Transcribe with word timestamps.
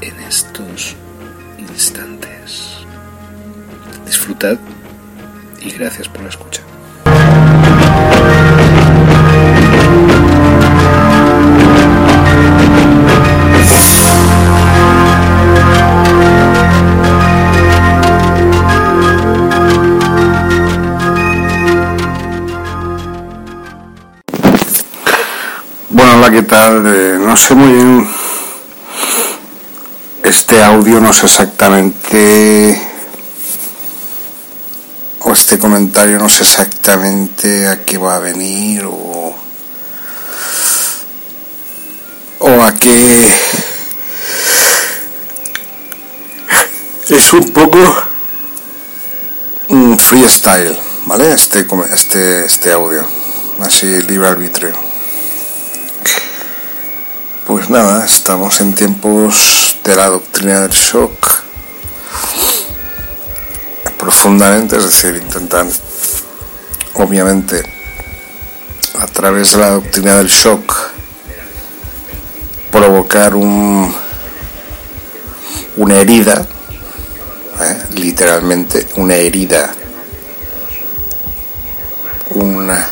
en 0.00 0.20
estos 0.20 0.96
instantes. 1.58 2.84
Disfrutad 4.06 4.58
y 5.60 5.70
gracias 5.70 6.08
por 6.08 6.22
la 6.22 6.28
escucha. 6.28 6.62
Bueno, 25.90 26.16
hola, 26.16 26.30
¿qué 26.30 26.42
tal? 26.42 26.84
Eh, 26.86 27.16
no 27.18 27.36
sé 27.36 27.54
muy 27.54 27.72
bien. 27.72 28.23
Este 30.24 30.62
audio 30.62 31.00
no 31.00 31.12
sé 31.12 31.26
exactamente. 31.26 32.80
O 35.20 35.32
este 35.32 35.58
comentario 35.58 36.18
no 36.18 36.30
sé 36.30 36.44
exactamente 36.44 37.68
a 37.68 37.84
qué 37.84 37.98
va 37.98 38.16
a 38.16 38.20
venir 38.20 38.86
o. 38.86 39.36
O 42.38 42.62
a 42.62 42.72
qué. 42.72 43.38
Es 47.10 47.32
un 47.34 47.50
poco. 47.50 47.78
Un 49.68 49.98
freestyle, 49.98 50.74
¿vale? 51.04 51.34
Este, 51.34 51.66
este, 51.92 52.46
este 52.46 52.72
audio. 52.72 53.06
Así, 53.60 54.00
libre 54.00 54.28
arbitrio. 54.28 54.72
Pues 57.46 57.68
nada, 57.68 58.06
estamos 58.06 58.58
en 58.62 58.74
tiempos 58.74 59.73
de 59.84 59.94
la 59.94 60.08
doctrina 60.08 60.60
del 60.62 60.70
shock. 60.70 61.44
Profundamente, 63.98 64.76
es 64.76 64.84
decir, 64.84 65.16
intentan, 65.16 65.70
obviamente, 66.94 67.62
a 68.98 69.06
través 69.06 69.52
de 69.52 69.58
la 69.58 69.70
doctrina 69.70 70.16
del 70.16 70.28
shock, 70.28 70.74
provocar 72.70 73.34
un, 73.34 73.94
una 75.76 76.00
herida, 76.00 76.46
¿eh? 77.60 77.82
literalmente 77.94 78.86
una 78.96 79.14
herida, 79.14 79.74
una, 82.30 82.88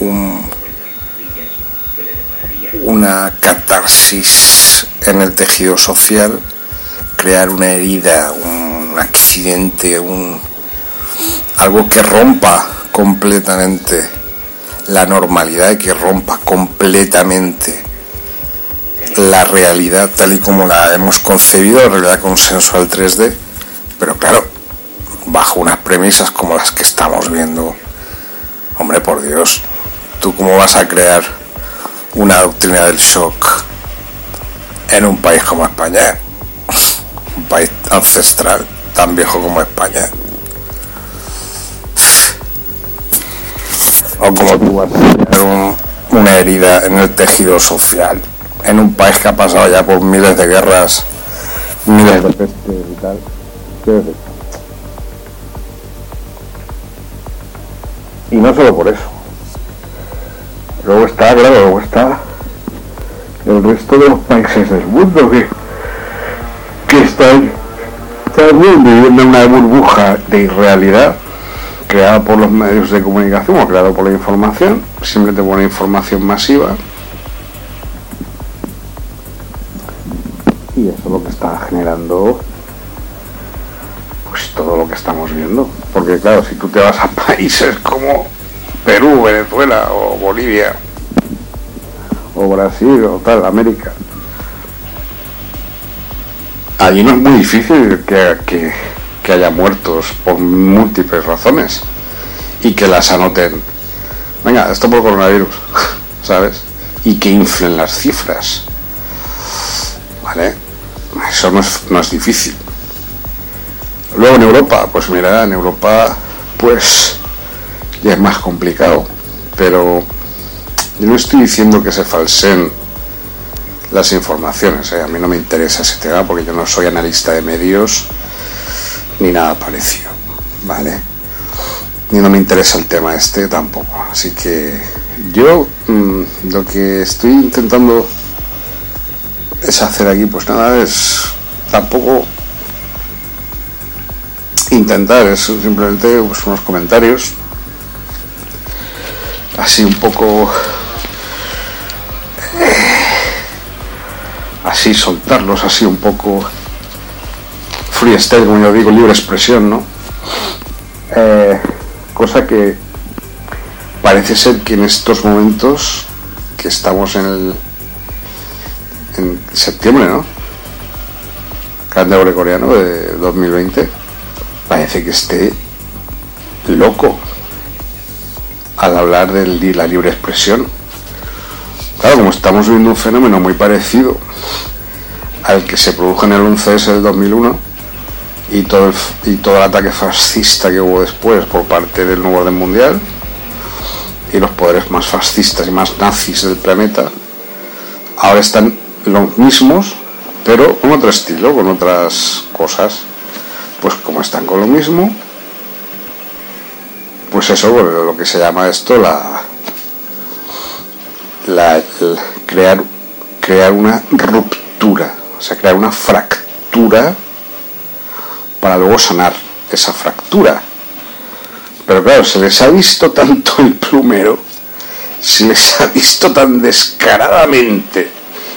un, 0.00 0.50
una 2.84 3.34
catarsis 3.40 4.63
en 5.06 5.20
el 5.20 5.34
tejido 5.34 5.76
social, 5.76 6.40
crear 7.16 7.50
una 7.50 7.68
herida, 7.68 8.32
un 8.32 8.96
accidente, 8.98 9.98
un 9.98 10.40
algo 11.58 11.88
que 11.88 12.02
rompa 12.02 12.66
completamente 12.90 14.08
la 14.88 15.06
normalidad 15.06 15.70
y 15.72 15.78
que 15.78 15.94
rompa 15.94 16.38
completamente 16.38 17.82
la 19.16 19.44
realidad 19.44 20.10
tal 20.16 20.32
y 20.32 20.38
como 20.38 20.66
la 20.66 20.94
hemos 20.94 21.20
concebido, 21.20 21.80
la 21.80 21.88
realidad 21.88 22.20
consensual 22.20 22.88
3D, 22.88 23.34
pero 23.98 24.16
claro, 24.16 24.46
bajo 25.26 25.60
unas 25.60 25.78
premisas 25.78 26.30
como 26.30 26.56
las 26.56 26.72
que 26.72 26.82
estamos 26.82 27.30
viendo. 27.30 27.74
Hombre, 28.78 29.00
por 29.00 29.22
Dios, 29.22 29.62
¿tú 30.20 30.34
cómo 30.34 30.56
vas 30.56 30.76
a 30.76 30.88
crear 30.88 31.22
una 32.14 32.40
doctrina 32.42 32.82
del 32.86 32.96
shock 32.96 33.64
en 34.96 35.04
un 35.06 35.16
país 35.18 35.42
como 35.42 35.64
España, 35.64 36.18
un 37.36 37.44
país 37.44 37.70
ancestral 37.90 38.64
tan 38.94 39.14
viejo 39.16 39.40
como 39.40 39.60
España. 39.60 40.08
O 44.20 44.32
como 44.34 44.82
un- 45.42 45.76
una 46.10 46.38
herida 46.38 46.84
en 46.86 46.98
el 46.98 47.10
tejido 47.14 47.58
social 47.58 48.20
en 48.62 48.78
un 48.78 48.94
país 48.94 49.18
que 49.18 49.28
ha 49.28 49.36
pasado 49.36 49.68
ya 49.68 49.84
por 49.84 50.00
miles 50.00 50.36
de 50.36 50.46
guerras, 50.46 51.04
miles 51.86 52.22
de 52.22 52.44
y 52.44 52.94
tal. 53.00 53.18
Y 58.30 58.36
no 58.36 58.54
solo 58.54 58.74
por 58.74 58.88
eso. 58.88 59.02
Luego 60.84 61.06
está, 61.06 61.34
claro, 61.34 61.50
luego 61.60 61.80
está 61.80 62.18
el 63.46 63.62
resto 63.62 63.98
de 63.98 64.08
los 64.08 64.20
países 64.20 64.70
del 64.70 64.86
mundo 64.86 65.30
que, 65.30 65.46
que 66.88 67.02
están 67.02 67.50
también 68.34 68.82
viviendo 68.82 69.22
una 69.22 69.44
burbuja 69.46 70.16
de 70.28 70.42
irrealidad 70.42 71.16
creada 71.86 72.22
por 72.22 72.38
los 72.38 72.50
medios 72.50 72.90
de 72.90 73.02
comunicación 73.02 73.60
o 73.60 73.68
creada 73.68 73.90
por 73.92 74.04
la 74.04 74.12
información, 74.12 74.82
simplemente 75.02 75.42
por 75.42 75.54
una 75.54 75.62
información 75.64 76.24
masiva. 76.24 76.74
Y 80.76 80.88
eso 80.88 80.98
es 81.04 81.10
lo 81.10 81.22
que 81.22 81.30
está 81.30 81.58
generando 81.68 82.40
pues 84.28 84.50
todo 84.56 84.76
lo 84.76 84.88
que 84.88 84.94
estamos 84.94 85.32
viendo. 85.32 85.68
Porque 85.92 86.18
claro, 86.18 86.42
si 86.42 86.56
tú 86.56 86.68
te 86.68 86.80
vas 86.80 86.98
a 86.98 87.08
países 87.26 87.76
como 87.78 88.26
Perú, 88.84 89.22
Venezuela 89.22 89.90
o 89.92 90.16
Bolivia 90.16 90.74
o 92.34 92.48
Brasil 92.48 93.04
o 93.04 93.20
tal, 93.24 93.44
América, 93.44 93.92
allí 96.78 97.02
no 97.02 97.10
es 97.10 97.16
muy 97.16 97.32
difícil 97.38 98.04
que, 98.06 98.72
que, 99.22 99.32
haya 99.32 99.50
muertos 99.50 100.06
por 100.22 100.38
múltiples 100.38 101.24
razones 101.24 101.80
y 102.60 102.74
que 102.74 102.86
las 102.86 103.10
anoten. 103.10 103.62
Venga, 104.44 104.70
esto 104.70 104.90
por 104.90 105.02
coronavirus, 105.02 105.48
¿sabes? 106.22 106.60
Y 107.04 107.18
que 107.18 107.30
inflen 107.30 107.76
las 107.76 107.94
cifras. 107.96 108.64
¿Vale? 110.22 110.54
Eso 111.28 111.50
no 111.50 111.60
es, 111.60 111.82
no 111.90 112.00
es 112.00 112.10
difícil. 112.10 112.54
Luego 114.16 114.36
en 114.36 114.42
Europa, 114.42 114.88
pues 114.92 115.08
mira, 115.08 115.44
en 115.44 115.52
Europa 115.52 116.16
pues 116.58 117.16
ya 118.02 118.12
es 118.12 118.18
más 118.18 118.38
complicado, 118.38 119.06
pero 119.56 120.04
yo 121.00 121.08
no 121.08 121.16
estoy 121.16 121.40
diciendo 121.40 121.82
que 121.82 121.90
se 121.90 122.04
falseen 122.04 122.70
las 123.92 124.12
informaciones, 124.12 124.92
¿eh? 124.92 125.02
a 125.02 125.06
mí 125.06 125.18
no 125.18 125.28
me 125.28 125.36
interesa 125.36 125.82
ese 125.82 125.96
tema 125.98 126.26
porque 126.26 126.44
yo 126.44 126.52
no 126.52 126.66
soy 126.66 126.86
analista 126.86 127.32
de 127.32 127.42
medios 127.42 128.06
ni 129.20 129.32
nada 129.32 129.58
parecido, 129.58 130.10
¿vale? 130.64 131.00
Ni 132.10 132.18
no 132.18 132.28
me 132.28 132.38
interesa 132.38 132.78
el 132.78 132.86
tema 132.86 133.14
este 133.14 133.48
tampoco, 133.48 134.04
así 134.10 134.30
que 134.30 134.80
yo 135.32 135.66
mm, 135.86 136.22
lo 136.50 136.64
que 136.64 137.02
estoy 137.02 137.30
intentando 137.30 138.06
es 139.62 139.82
hacer 139.82 140.08
aquí, 140.08 140.26
pues 140.26 140.48
nada, 140.48 140.80
es 140.82 141.22
tampoco 141.70 142.24
intentar, 144.70 145.26
es 145.26 145.40
simplemente 145.40 146.20
pues, 146.22 146.46
unos 146.46 146.60
comentarios 146.60 147.32
así 149.58 149.84
un 149.84 149.94
poco 149.94 150.50
así 154.64 154.94
soltarlos 154.94 155.62
así 155.64 155.84
un 155.84 155.96
poco 155.96 156.42
freestyle 157.90 158.46
como 158.46 158.60
yo 158.64 158.72
digo 158.72 158.90
libre 158.90 159.12
expresión 159.12 159.70
no 159.70 159.82
eh, 161.14 161.60
cosa 162.12 162.46
que 162.46 162.76
parece 164.02 164.34
ser 164.34 164.60
que 164.60 164.74
en 164.74 164.84
estos 164.84 165.24
momentos 165.24 166.06
que 166.56 166.68
estamos 166.68 167.14
en 167.16 167.54
en 169.16 169.40
septiembre 169.52 170.06
no 170.06 170.24
calendario 171.90 172.34
coreano 172.34 172.74
de 172.74 173.12
2020 173.12 173.88
parece 174.66 175.04
que 175.04 175.10
esté 175.10 175.52
loco 176.68 177.18
al 178.78 178.96
hablar 178.96 179.32
de 179.32 179.74
la 179.74 179.86
libre 179.86 180.10
expresión 180.10 180.66
Claro, 182.04 182.18
como 182.18 182.30
estamos 182.32 182.68
viendo 182.68 182.90
un 182.90 182.96
fenómeno 182.96 183.40
muy 183.40 183.54
parecido 183.54 184.18
al 185.42 185.64
que 185.64 185.78
se 185.78 185.94
produjo 185.94 186.26
en 186.26 186.32
el 186.32 186.42
11S 186.42 186.92
del 186.92 187.02
2001 187.02 187.58
y 188.52 188.62
todo, 188.64 188.88
el, 188.88 188.94
y 189.24 189.36
todo 189.36 189.56
el 189.56 189.62
ataque 189.62 189.90
fascista 189.90 190.68
que 190.68 190.82
hubo 190.82 191.00
después 191.00 191.46
por 191.46 191.64
parte 191.64 192.04
del 192.04 192.20
nuevo 192.20 192.40
orden 192.40 192.58
mundial 192.58 193.00
y 194.34 194.38
los 194.38 194.50
poderes 194.50 194.90
más 194.90 195.06
fascistas 195.06 195.66
y 195.66 195.70
más 195.70 195.96
nazis 195.98 196.42
del 196.42 196.56
planeta, 196.56 197.08
ahora 198.18 198.40
están 198.40 198.78
los 199.06 199.38
mismos, 199.38 199.94
pero 200.44 200.76
con 200.76 200.92
otro 200.92 201.08
estilo, 201.08 201.54
con 201.54 201.68
otras 201.68 202.44
cosas. 202.52 202.98
Pues 203.80 203.94
como 203.94 204.20
están 204.20 204.44
con 204.44 204.60
lo 204.60 204.66
mismo, 204.66 205.10
pues 207.32 207.48
eso, 207.48 207.82
lo 207.82 208.14
que 208.14 208.26
se 208.26 208.38
llama 208.38 208.68
esto 208.68 208.98
la, 208.98 209.33
la, 211.46 211.80
crear, 212.46 212.82
crear 213.40 213.72
una 213.72 214.02
ruptura, 214.10 215.14
o 215.38 215.40
sea, 215.40 215.56
crear 215.56 215.74
una 215.74 215.92
fractura 215.92 217.14
para 218.60 218.78
luego 218.78 218.98
sanar 218.98 219.32
esa 219.70 219.92
fractura. 219.92 220.60
Pero 221.86 222.02
claro, 222.02 222.24
se 222.24 222.38
les 222.38 222.60
ha 222.62 222.68
visto 222.68 223.10
tanto 223.10 223.56
el 223.58 223.74
plumero, 223.74 224.38
se 225.20 225.44
les 225.44 225.80
ha 225.80 225.86
visto 225.86 226.32
tan 226.32 226.62
descaradamente 226.62 228.08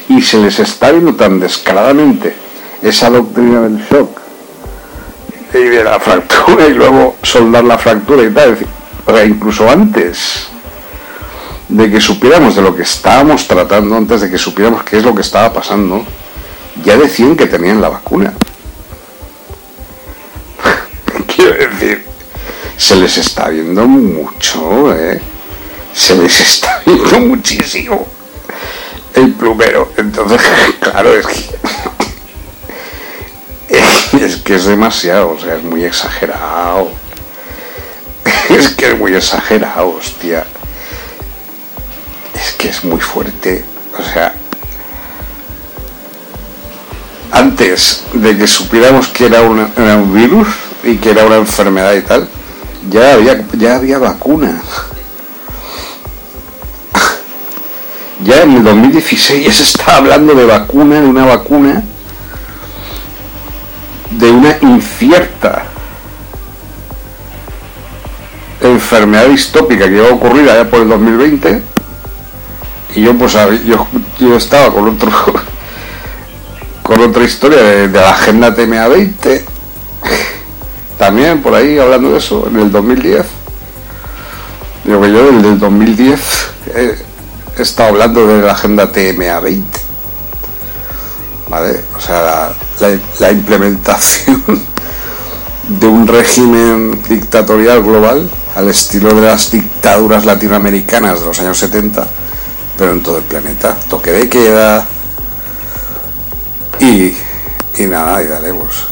y 0.10 0.22
se 0.22 0.38
les 0.38 0.60
está 0.60 0.92
viendo 0.92 1.16
tan 1.16 1.40
descaradamente 1.40 2.36
esa 2.82 3.10
doctrina 3.10 3.62
del 3.62 3.86
shock 3.90 4.22
y 5.54 5.58
de 5.58 5.84
la 5.84 6.00
fractura 6.00 6.68
y 6.68 6.74
luego 6.74 7.18
soldar 7.24 7.64
la 7.64 7.78
fractura 7.78 8.24
y 8.24 8.34
tal. 8.34 8.58
O 9.06 9.12
sea, 9.12 9.26
incluso 9.26 9.70
antes 9.70 10.48
de 11.70 11.92
que 11.92 12.00
supiéramos 12.00 12.56
de 12.56 12.62
lo 12.62 12.76
que 12.76 12.84
estábamos 12.84 13.48
tratando, 13.48 13.96
antes 13.98 14.22
de 14.22 14.30
que 14.30 14.38
supiéramos 14.38 14.84
qué 14.84 14.98
es 14.98 15.04
lo 15.04 15.14
que 15.14 15.22
estaba 15.22 15.52
pasando, 15.52 16.06
ya 16.84 16.96
decían 16.98 17.36
que 17.36 17.48
tenían 17.48 17.82
la 17.82 17.90
vacuna. 17.90 18.34
Quiero 21.36 21.70
decir, 21.70 22.06
se 22.78 22.96
les 22.96 23.18
está 23.18 23.50
viendo 23.50 23.86
mucho, 23.86 24.96
¿eh? 24.96 25.20
Se 25.94 26.16
les 26.16 26.40
está 26.40 26.82
viendo 26.86 27.20
muchísimo 27.20 28.08
el 29.16 29.34
plumero. 29.34 29.92
Entonces, 29.98 30.42
claro, 30.80 31.14
es 31.14 31.28
que... 31.28 31.58
Es 34.18 34.38
que 34.38 34.56
es 34.56 34.64
demasiado, 34.64 35.32
o 35.32 35.40
sea, 35.40 35.56
es 35.58 35.64
muy 35.64 35.84
exagerado. 35.84 36.90
Es 38.50 38.70
que 38.70 38.88
es 38.92 38.98
muy 38.98 39.14
exagerado, 39.14 39.90
hostia 39.90 40.46
es 42.38 42.54
que 42.54 42.70
es 42.70 42.84
muy 42.84 43.00
fuerte. 43.00 43.66
O 43.98 44.14
sea, 44.14 44.34
antes 47.32 48.04
de 48.14 48.38
que 48.38 48.48
supiéramos 48.48 49.08
que 49.08 49.26
era, 49.26 49.42
un 49.42 50.14
virus 50.14 50.48
y 50.84 50.98
que 50.98 51.12
era 51.12 51.26
una 51.26 51.38
enfermedad 51.38 51.94
y 51.94 52.02
tal, 52.02 52.28
ya 52.90 53.14
había, 53.14 53.46
ya 53.54 53.76
había 53.76 53.98
vacuna. 53.98 54.62
Ya 58.24 58.42
en 58.42 58.58
el 58.58 58.64
2016 58.64 59.46
ya 59.46 59.54
se 59.54 59.64
estaba 59.64 59.98
hablando 59.98 60.34
de 60.34 60.46
vacuna, 60.46 61.00
de 61.00 61.08
una 61.08 61.26
vacuna, 61.26 61.84
de 64.12 64.32
una 64.32 64.58
incierta 64.62 65.66
enfermedad 68.60 69.28
distópica 69.28 69.88
que 69.88 69.98
iba 69.98 70.10
a 70.10 70.14
ocurrir 70.14 70.50
allá 70.50 70.70
por 70.70 70.82
el 70.82 70.90
2020 70.90 71.62
y 72.96 73.02
yo 73.02 73.18
pues 73.18 73.34
yo, 73.66 73.88
yo 74.20 74.38
estaba 74.38 74.74
con 74.74 74.88
otro 74.90 75.12
con 76.84 77.02
otra 77.02 77.24
historia 77.24 77.62
de, 77.62 77.90
la 77.90 78.12
agenda 78.12 78.56
TMA 78.56 78.88
20 78.88 79.46
también 80.98 81.42
por 81.42 81.54
ahí 81.54 81.78
hablando 81.78 82.12
de 82.12 82.18
eso 82.18 82.48
en 82.48 82.60
el 82.60 82.72
2010 82.72 83.26
digo 84.86 85.02
que 85.02 85.12
yo 85.12 85.32
desde 85.32 85.50
el 85.50 85.60
2010 85.60 86.22
he, 86.76 87.62
estado 87.62 87.90
hablando 87.90 88.28
de 88.28 88.42
la 88.42 88.54
agenda 88.54 88.92
TMA 88.92 89.40
20 89.40 89.80
vale 91.50 91.82
o 91.96 92.00
sea 92.00 92.54
la 93.20 93.32
implementación 93.32 94.44
de 95.68 95.88
un 95.88 96.08
régimen 96.08 97.04
dictatorial 97.10 97.84
global 97.84 98.30
al 98.56 98.70
estilo 98.70 99.14
de 99.14 99.28
las 99.28 99.52
dictaduras 99.52 100.26
latinoamericanas 100.26 101.20
de 101.20 101.26
los 101.26 101.40
años 101.40 101.58
70 101.58 102.08
pero 102.78 102.92
en 102.92 103.02
todo 103.02 103.18
el 103.18 103.24
planeta. 103.24 103.76
Toque 103.90 104.12
de 104.12 104.30
queda. 104.30 104.86
Y, 106.80 107.14
y 107.78 107.86
nada, 107.88 108.22
y 108.22 108.28
daremos. 108.28 108.86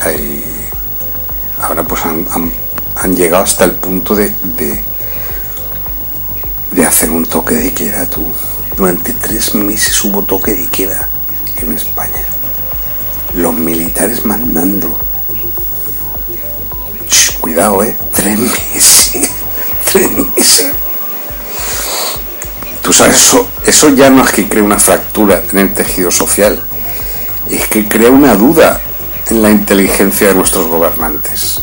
Ahí, 0.00 0.44
ahora 1.60 1.82
pues 1.82 2.04
han, 2.04 2.26
han, 2.96 3.16
llegado 3.16 3.44
hasta 3.44 3.64
el 3.64 3.72
punto 3.72 4.14
de, 4.14 4.32
de, 4.56 4.82
de 6.72 6.86
hacer 6.86 7.10
un 7.10 7.24
toque 7.24 7.54
de 7.54 7.72
queda 7.72 8.06
tú. 8.06 8.24
Durante 8.76 9.12
tres 9.14 9.54
meses 9.54 10.04
hubo 10.04 10.22
toque 10.22 10.54
de 10.54 10.66
queda 10.66 11.08
en 11.58 11.72
España. 11.72 12.22
Los 13.34 13.54
militares 13.54 14.24
mandando. 14.26 14.98
cuidado, 17.40 17.82
eh. 17.82 17.96
Tres 18.12 18.38
meses. 18.38 19.30
Tres 19.92 20.10
meses 20.36 20.72
eso, 22.88 23.46
eso 23.64 23.88
ya 23.90 24.10
no 24.10 24.24
es 24.24 24.32
que 24.32 24.48
cree 24.48 24.62
una 24.62 24.78
fractura 24.78 25.42
en 25.52 25.58
el 25.58 25.74
tejido 25.74 26.10
social, 26.10 26.60
es 27.48 27.66
que 27.68 27.86
crea 27.86 28.10
una 28.10 28.34
duda 28.34 28.80
en 29.28 29.42
la 29.42 29.50
inteligencia 29.50 30.28
de 30.28 30.34
nuestros 30.34 30.66
gobernantes. 30.66 31.60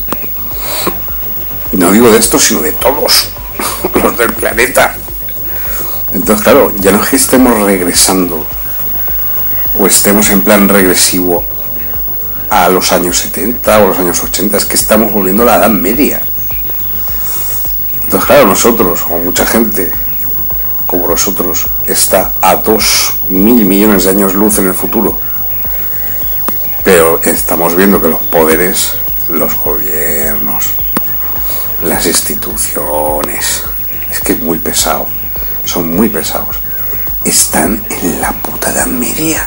No 1.74 1.92
digo 1.92 2.10
de 2.12 2.18
esto, 2.18 2.40
sino 2.40 2.62
de 2.62 2.72
todos 2.74 3.30
los 4.04 4.18
del 4.18 4.34
planeta. 4.34 4.96
Entonces, 6.14 6.44
claro, 6.44 6.74
ya 6.78 6.92
no 6.92 7.04
es 7.04 7.10
que 7.10 7.16
estemos 7.18 7.60
regresando 7.62 8.46
o 9.78 9.88
estemos 9.88 10.30
en 10.30 10.42
plan 10.42 10.70
regresivo 10.70 11.44
a 12.50 12.70
los 12.70 12.92
años 12.92 13.18
70 13.20 13.80
o 13.80 13.88
los 13.90 14.00
años 14.00 14.24
80, 14.24 14.58
es 14.58 14.66
que 14.66 14.76
estamos 14.76 15.12
volviendo 15.12 15.44
a 15.44 15.48
la 15.48 15.56
Edad 15.58 15.70
Media. 15.70 16.22
Entonces, 18.06 18.26
claro, 18.26 18.48
nosotros, 18.48 19.02
o 19.10 19.18
mucha 19.18 19.46
gente, 19.46 19.92
nosotros 21.08 21.68
está 21.88 22.34
a 22.42 22.56
dos 22.56 23.16
mil 23.30 23.66
millones 23.66 24.04
de 24.04 24.12
años 24.12 24.34
luz 24.34 24.60
en 24.60 24.68
el 24.68 24.74
futuro. 24.74 25.18
Pero 26.84 27.20
estamos 27.24 27.76
viendo 27.76 28.02
que 28.02 28.08
los 28.08 28.22
poderes, 28.22 28.94
los 29.30 29.56
gobiernos, 29.56 30.66
las 31.84 32.06
instituciones, 32.06 33.64
es 34.10 34.20
que 34.20 34.34
es 34.34 34.40
muy 34.40 34.58
pesado, 34.58 35.08
son 35.66 35.96
muy 35.96 36.10
pesados, 36.10 36.58
están 37.24 37.84
en 37.90 38.22
la 38.22 38.32
puta 38.32 38.72
Edad 38.72 38.88
Media. 38.88 39.46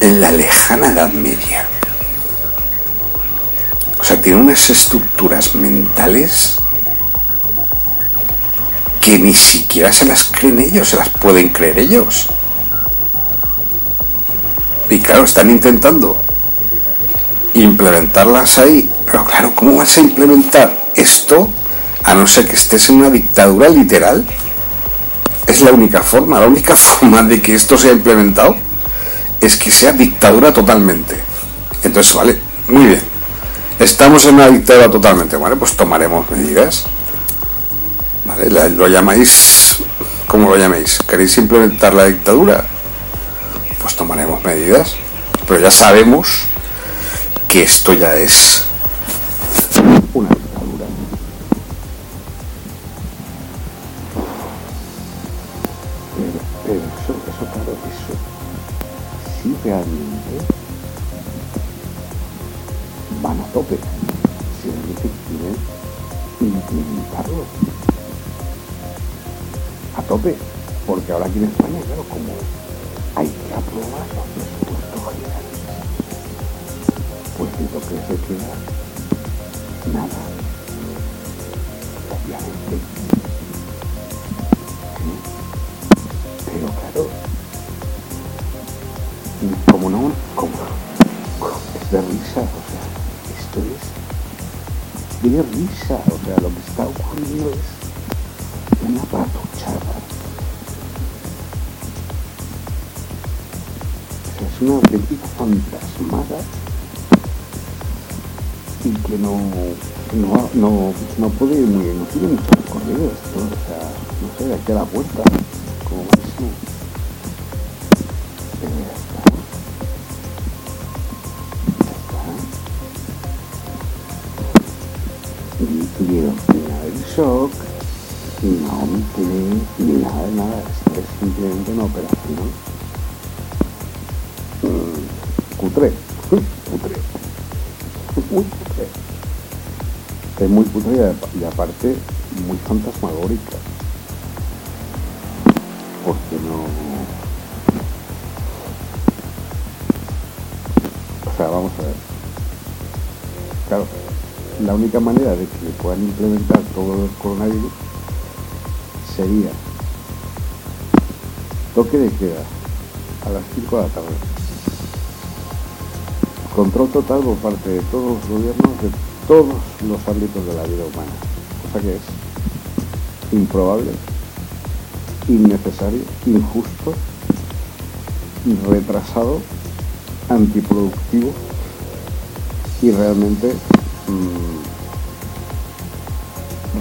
En 0.00 0.20
la 0.20 0.30
lejana 0.30 0.92
Edad 0.92 1.10
Media. 1.10 1.66
O 4.00 4.04
sea, 4.04 4.22
tienen 4.22 4.42
unas 4.42 4.70
estructuras 4.70 5.56
mentales 5.56 6.60
que 9.08 9.18
ni 9.18 9.32
siquiera 9.32 9.90
se 9.90 10.04
las 10.04 10.24
creen 10.24 10.58
ellos, 10.58 10.90
se 10.90 10.96
las 10.96 11.08
pueden 11.08 11.48
creer 11.48 11.78
ellos. 11.78 12.28
Y 14.90 14.98
claro, 14.98 15.24
están 15.24 15.48
intentando 15.48 16.14
implementarlas 17.54 18.58
ahí. 18.58 18.90
Pero 19.06 19.24
claro, 19.24 19.52
¿cómo 19.54 19.76
vas 19.76 19.96
a 19.96 20.02
implementar 20.02 20.76
esto 20.94 21.48
a 22.04 22.14
no 22.14 22.26
ser 22.26 22.46
que 22.46 22.56
estés 22.56 22.90
en 22.90 22.96
una 22.96 23.08
dictadura 23.08 23.70
literal? 23.70 24.26
Es 25.46 25.62
la 25.62 25.72
única 25.72 26.02
forma, 26.02 26.38
la 26.38 26.46
única 26.46 26.76
forma 26.76 27.22
de 27.22 27.40
que 27.40 27.54
esto 27.54 27.78
sea 27.78 27.92
implementado 27.92 28.56
es 29.40 29.56
que 29.56 29.70
sea 29.70 29.92
dictadura 29.92 30.52
totalmente. 30.52 31.18
Entonces, 31.82 32.12
vale, 32.12 32.38
muy 32.68 32.84
bien. 32.84 33.02
Estamos 33.78 34.26
en 34.26 34.34
una 34.34 34.48
dictadura 34.48 34.90
totalmente. 34.90 35.34
Bueno, 35.38 35.56
pues 35.58 35.74
tomaremos 35.74 36.30
medidas. 36.30 36.84
¿Vale? 38.28 38.50
Lo 38.70 38.86
llamáis. 38.86 39.78
¿Cómo 40.26 40.50
lo 40.50 40.58
llaméis? 40.58 40.98
¿Queréis 41.08 41.38
implementar 41.38 41.94
la 41.94 42.04
dictadura? 42.04 42.62
Pues 43.80 43.96
tomaremos 43.96 44.44
medidas. 44.44 44.94
Pero 45.46 45.60
ya 45.60 45.70
sabemos 45.70 46.42
que 47.48 47.62
esto 47.62 47.94
ya 47.94 48.14
es 48.16 48.66
una 50.12 50.28
dictadura. 50.28 50.84
Pero, 56.66 56.76
eso, 56.76 57.14
eso, 57.26 57.52
claro, 57.52 57.72
eso 57.88 58.12
sí 59.42 59.56
realmente 59.64 60.44
van 63.22 63.40
a 63.40 63.44
tope. 63.54 63.78
Si 64.60 64.68
realmente 64.68 65.08
quieren 65.26 65.56
implementarlo 66.40 67.87
a 69.98 70.02
tope. 70.02 70.36
Porque 70.86 71.12
ahora 71.12 71.26
aquí 71.26 71.38
en 71.38 71.44
España, 71.44 71.80
claro, 71.86 72.04
como 72.08 72.32
hay 73.16 73.26
que 73.26 73.54
aprobar 73.54 74.06
los 74.16 74.26
presupuestos 74.32 75.00
generales, 75.12 75.58
pues 77.36 77.50
lo 77.72 77.80
que 77.80 77.96
se 78.06 78.16
queda 78.26 78.54
nada. 79.92 80.20
Obviamente. 82.14 82.74
Pero 86.46 86.66
claro, 86.68 87.08
como 89.70 89.90
no, 89.90 90.12
como, 90.34 90.52
es 91.82 91.90
de 91.90 92.00
risa, 92.00 92.40
o 92.40 92.62
sea, 92.70 92.84
esto 93.38 93.58
es 93.60 95.30
de 95.30 95.42
risa, 95.42 96.00
o 96.06 96.18
sea, 96.24 96.36
lo 96.40 96.48
que 96.48 96.60
está 96.66 96.86
ocurriendo 96.86 97.50
es 97.50 97.77
una 98.86 99.02
sea, 99.02 99.74
es 104.46 104.62
una 104.62 104.74
auténtica 104.74 105.26
fantasmada 105.36 106.38
y 108.84 108.90
que 108.90 109.18
no, 109.18 109.36
no, 110.14 110.48
no, 110.54 110.92
no 111.18 111.28
puede, 111.30 111.60
no 111.60 112.04
tiene 112.04 112.28
mucho 112.28 112.50
recorrido 112.50 113.10
esto, 113.10 113.38
o 113.38 113.48
sea, 113.66 113.80
no 114.22 114.28
sé, 114.38 114.44
de 114.46 114.54
aquí 114.54 114.72
a 114.72 114.74
la 114.76 114.84
puerta, 114.84 115.22
como 115.88 116.04
máximo. 116.04 116.50
Pero 118.60 118.72
ya 118.78 118.92
está. 118.94 119.20
Ya 121.84 121.92
está. 121.98 122.22
Y, 125.64 126.12
final 126.46 126.92
shock 127.16 127.52
no 128.46 128.86
me 128.86 129.00
tiene 129.16 129.60
ni 129.78 130.02
nada 130.02 130.22
de 130.26 130.32
nada, 130.32 130.62
es 130.96 131.18
simplemente 131.20 131.72
una 131.72 131.84
operación 131.84 132.52
mm, 134.62 135.56
cutre, 135.56 135.92
cutre, 136.70 136.96
muy 138.30 138.44
cutre. 138.44 138.86
Es 140.40 140.48
muy 140.48 140.64
y, 140.94 141.00
a- 141.00 141.14
y 141.40 141.44
aparte 141.44 141.96
muy 142.46 142.56
fantasmagórica. 142.58 143.56
Porque 146.04 146.36
no. 146.46 146.62
O 151.32 151.36
sea, 151.36 151.48
vamos 151.48 151.72
a 151.78 151.82
ver. 151.82 151.94
Claro, 153.68 153.86
la 154.64 154.74
única 154.74 155.00
manera 155.00 155.32
de 155.32 155.44
que 155.44 155.66
puedan 155.82 156.02
implementar 156.04 156.60
todo 156.74 157.04
el 157.04 157.10
coronavirus 157.20 157.72
sería 159.18 159.50
toque 161.74 161.98
de 161.98 162.08
queda 162.10 162.44
a 163.26 163.30
las 163.30 163.42
5 163.56 163.76
de 163.76 163.82
la 163.82 163.88
tarde. 163.88 164.06
Control 166.54 166.88
total 166.90 167.22
por 167.22 167.36
parte 167.38 167.68
de 167.68 167.80
todos 167.90 168.12
los 168.12 168.28
gobiernos 168.28 168.80
de 168.80 168.90
todos 169.26 169.56
los 169.88 170.08
ámbitos 170.08 170.46
de 170.46 170.54
la 170.54 170.62
vida 170.62 170.84
humana. 170.84 171.10
Cosa 171.64 171.80
que 171.80 171.96
es 171.96 172.02
improbable, 173.32 173.90
innecesario, 175.28 176.02
injusto, 176.24 176.94
retrasado, 178.68 179.40
antiproductivo 180.28 181.32
y 182.82 182.92
realmente 182.92 183.52
mm, 184.06 184.58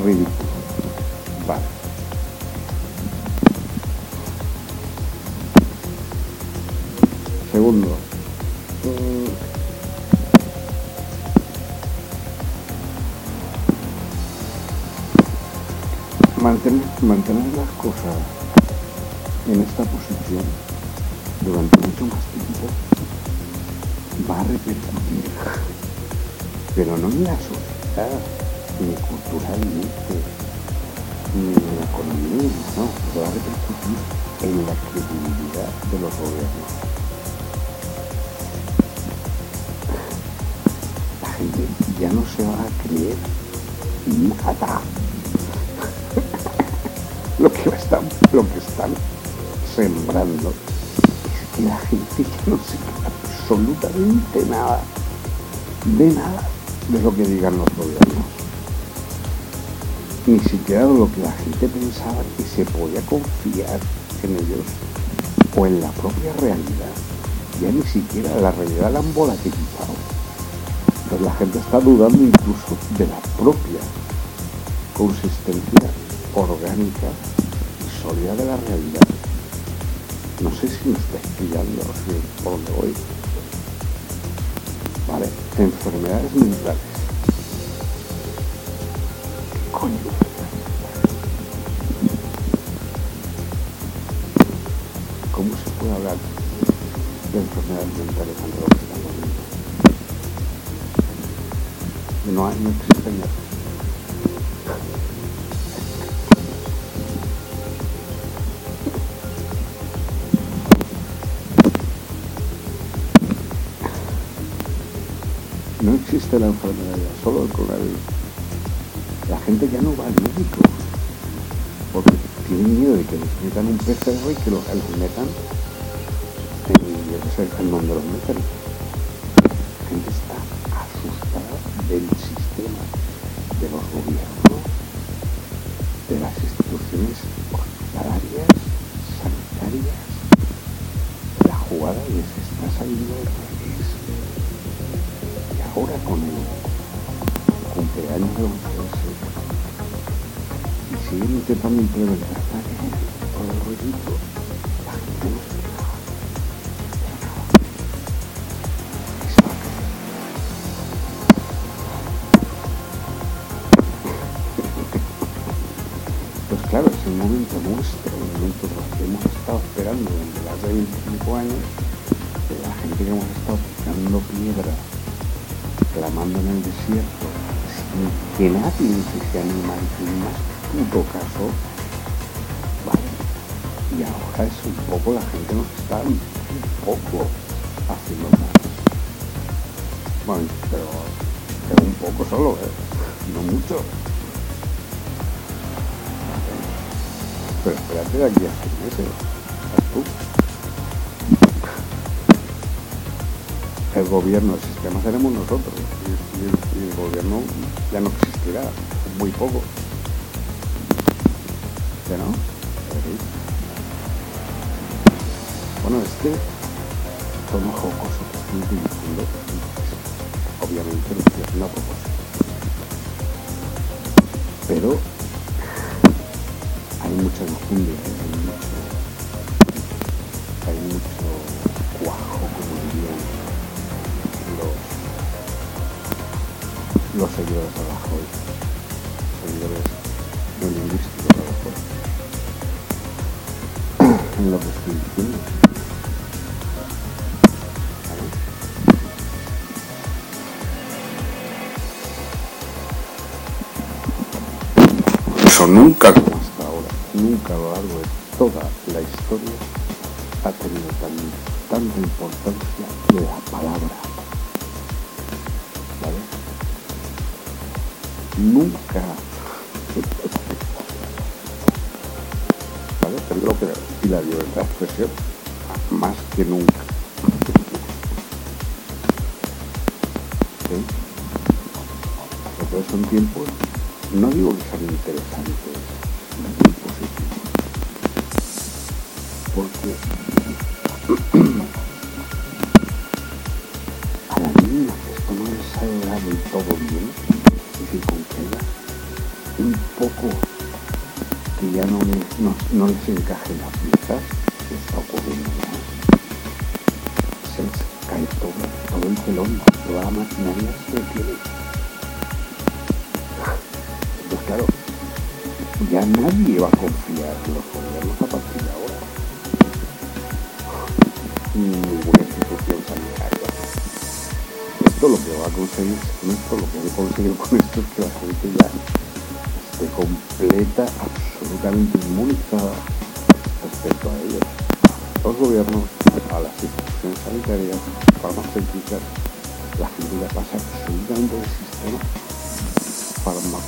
ridículo. 0.06 0.48
Vale. 1.48 1.77
Segundo, 7.68 7.98
mm, 8.86 9.28
mantener, 16.42 16.88
mantener 17.02 17.44
las 17.58 17.70
cosas 17.72 18.16
en 19.52 19.60
esta 19.64 19.84
posición 19.84 20.46
durante 21.42 21.78
mucho 21.86 22.06
más 22.06 22.24
tiempo 22.32 22.68
va 24.32 24.40
a 24.40 24.44
repercutir, 24.44 25.28
pero 26.74 26.98
no 26.98 27.10
en 27.10 27.24
la 27.26 27.36
sociedad, 27.36 28.18
ni 28.80 28.96
culturalmente, 28.96 30.16
ni 31.36 31.48
en 31.48 31.76
la 31.76 31.84
economía, 31.84 32.48
no, 32.78 32.88
va 33.20 33.28
a 33.28 33.32
repercutir 33.36 33.98
en 34.44 34.56
la 34.66 34.74
credibilidad 34.88 35.70
de 35.92 36.00
los 36.00 36.16
gobiernos. 36.16 36.87
Nada 44.08 44.82
lo 47.40 47.52
que 47.52 47.70
están, 47.70 48.08
lo 48.32 48.42
que 48.50 48.60
están 48.60 48.92
sembrando 49.76 50.50
es 50.50 51.56
que 51.56 51.64
la 51.64 51.78
gente 51.78 52.24
ya 52.24 52.52
no 52.52 52.58
se 52.58 52.78
absolutamente 53.48 54.46
nada, 54.50 54.82
de 55.98 56.08
nada 56.12 56.44
de 56.90 57.02
lo 57.02 57.16
que 57.16 57.24
digan 57.24 57.58
los 57.58 57.68
gobiernos. 57.78 58.26
Ni 60.26 60.40
siquiera 60.40 60.86
de 60.86 60.94
lo 60.94 61.10
que 61.10 61.22
la 61.22 61.32
gente 61.32 61.70
pensaba 61.70 62.22
que 62.36 62.44
se 62.44 62.66
podía 62.66 63.02
confiar 63.04 63.80
en 64.24 64.36
ellos 64.36 64.66
o 65.56 65.66
en 65.66 65.80
la 65.80 65.90
propia 65.92 66.34
realidad. 66.42 66.92
Ya 67.62 67.72
ni 67.72 67.84
siquiera 67.84 68.36
la 68.42 68.52
realidad 68.52 68.92
la 68.92 69.00
han 69.00 69.14
volatilizado. 69.14 69.87
La 71.22 71.34
gente 71.34 71.58
está 71.58 71.80
dudando 71.80 72.24
incluso 72.24 72.78
de 72.96 73.08
la 73.08 73.20
propia 73.40 73.80
consistencia 74.96 75.90
orgánica 76.36 77.08
y 77.82 78.02
sólida 78.02 78.36
de 78.36 78.46
la 78.46 78.56
realidad. 78.58 79.02
No 80.42 80.52
sé 80.52 80.68
si 80.68 80.90
me 80.90 80.98
estáis 80.98 81.28
pillando 81.40 81.82
por 82.44 82.54
donde 82.54 82.72
voy. 82.74 82.94
Vale, 85.08 85.28
enfermedades 85.58 86.34
mentales. 86.36 86.82
¿Qué 89.52 89.72
coño? 89.72 89.98
¿Cómo 95.32 95.50
se 95.50 95.70
puede 95.80 95.96
hablar 95.96 96.16
de 97.34 97.40
enfermedades 97.40 97.98
mentales 97.98 98.97
No, 102.34 102.46
hay, 102.46 102.56
no 102.60 102.70
existen 102.70 103.20
ya. 103.20 103.26
No 115.82 115.94
existe 115.94 116.38
la 116.38 116.48
enfermedad 116.48 116.98
solo 117.24 117.44
el 117.44 117.50
coronavirus. 117.50 117.94
La 119.30 119.40
gente 119.40 119.70
ya 119.72 119.82
no 119.82 119.96
va 119.96 120.06
al 120.06 120.14
médico 120.14 120.60
porque 121.94 122.12
tienen 122.48 122.80
miedo 122.80 122.98
de 122.98 123.04
que 123.04 123.16
les 123.16 123.44
metan 123.44 123.68
un 123.68 123.78
PCR 123.78 124.32
y 124.32 124.36
que 124.36 124.52
los, 124.52 124.64
metan 125.00 125.28
en, 126.68 127.12
yo 127.12 127.20
qué 127.24 127.30
sé, 127.36 127.64
donde 127.64 127.88
los 127.88 128.04
metan. 128.04 128.67
Siguen 151.58 151.80
intentando 151.80 151.82
implementar 151.82 152.30
todo 153.34 153.52
el 153.52 153.60
rollito. 153.66 154.12
La 154.86 154.92
gente 154.92 155.28
Pues 166.50 166.62
claro, 166.70 166.88
es 166.88 167.08
un 167.08 167.18
momento 167.18 167.56
nuestro, 167.70 168.16
un 168.16 168.34
momento 168.34 168.68
que 168.98 169.04
hemos 169.04 169.26
estado 169.26 169.60
esperando 169.60 170.10
durante 170.10 170.40
más 170.50 170.62
de 170.62 170.74
25 170.74 171.36
años, 171.36 171.64
de 172.50 172.56
la 172.62 172.74
gente 172.82 173.04
que 173.04 173.10
hemos 173.10 173.26
estado 173.26 173.58
picando 173.58 174.20
piedra, 174.32 174.74
clamando 175.94 176.40
en 176.40 176.48
el 176.48 176.64
desierto, 176.64 177.26
sin 177.76 178.08
que 178.38 178.50
nadie 178.50 179.04
se 179.32 179.42
anima 179.42 179.74
en 179.76 180.20
más 180.20 180.58
puto 180.72 181.06
Y 183.98 184.04
ahora 184.04 184.44
es 184.44 184.66
un 184.66 184.74
poco, 184.86 185.14
la 185.14 185.22
gente 185.22 185.54
nos 185.54 185.68
está 185.80 186.00
un 186.02 186.20
poco 186.84 187.28
haciendo 187.88 188.30
más. 188.32 188.50
Bueno, 190.26 190.44
pero, 190.72 190.88
pero 191.70 191.84
un 191.86 191.94
poco 191.94 192.30
solo, 192.30 192.52
¿eh? 192.54 192.72
No 193.34 193.42
mucho. 193.44 193.82
Pero 197.64 197.76
espérate 197.76 198.18
de 198.18 198.26
aquí 198.26 198.46
a 198.46 198.52
seis 198.62 198.74
meses. 198.84 199.06
tú? 199.94 200.04
El 204.00 204.08
gobierno, 204.10 204.54
el 204.56 204.62
sistema 204.62 205.02
seremos 205.02 205.32
nosotros. 205.34 205.74
Y 206.76 206.90
el 206.90 206.96
gobierno 206.96 207.42
ya 207.92 208.00
no 208.00 208.10
existirá. 208.10 208.64
Muy 209.20 209.32
poco. 209.32 209.62
¿Ya 212.10 212.16
no? 212.16 212.32
Bueno, 215.84 215.98
es 216.02 216.14
que 216.22 216.32
tono 217.52 217.72
jocoso 217.74 218.22
que 218.32 218.38
estoy 218.38 218.60
utilizando, 218.62 219.24
obviamente 220.62 221.10
lo 221.14 221.20
estoy 221.20 221.44
haciendo 221.44 221.66
a 221.66 221.70
propósito. 221.70 222.10
Pero 224.70 224.90
hay 227.04 227.12
mucha 227.12 227.44
enjundia, 227.44 227.96
hay 228.24 228.32
mucho, 228.46 228.72
hay 230.68 230.78
mucho 230.88 231.28
cuajo, 232.04 232.40
como 232.56 232.74
dirían 232.88 233.20
los, 234.60 234.76
los 237.22 237.30
seguidores 237.36 237.87
en 244.38 244.52
lo 244.52 244.60
que 244.60 244.68
estoy 244.68 244.94
diciendo. 244.94 245.38
Eso 255.46 255.68
nunca 255.68 256.14
como 256.14 256.38
hasta 256.38 256.64
ahora, 256.66 256.88
nunca 257.14 257.54
a 257.54 257.58
lo 257.58 257.72
largo 257.74 258.00
de 258.00 258.08
toda 258.38 258.62
la 258.94 259.02
historia 259.02 259.56
ha 260.44 260.52
tenido 260.52 260.88
tan, 261.02 261.16
tanta 261.70 262.00
importancia 262.00 262.86
la 263.16 263.52
palabra. 263.52 263.96
¿Vale? 266.02 266.18
Nunca. 268.38 269.02
Y 274.38 274.40
la 274.40 274.44
libertad 274.44 274.62
de 274.62 274.62
expresión 274.62 275.10
más 275.92 276.16
que 276.36 276.46
nunca. 276.46 276.82
¿Sí? 280.70 280.76
Son 282.92 283.02
tiempos, 283.06 283.48
no 284.14 284.30
digo 284.30 284.56
que 284.56 284.64
sean 284.64 284.82
interesantes, 284.84 285.56
muy 286.38 286.74
positivos, 286.84 287.48
porque 289.56 289.96
a 294.30 294.40
las 294.40 294.54
niñas 294.64 294.96
esto 295.18 295.32
no 295.34 295.44
les 295.46 295.66
sale 295.74 295.96
del 296.26 296.40
todo 296.52 296.72
bien, 296.78 297.06
es 297.74 297.80
decir, 297.80 298.02
con 298.06 299.66
un 299.66 299.74
poco 299.98 300.28
que 301.60 301.66
ya 301.72 301.86
no 301.86 302.00
les, 302.04 302.40
no, 302.40 302.88
les 302.88 303.10
encaje 303.10 303.54
las 303.56 303.74
la 310.08 310.20
maquinaria 310.20 310.72
se 310.88 311.04
claro, 314.48 314.66
ya 315.92 316.06
nadie 316.06 316.60
va 316.60 316.68
a 316.68 316.78
confiar 316.78 317.36
en 317.46 317.54
los 317.54 317.66
gobiernos 317.76 318.16
a 318.22 318.28
partir 318.28 318.62
de 318.64 318.72
ahora. 318.72 318.96
Ni 321.56 321.68
ninguna 321.68 322.24
institución 322.24 322.80
sanitaria. 322.88 323.48
Esto 324.86 325.10
lo 325.10 325.18
que 325.18 325.32
va 325.36 325.48
a 325.48 325.52
conseguir 325.52 326.00
con 326.00 326.32
esto, 326.32 326.56
lo 326.56 326.66
que 326.72 326.78
va 326.80 326.88
a 326.88 326.96
conseguir 326.96 327.36
con 327.36 327.60
esto 327.60 327.80
es 327.82 327.88
que 327.92 328.02
la 328.02 328.12
gente 328.16 328.48
ya 328.56 328.68
esté 329.74 329.86
completa, 329.92 330.86
absolutamente 331.04 332.00
inmunizada 332.08 332.76
respecto 333.62 334.10
a 334.10 334.16
ellos. 334.24 334.46
Los 335.26 335.36
gobiernos, 335.36 335.84
a 336.32 336.40
las 336.40 336.54
instituciones 336.64 337.20
sanitarias, 337.26 337.80
farmacéuticas, 338.22 339.04
la 339.80 339.88
ya 340.22 340.28
pasa 340.34 340.58
absolutamente 340.58 341.36
del 341.36 341.46
sistema 341.46 342.00
farma- 343.24 343.64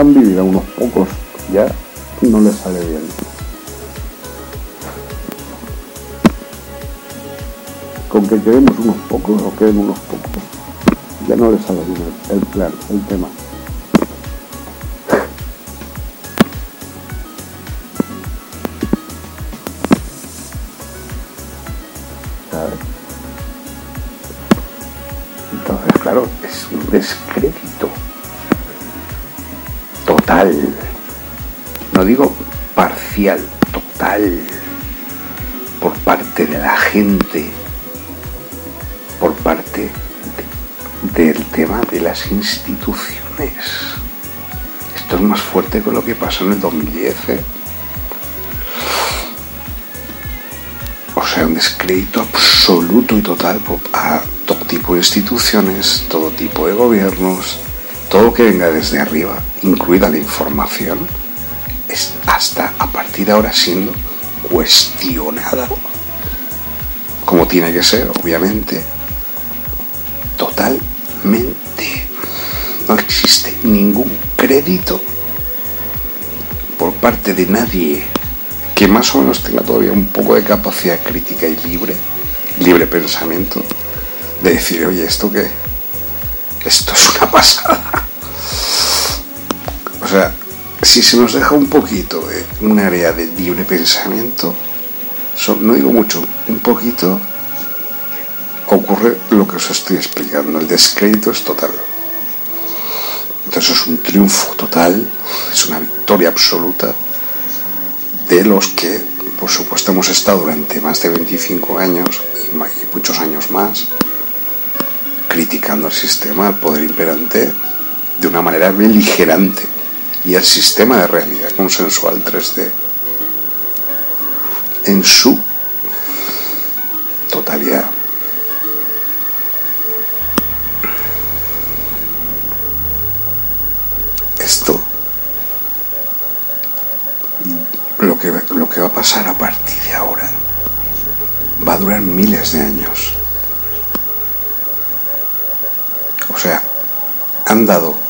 dejan 0.00 0.14
vivir 0.14 0.38
a 0.38 0.42
unos 0.42 0.62
pocos, 0.78 1.08
ya 1.52 1.66
no 2.22 2.40
les 2.40 2.54
sale 2.54 2.80
bien. 2.86 3.02
Con 8.08 8.26
que 8.26 8.40
quedemos 8.40 8.78
unos 8.78 8.96
pocos 9.08 9.42
o 9.42 9.54
queden 9.56 9.78
unos 9.78 9.98
pocos, 9.98 10.42
ya 11.28 11.36
no 11.36 11.50
les 11.50 11.62
sale 11.62 11.80
bien 11.84 11.98
el, 12.30 12.40
plan, 12.46 12.72
el 12.90 13.00
tema. 13.06 13.28
Entonces, 25.52 26.02
claro, 26.02 26.26
es 26.42 26.66
un 26.72 26.90
descrédito 26.90 27.49
digo 32.10 32.34
parcial, 32.74 33.38
total. 33.72 34.40
Por 35.80 35.92
parte 35.98 36.44
de 36.44 36.58
la 36.58 36.76
gente, 36.76 37.48
por 39.20 39.32
parte 39.34 39.88
de- 41.12 41.22
del 41.22 41.44
tema 41.46 41.80
de 41.88 42.00
las 42.00 42.26
instituciones. 42.32 43.52
Esto 44.96 45.14
es 45.16 45.22
más 45.22 45.40
fuerte 45.40 45.80
que 45.82 45.90
lo 45.92 46.04
que 46.04 46.16
pasó 46.16 46.44
en 46.44 46.52
el 46.54 46.60
2010. 46.60 47.14
¿eh? 47.28 47.40
O 51.14 51.24
sea, 51.24 51.46
un 51.46 51.54
descrédito 51.54 52.20
absoluto 52.22 53.16
y 53.16 53.22
total 53.22 53.60
a 53.92 54.20
todo 54.46 54.58
tipo 54.66 54.94
de 54.94 54.98
instituciones, 54.98 56.06
todo 56.08 56.30
tipo 56.30 56.66
de 56.66 56.72
gobiernos, 56.74 57.58
todo 58.10 58.34
que 58.34 58.42
venga 58.50 58.68
desde 58.70 58.98
arriba, 58.98 59.38
incluida 59.62 60.08
la 60.08 60.16
información, 60.18 60.98
hasta 62.26 62.74
a 62.78 62.86
partir 62.86 63.26
de 63.26 63.32
ahora 63.32 63.52
siendo 63.52 63.92
cuestionada, 64.50 65.68
como 67.24 67.46
tiene 67.46 67.72
que 67.72 67.82
ser, 67.82 68.10
obviamente, 68.22 68.82
total 70.36 70.78
absolutamente 71.20 72.08
no 72.88 72.94
existe 72.94 73.54
ningún 73.62 74.10
crédito 74.36 75.00
por 76.78 76.92
parte 76.94 77.34
de 77.34 77.46
nadie 77.46 78.02
que 78.74 78.88
más 78.88 79.14
o 79.14 79.18
menos 79.18 79.42
tenga 79.42 79.62
todavía 79.62 79.92
un 79.92 80.06
poco 80.06 80.34
de 80.34 80.42
capacidad 80.42 80.98
crítica 81.02 81.46
y 81.46 81.56
libre, 81.68 81.94
libre 82.58 82.86
pensamiento, 82.86 83.62
de 84.42 84.54
decir, 84.54 84.86
oye, 84.86 85.04
¿esto 85.04 85.30
qué? 85.30 85.50
Esto 86.64 86.92
es 86.94 87.10
una 87.10 87.30
pasada. 87.30 87.89
Si 90.82 91.02
se 91.02 91.18
nos 91.18 91.34
deja 91.34 91.54
un 91.54 91.68
poquito 91.68 92.26
de 92.26 92.44
un 92.62 92.78
área 92.78 93.12
de 93.12 93.26
libre 93.26 93.64
pensamiento, 93.64 94.54
no 95.60 95.74
digo 95.74 95.92
mucho, 95.92 96.22
un 96.48 96.58
poquito, 96.60 97.20
ocurre 98.66 99.18
lo 99.30 99.46
que 99.46 99.56
os 99.56 99.70
estoy 99.70 99.98
explicando. 99.98 100.58
El 100.58 100.66
descrédito 100.66 101.32
es 101.32 101.44
total. 101.44 101.70
Entonces 103.44 103.76
es 103.76 103.86
un 103.86 103.98
triunfo 103.98 104.54
total, 104.54 105.06
es 105.52 105.66
una 105.66 105.80
victoria 105.80 106.28
absoluta 106.30 106.94
de 108.28 108.44
los 108.44 108.68
que, 108.68 109.00
por 109.38 109.50
supuesto, 109.50 109.92
hemos 109.92 110.08
estado 110.08 110.40
durante 110.40 110.80
más 110.80 111.02
de 111.02 111.10
25 111.10 111.78
años 111.78 112.22
y 112.50 112.56
muchos 112.94 113.18
años 113.18 113.50
más 113.50 113.86
criticando 115.28 115.86
al 115.86 115.92
sistema, 115.92 116.48
al 116.48 116.58
poder 116.58 116.84
imperante, 116.84 117.52
de 118.18 118.26
una 118.26 118.40
manera 118.40 118.70
beligerante 118.70 119.79
y 120.24 120.34
el 120.34 120.44
sistema 120.44 120.98
de 120.98 121.06
realidad 121.06 121.50
consensual 121.56 122.22
3D 122.24 122.70
en 124.84 125.04
su 125.04 125.38
totalidad. 127.30 127.90
Esto 134.38 134.80
lo 137.98 138.18
que, 138.18 138.32
lo 138.54 138.68
que 138.68 138.80
va 138.80 138.88
a 138.88 138.92
pasar 138.92 139.28
a 139.28 139.34
partir 139.34 139.82
de 139.84 139.94
ahora 139.94 140.28
va 141.66 141.74
a 141.74 141.78
durar 141.78 142.00
miles 142.00 142.52
de 142.52 142.60
años. 142.60 143.14
O 146.34 146.38
sea, 146.38 146.62
han 147.46 147.66
dado 147.66 148.09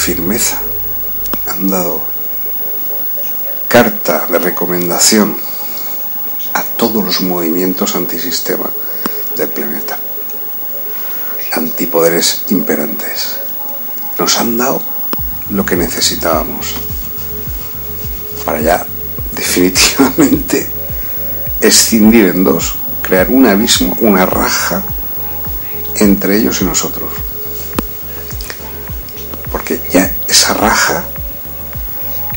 firmeza, 0.00 0.58
han 1.46 1.68
dado 1.68 2.00
carta 3.68 4.26
de 4.30 4.38
recomendación 4.38 5.36
a 6.54 6.62
todos 6.62 7.04
los 7.04 7.20
movimientos 7.20 7.94
antisistema 7.94 8.70
del 9.36 9.50
planeta, 9.50 9.98
antipoderes 11.52 12.44
imperantes. 12.48 13.40
Nos 14.18 14.38
han 14.38 14.56
dado 14.56 14.80
lo 15.50 15.66
que 15.66 15.76
necesitábamos 15.76 16.68
para 18.46 18.62
ya 18.62 18.86
definitivamente 19.36 20.66
escindir 21.60 22.30
en 22.30 22.42
dos, 22.42 22.74
crear 23.02 23.28
un 23.28 23.44
abismo, 23.46 23.98
una 24.00 24.24
raja 24.24 24.82
entre 25.96 26.38
ellos 26.38 26.62
y 26.62 26.64
nosotros 26.64 27.29
esa 30.30 30.54
raja, 30.54 31.04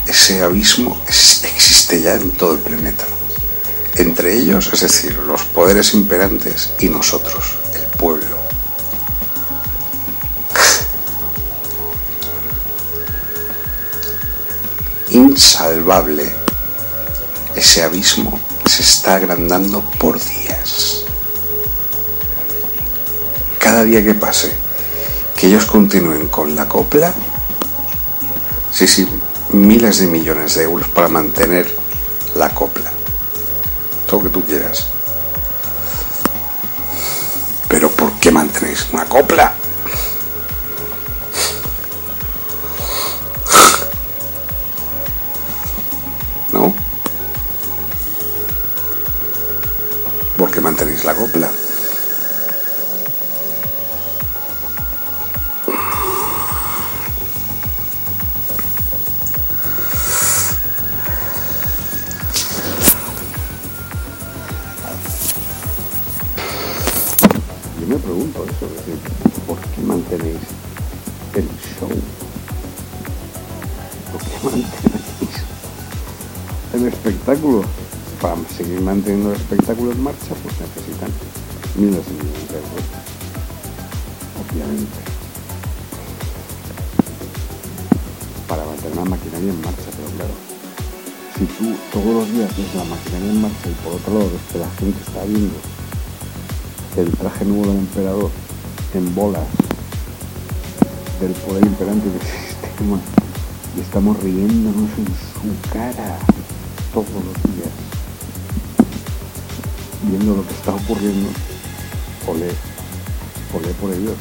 ese 0.07 0.41
abismo 0.41 0.99
existe 1.07 2.01
ya 2.01 2.15
en 2.15 2.31
todo 2.31 2.53
el 2.53 2.59
planeta. 2.59 3.05
Entre 3.95 4.33
ellos, 4.33 4.71
es 4.73 4.81
decir, 4.81 5.15
los 5.19 5.43
poderes 5.43 5.93
imperantes 5.93 6.71
y 6.79 6.89
nosotros, 6.89 7.53
el 7.75 7.83
pueblo. 7.97 8.37
Insalvable. 15.11 16.33
Ese 17.55 17.83
abismo 17.83 18.39
se 18.65 18.81
está 18.81 19.15
agrandando 19.15 19.81
por 19.99 20.19
días. 20.19 21.03
Cada 23.59 23.83
día 23.83 24.03
que 24.03 24.15
pase 24.15 24.51
que 25.37 25.45
ellos 25.45 25.65
continúen 25.65 26.27
con 26.29 26.55
la 26.55 26.67
copla, 26.67 27.13
sí, 28.73 28.87
sí, 28.87 29.07
miles 29.51 29.99
de 29.99 30.07
millones 30.07 30.55
de 30.55 30.63
euros 30.63 30.87
para 30.89 31.07
mantener 31.07 31.69
la 32.35 32.49
copla. 32.49 32.91
Todo 34.07 34.17
lo 34.17 34.23
que 34.25 34.33
tú 34.33 34.43
quieras. 34.43 34.87
Pero 37.69 37.89
¿por 37.89 38.11
qué 38.19 38.31
mantenéis 38.31 38.87
una 38.91 39.05
copla? 39.05 39.53
¿No? 46.51 46.73
¿Por 50.37 50.51
qué 50.51 50.61
mantenéis 50.61 51.05
la 51.05 51.13
copla? 51.13 51.49
Y 102.83 103.79
estamos 103.79 104.21
riéndonos 104.21 104.89
en 104.97 105.05
su 105.07 105.71
cara 105.71 106.19
todos 106.93 107.07
los 107.13 107.55
días, 107.55 107.71
viendo 110.03 110.35
lo 110.35 110.45
que 110.45 110.53
está 110.53 110.75
ocurriendo, 110.75 111.29
olé, 112.27 112.51
olé 113.53 113.73
por 113.79 113.89
ellos, 113.89 114.17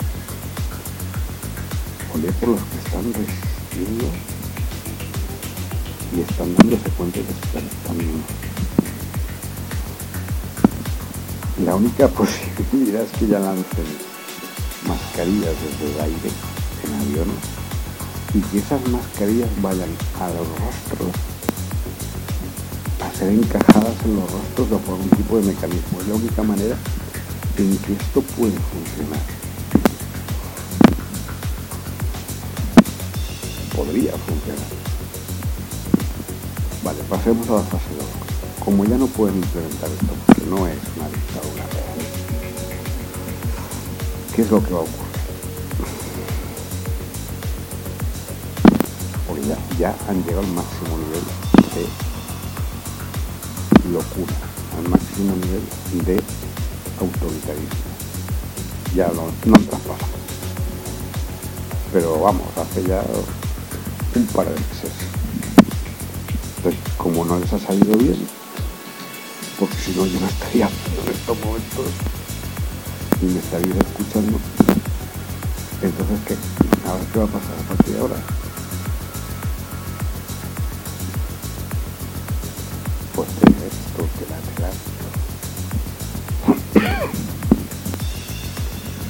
olé 2.14 2.32
por 2.32 2.50
los 2.50 2.60
que 2.60 2.78
están 2.78 3.12
resistiendo 3.12 4.04
y 6.16 6.20
están 6.20 6.54
dándose 6.54 6.88
cuenta 6.90 7.18
de 7.18 7.24
que 7.24 7.32
están 7.32 7.68
La 11.66 11.74
única 11.74 12.06
posibilidad 12.20 13.02
es 13.02 13.10
que 13.18 13.26
ya 13.26 13.40
lancen 13.40 13.86
mascarillas 14.86 15.54
desde 15.62 15.94
el 15.94 16.00
aire 16.00 16.30
en 16.84 16.94
aviones 16.94 17.61
y 18.34 18.40
que 18.40 18.58
esas 18.58 18.80
mascarillas 18.88 19.50
vayan 19.60 19.90
a 20.20 20.28
los 20.28 20.48
rostros 20.58 21.32
ser 23.22 23.28
encajadas 23.28 23.94
en 24.04 24.16
los 24.16 24.30
rostros 24.30 24.70
de 24.70 24.76
algún 24.76 25.10
tipo 25.10 25.36
de 25.36 25.42
mecanismo. 25.42 26.00
Es 26.00 26.08
la 26.08 26.14
única 26.14 26.42
manera 26.42 26.76
en 27.56 27.76
que 27.78 27.92
esto 27.92 28.22
puede 28.36 28.52
funcionar. 28.52 29.20
Podría 33.76 34.12
funcionar. 34.12 34.66
Vale, 36.84 36.98
pasemos 37.08 37.48
a 37.48 37.52
la 37.52 37.62
fase 37.62 37.94
2. 37.96 38.64
Como 38.64 38.84
ya 38.84 38.96
no 38.96 39.06
pueden 39.06 39.36
implementar 39.36 39.90
esto 39.90 40.14
porque 40.26 40.42
no 40.46 40.66
es 40.66 40.78
una 40.96 41.08
dictadura 41.08 41.66
real, 41.72 41.98
¿qué 44.34 44.42
es 44.42 44.50
lo 44.50 44.64
que 44.64 44.72
va 44.72 44.78
a 44.78 44.82
ocurrir? 44.82 45.11
Ya, 49.78 49.94
han 50.08 50.22
llegado 50.22 50.40
al 50.40 50.52
máximo 50.52 50.98
nivel 50.98 51.24
de 51.74 51.82
locura, 53.92 54.34
al 54.78 54.88
máximo 54.88 55.34
nivel 55.34 55.62
de 56.04 56.22
autoritarismo. 57.00 57.90
Ya 58.94 59.08
no, 59.08 59.32
no 59.44 59.56
han 59.56 59.64
traspasado. 59.66 60.12
Pero 61.92 62.20
vamos, 62.20 62.46
hace 62.56 62.84
ya 62.84 63.02
un 64.14 64.26
par 64.26 64.46
de 64.46 64.52
meses. 64.52 64.92
Entonces, 66.58 66.80
como 66.96 67.24
no 67.24 67.40
les 67.40 67.52
ha 67.52 67.58
salido 67.58 67.98
bien, 67.98 68.28
porque 69.58 69.76
si 69.76 69.90
no 69.92 70.06
yo 70.06 70.20
no 70.20 70.28
estaría 70.28 70.66
en 70.66 71.12
estos 71.12 71.36
momentos 71.40 71.86
y 73.20 73.24
me 73.24 73.40
estaréis 73.40 73.74
escuchando, 73.74 74.38
entonces 75.82 76.18
¿qué? 76.28 76.36
A 76.88 76.94
ver 76.94 77.06
qué 77.12 77.18
va 77.18 77.24
a 77.24 77.28
pasar 77.28 77.58
a 77.58 77.68
partir 77.68 77.94
de 77.94 78.00
ahora. 78.00 78.41
Pues 83.14 83.28
esto 83.28 84.08
que 84.16 84.24
la 84.30 84.38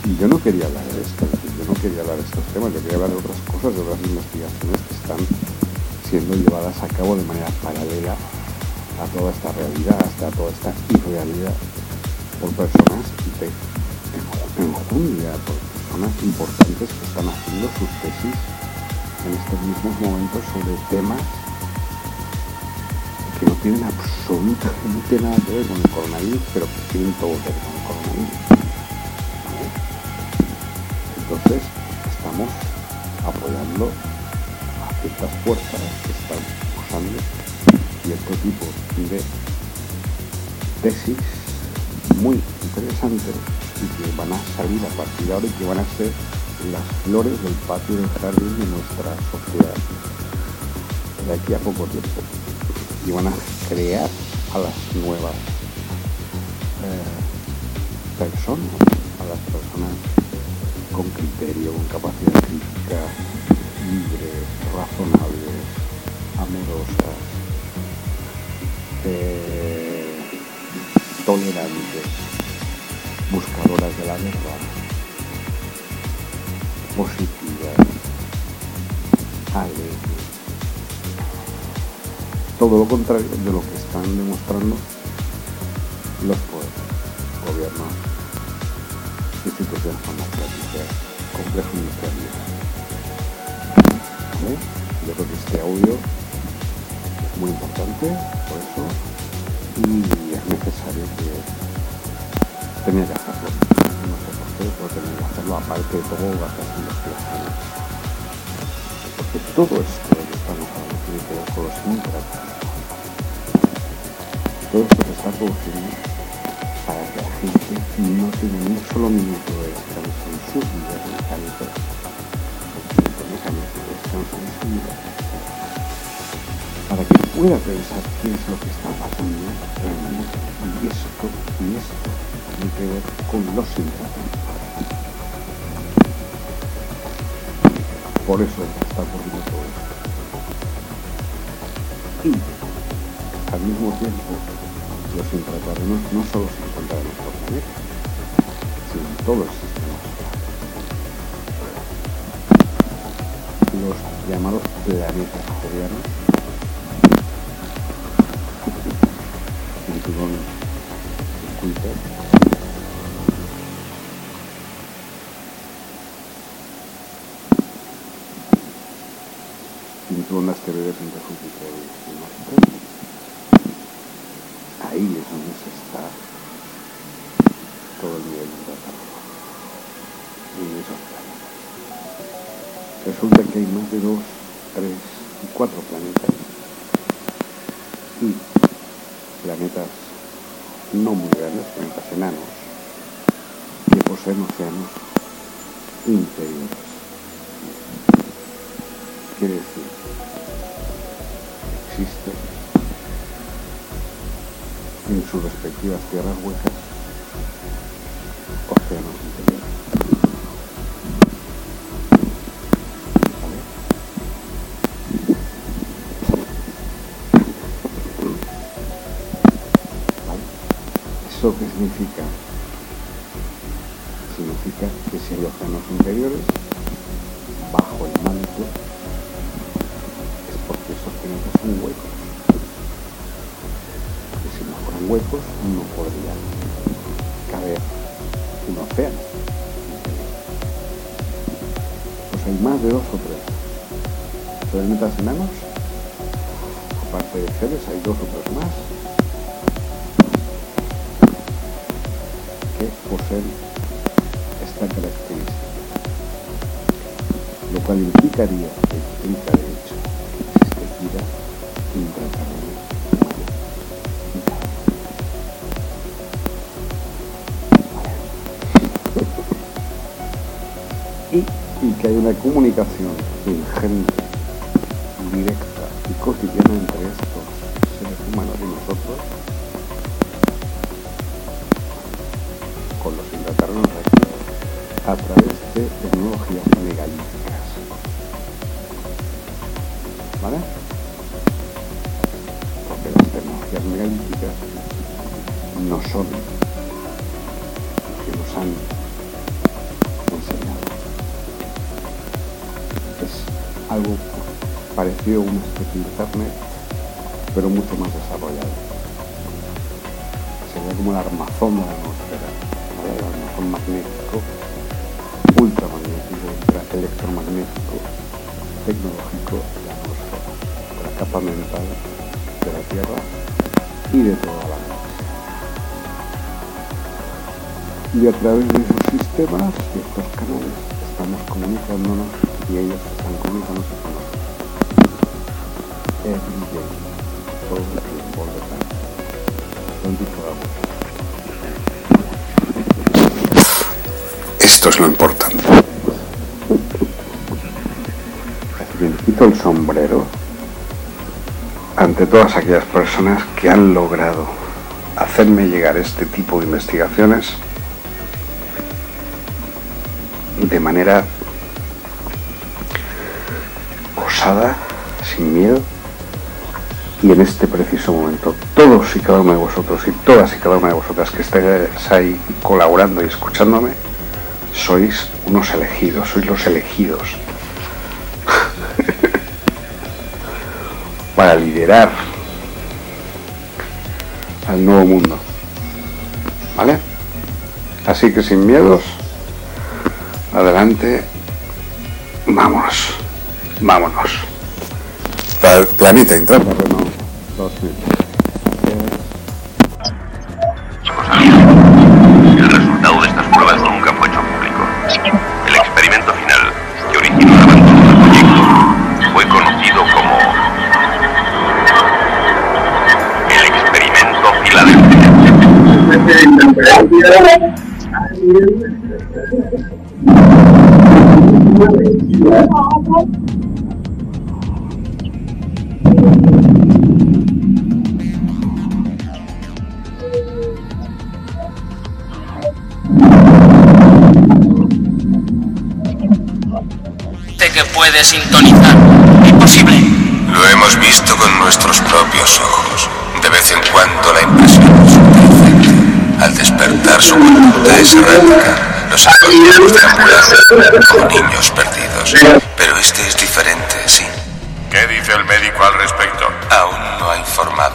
Y 0.05 0.17
yo 0.21 0.27
no 0.27 0.43
quería 0.43 0.67
hablar 0.67 0.85
de 0.85 1.03
esto, 1.03 1.25
yo 1.59 1.65
no 1.73 1.75
quería 1.81 2.01
hablar 2.01 2.17
de 2.17 2.25
estos 2.25 2.45
temas, 2.53 2.73
yo 2.75 2.81
quería 2.83 2.97
hablar 2.97 3.11
de 3.11 3.17
otras 3.17 3.38
cosas, 3.47 3.75
de 3.75 3.81
otras 3.83 4.01
investigaciones 4.03 4.81
que 4.88 4.95
están 4.95 5.19
siendo 6.11 6.35
llevadas 6.35 6.83
a 6.83 6.88
cabo 6.88 7.15
de 7.15 7.23
manera 7.23 7.47
paralela 7.62 8.17
a 8.99 9.07
toda 9.17 9.31
esta 9.31 9.53
realidad, 9.53 9.97
hasta 10.03 10.31
toda 10.37 10.51
esta 10.51 10.75
irrealidad 10.91 11.55
por 12.41 12.51
personas 12.59 13.07
de 13.38 13.47
enjundia, 14.59 15.33
por 15.47 15.55
personas 15.55 16.11
importantes 16.23 16.88
que 16.91 17.07
están 17.07 17.29
haciendo 17.31 17.71
sus 17.79 17.91
tesis 18.03 18.35
en 19.23 19.33
estos 19.38 19.59
mismos 19.62 19.95
momentos 20.01 20.43
sobre 20.51 20.75
temas 20.91 21.23
que 21.23 21.41
tienen 23.62 23.85
absolutamente 23.85 25.20
nada 25.20 25.37
que 25.46 25.53
ver 25.55 25.66
con 25.66 25.77
el 25.77 25.90
coronavirus, 25.90 26.42
pero 26.53 26.66
que 26.66 26.92
tienen 26.92 27.12
todo 27.14 27.31
que 27.31 27.48
ver 27.48 27.62
con 27.62 27.72
el 27.79 27.85
coronavirus. 27.87 28.38
Entonces, 31.22 31.62
estamos 32.11 32.51
apoyando 33.22 33.87
a 34.83 35.01
ciertas 35.01 35.31
fuerzas 35.44 35.81
que 36.03 36.11
están 36.11 36.42
usando 36.75 37.18
cierto 38.03 38.35
tipo 38.42 38.66
de 38.96 39.22
tesis 40.83 41.16
muy 42.16 42.42
interesantes 42.64 43.35
y 43.79 43.87
que 44.03 44.16
van 44.16 44.33
a 44.33 44.38
salir 44.57 44.81
a 44.85 44.96
partir 44.96 45.27
de 45.29 45.35
ahora 45.35 45.46
y 45.46 45.51
que 45.51 45.64
van 45.66 45.79
a 45.79 45.85
ser 45.96 46.11
las 46.72 46.83
flores 47.05 47.40
del 47.42 47.55
patio 47.68 47.94
del 47.94 48.09
jardín 48.20 48.59
de 48.59 48.66
nuestra 48.66 49.14
sociedad 49.31 49.75
de 51.27 51.33
aquí 51.35 51.55
a 51.55 51.59
poco 51.59 51.85
tiempo 51.87 52.41
y 53.07 53.11
van 53.11 53.27
a 53.27 53.33
crear 53.69 54.09
a 54.55 54.59
las 54.59 54.75
nuevas 54.95 55.35
eh, 56.85 58.19
personas, 58.19 58.71
a 59.21 59.25
las 59.25 59.38
personas 59.51 59.91
con 60.93 61.09
criterio, 61.11 61.73
con 61.73 61.85
capacidad 61.87 62.41
crítica, 62.43 63.01
libres, 63.91 64.45
razonables, 64.75 65.62
amorosas, 66.38 67.19
eh, 69.05 70.15
tolerantes, 71.27 72.07
buscadoras 73.33 73.97
de 73.99 74.07
la 74.07 74.15
verdad, 74.15 74.61
positivas, 76.97 77.77
alegres. 79.55 80.22
Todo 82.62 82.79
lo 82.79 82.87
contrario 82.87 83.27
de 83.27 83.51
lo 83.51 83.59
que 83.61 83.75
están 83.75 84.07
demostrando 84.07 84.77
los 86.22 86.38
poderes, 86.46 86.87
gobiernos, 87.42 87.90
instituciones 89.44 89.98
democráticas, 90.07 90.87
complejos 91.35 91.75
industriales. 91.75 92.31
¿Vale? 94.38 94.55
Yo 95.03 95.11
creo 95.11 95.27
que 95.27 95.35
este 95.42 95.59
audio 95.59 95.98
es 95.98 97.33
muy 97.42 97.51
importante, 97.51 98.07
por 98.46 98.59
eso, 98.62 98.87
y 99.83 100.07
es 100.31 100.42
necesario 100.46 101.03
que 101.18 101.35
tenía 102.87 103.11
que 103.11 103.18
hacerlo. 103.27 103.59
No 104.07 104.16
sé 104.22 104.31
por 104.38 104.46
qué, 104.55 104.70
pero 104.70 104.87
tenía 105.03 105.18
que 105.18 105.27
hacerlo 105.35 105.59
aparte 105.59 105.96
de 105.98 106.05
todo 106.07 106.31
las 106.38 106.55
investigaciones. 106.79 107.59
Porque 109.18 109.38
todo 109.51 109.75
esto 109.83 110.14
que 110.14 110.37
estamos 110.38 110.68
hablando 110.70 110.94
tiene 111.11 111.18
que 111.27 111.35
ver 111.35 111.48
con 111.59 111.66
los 111.66 111.75
intratos. 111.90 112.52
Todo 114.73 114.85
esto 114.85 115.05
se 115.05 115.13
está 115.13 115.31
produciendo 115.33 115.93
para 116.87 117.05
que 117.13 117.21
la 117.21 117.29
gente 117.45 117.77
no 118.09 118.25
tenga 118.41 118.57
ni 118.57 118.73
un 118.73 118.81
solo 118.89 119.11
minuto 119.11 119.53
de 119.53 119.69
descanso 119.69 120.25
en 120.33 120.41
su 120.49 120.65
vida 120.65 120.97
mecánica. 121.13 121.69
mecánico 123.29 123.77
de 123.77 123.93
descanso 123.93 124.33
en 124.33 124.49
su 124.57 124.65
vida. 124.73 124.97
Para 126.89 127.05
que 127.05 127.21
pueda 127.37 127.61
pensar 127.69 128.01
qué 128.23 128.33
es 128.33 128.43
lo 128.49 128.57
que 128.65 128.73
está 128.73 128.89
pasando 128.97 129.45
realmente. 129.77 130.41
Y 130.81 130.89
esto, 130.89 131.29
y 131.61 131.77
esto 131.77 132.09
tiene 132.57 132.73
que 132.73 132.89
ver 132.97 133.05
con 133.29 133.45
los 133.53 133.69
intratos. 133.77 134.25
Por 138.27 138.41
eso 138.41 138.65
está 138.89 139.05
ocurriendo 139.05 139.37
todo 139.53 139.69
esto. 139.69 139.85
Y 142.25 142.41
al 143.53 143.61
mismo 143.61 143.93
tiempo, 144.01 144.33
los 145.16 145.33
intraterrenos 145.33 146.01
no 146.12 146.25
solo 146.25 146.48
se 146.48 146.64
encuentran 146.64 147.01
en 147.01 147.05
nuestro 147.05 147.31
planeta, 147.44 147.66
sino 148.90 149.09
en 149.09 149.16
todo 149.27 149.42
el 149.44 149.51
sistema. 149.51 149.96
Los 153.83 153.96
llamados 154.31 154.62
planetas 154.87 155.44
jovianos, 155.61 156.03
cinturón 159.87 160.33
Kuiper, 161.61 161.96
cinturón 170.09 170.46
de 170.46 170.53
asteroides 170.53 170.96
entre 171.01 171.20
Júpiter 171.20 171.70
y 172.09 172.12
Marte. 172.20 172.62
Ahí 174.92 174.98
es 175.00 175.24
donde 175.31 175.48
se 175.57 175.70
está 175.72 176.05
todo 177.98 178.14
el 178.14 178.24
nivel 178.24 178.44
intraterreno. 178.44 179.09
En 180.61 180.68
esos 180.76 181.00
planetas. 181.09 181.48
Resulta 183.07 183.42
que 183.50 183.59
hay 183.59 183.66
más 183.72 183.90
de 183.90 184.00
dos, 184.00 184.20
tres 184.74 184.92
y 185.44 185.46
cuatro 185.55 185.81
planetas. 185.88 186.32
Respectivas 205.83 206.01
tierras 206.11 206.37
huecas 206.45 206.73
océanos 208.71 209.16
interiores. 209.25 209.66
¿Eso 221.29 221.55
qué 221.59 221.66
significa? 221.66 222.23
Significa 224.37 224.87
que 225.11 225.18
si 225.18 225.35
hay 225.35 225.45
océanos 225.45 225.83
interiores, 225.90 226.40
bajo 227.73 228.07
el 228.07 228.23
manto, 228.23 228.62
es 230.49 230.57
porque 230.68 230.92
esos 230.92 231.12
planetas 231.21 231.64
huecos, 235.12 235.40
no 235.75 235.83
podría 235.94 236.33
caber 237.51 237.79
un 238.66 238.79
océano. 238.79 239.18
Pues 242.31 242.46
hay 242.46 242.59
más 242.64 242.83
de 242.83 242.88
dos 242.88 243.03
o 243.12 243.18
tres. 243.18 243.37
Planetas 244.72 245.18
enanos, 245.18 245.51
aparte 247.09 247.42
de 247.42 247.48
Ceres, 247.61 247.88
hay 247.88 248.01
dos 248.03 248.16
o 248.16 248.25
tres 248.25 248.57
más 248.57 248.72
que 252.79 252.87
poseen 253.11 253.44
esta 254.64 254.87
característica. 254.94 255.53
Lo 257.75 257.81
cual 257.81 257.98
implicaría, 257.98 258.68
implica 259.27 259.72
Y, 271.83 271.90
que 271.95 272.07
hay 272.07 272.16
una 272.16 272.33
comunicación 272.35 273.11
ingente, 273.45 274.23
directa 275.35 275.83
y 276.09 276.12
cotidiana 276.23 276.75
entre 276.75 277.09
estos 277.09 277.32
parecido 305.03 305.43
a 305.43 305.45
una 305.51 305.59
especie 305.59 305.99
de 305.99 306.07
internet, 306.07 306.55
pero 307.57 307.69
mucho 307.69 307.91
más 307.99 308.07
desarrollado. 308.15 308.71
Sería 310.71 310.95
como 310.95 311.11
el 311.11 311.17
armazón 311.17 311.75
de 311.75 311.83
la 311.83 311.91
atmósfera, 311.91 312.47
el 313.11 313.19
armazón 313.19 313.67
magnético, 313.73 314.38
ultramagnético, 315.59 316.47
electromagnético, 316.95 317.99
tecnológico 318.87 319.59
de 319.75 319.83
la 319.83 319.93
atmósfera, 319.99 320.38
la 321.03 321.11
capa 321.19 321.38
mental 321.41 321.87
de 322.62 322.71
la 322.71 322.83
Tierra 322.87 323.19
y 324.12 324.23
de 324.23 324.35
toda 324.38 324.55
la 324.55 324.79
galaxia. 324.87 325.27
Y 328.15 328.29
a 328.29 328.33
través 328.38 328.69
de 328.71 328.79
esos 328.87 329.03
sistemas 329.11 329.75
y 329.83 329.99
estos 329.99 330.27
canales 330.38 330.79
estamos 331.11 331.43
comunicándonos 331.51 332.31
y 332.71 332.77
ellos 332.79 333.01
están 333.19 333.35
comunicándose. 333.43 334.02
Every 336.25 336.39
day, 336.39 336.87
all 337.69 338.47
the 338.47 338.61
time. 338.61 338.87
24 340.03 340.47
hours. 340.47 340.71
Esto 344.61 344.89
es 344.91 345.01
lo 345.01 345.07
importante. 345.09 345.65
Me 349.01 349.11
quito 349.27 349.47
el 349.47 349.57
sombrero 349.59 350.25
ante 351.97 352.27
todas 352.27 352.55
aquellas 352.55 352.85
personas 352.85 353.43
que 353.61 353.69
han 353.69 353.93
logrado 353.93 354.47
hacerme 355.17 355.67
llegar 355.67 355.97
este 355.97 356.25
tipo 356.27 356.61
de 356.61 356.67
investigaciones 356.67 357.49
de 360.61 360.79
manera 360.79 361.25
en 367.33 367.40
este 367.40 367.66
preciso 367.66 368.12
momento, 368.12 368.55
todos 368.75 369.14
y 369.16 369.21
cada 369.21 369.40
uno 369.40 369.53
de 369.53 369.59
vosotros 369.59 370.03
y 370.07 370.11
todas 370.25 370.53
y 370.55 370.59
cada 370.59 370.77
una 370.77 370.88
de 370.88 370.95
vosotras 370.95 371.31
que 371.31 371.42
estáis 371.42 371.64
ahí 372.11 372.38
colaborando 372.62 373.23
y 373.23 373.27
escuchándome, 373.27 373.90
sois 374.75 375.29
unos 375.47 375.71
elegidos, 375.71 376.29
sois 376.29 376.47
los 376.47 376.66
elegidos 376.66 377.23
para 381.37 381.55
liderar 381.55 382.11
al 384.68 384.85
nuevo 384.85 385.07
mundo. 385.07 385.38
¿Vale? 386.77 386.99
Así 388.07 388.33
que 388.33 388.42
sin 388.42 388.66
miedos, 388.66 389.03
adelante, 390.55 391.23
vámonos, 392.47 393.09
vámonos. 393.81 394.31
Pla- 395.61 395.87
Planeta. 395.97 396.35
Terreno 396.40 397.12
2000. 397.68 398.22
Es 448.03 448.15
errática. 448.15 448.77
Los 449.11 449.27
encontramos 449.27 449.93
deambulando 449.93 451.01
como 451.09 451.25
niños 451.27 451.71
perdidos. 451.71 452.35
Pero 452.77 452.97
este 452.99 453.27
es 453.27 453.37
diferente, 453.37 453.97
sí. 454.07 454.25
¿Qué 454.91 455.07
dice 455.07 455.33
el 455.33 455.45
médico 455.45 455.85
al 455.85 455.95
respecto? 455.95 456.47
Aún 456.71 457.19
no 457.19 457.31
ha 457.31 457.37
informado. 457.38 457.95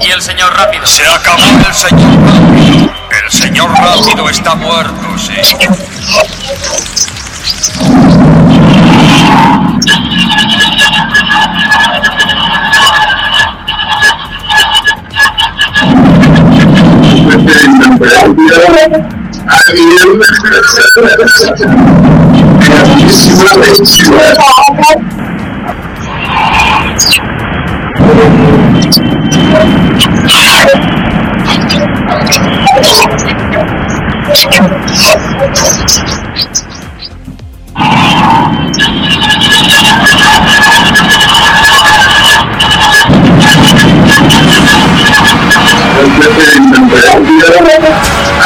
Y 0.00 0.10
el 0.10 0.22
señor 0.22 0.54
rápido. 0.56 0.86
Se 0.86 1.06
acabó 1.06 1.42
el 1.66 1.74
señor 1.74 2.10
rápido. 2.24 2.94
El 3.10 3.30
señor 3.30 3.70
rápido 3.70 4.28
está 4.28 4.54
muerto, 4.54 5.18
sí. 5.18 5.34
you. 19.74 20.22
and 22.62 23.00
you 23.00 23.08
smell 23.08 23.62
it. 23.62 23.76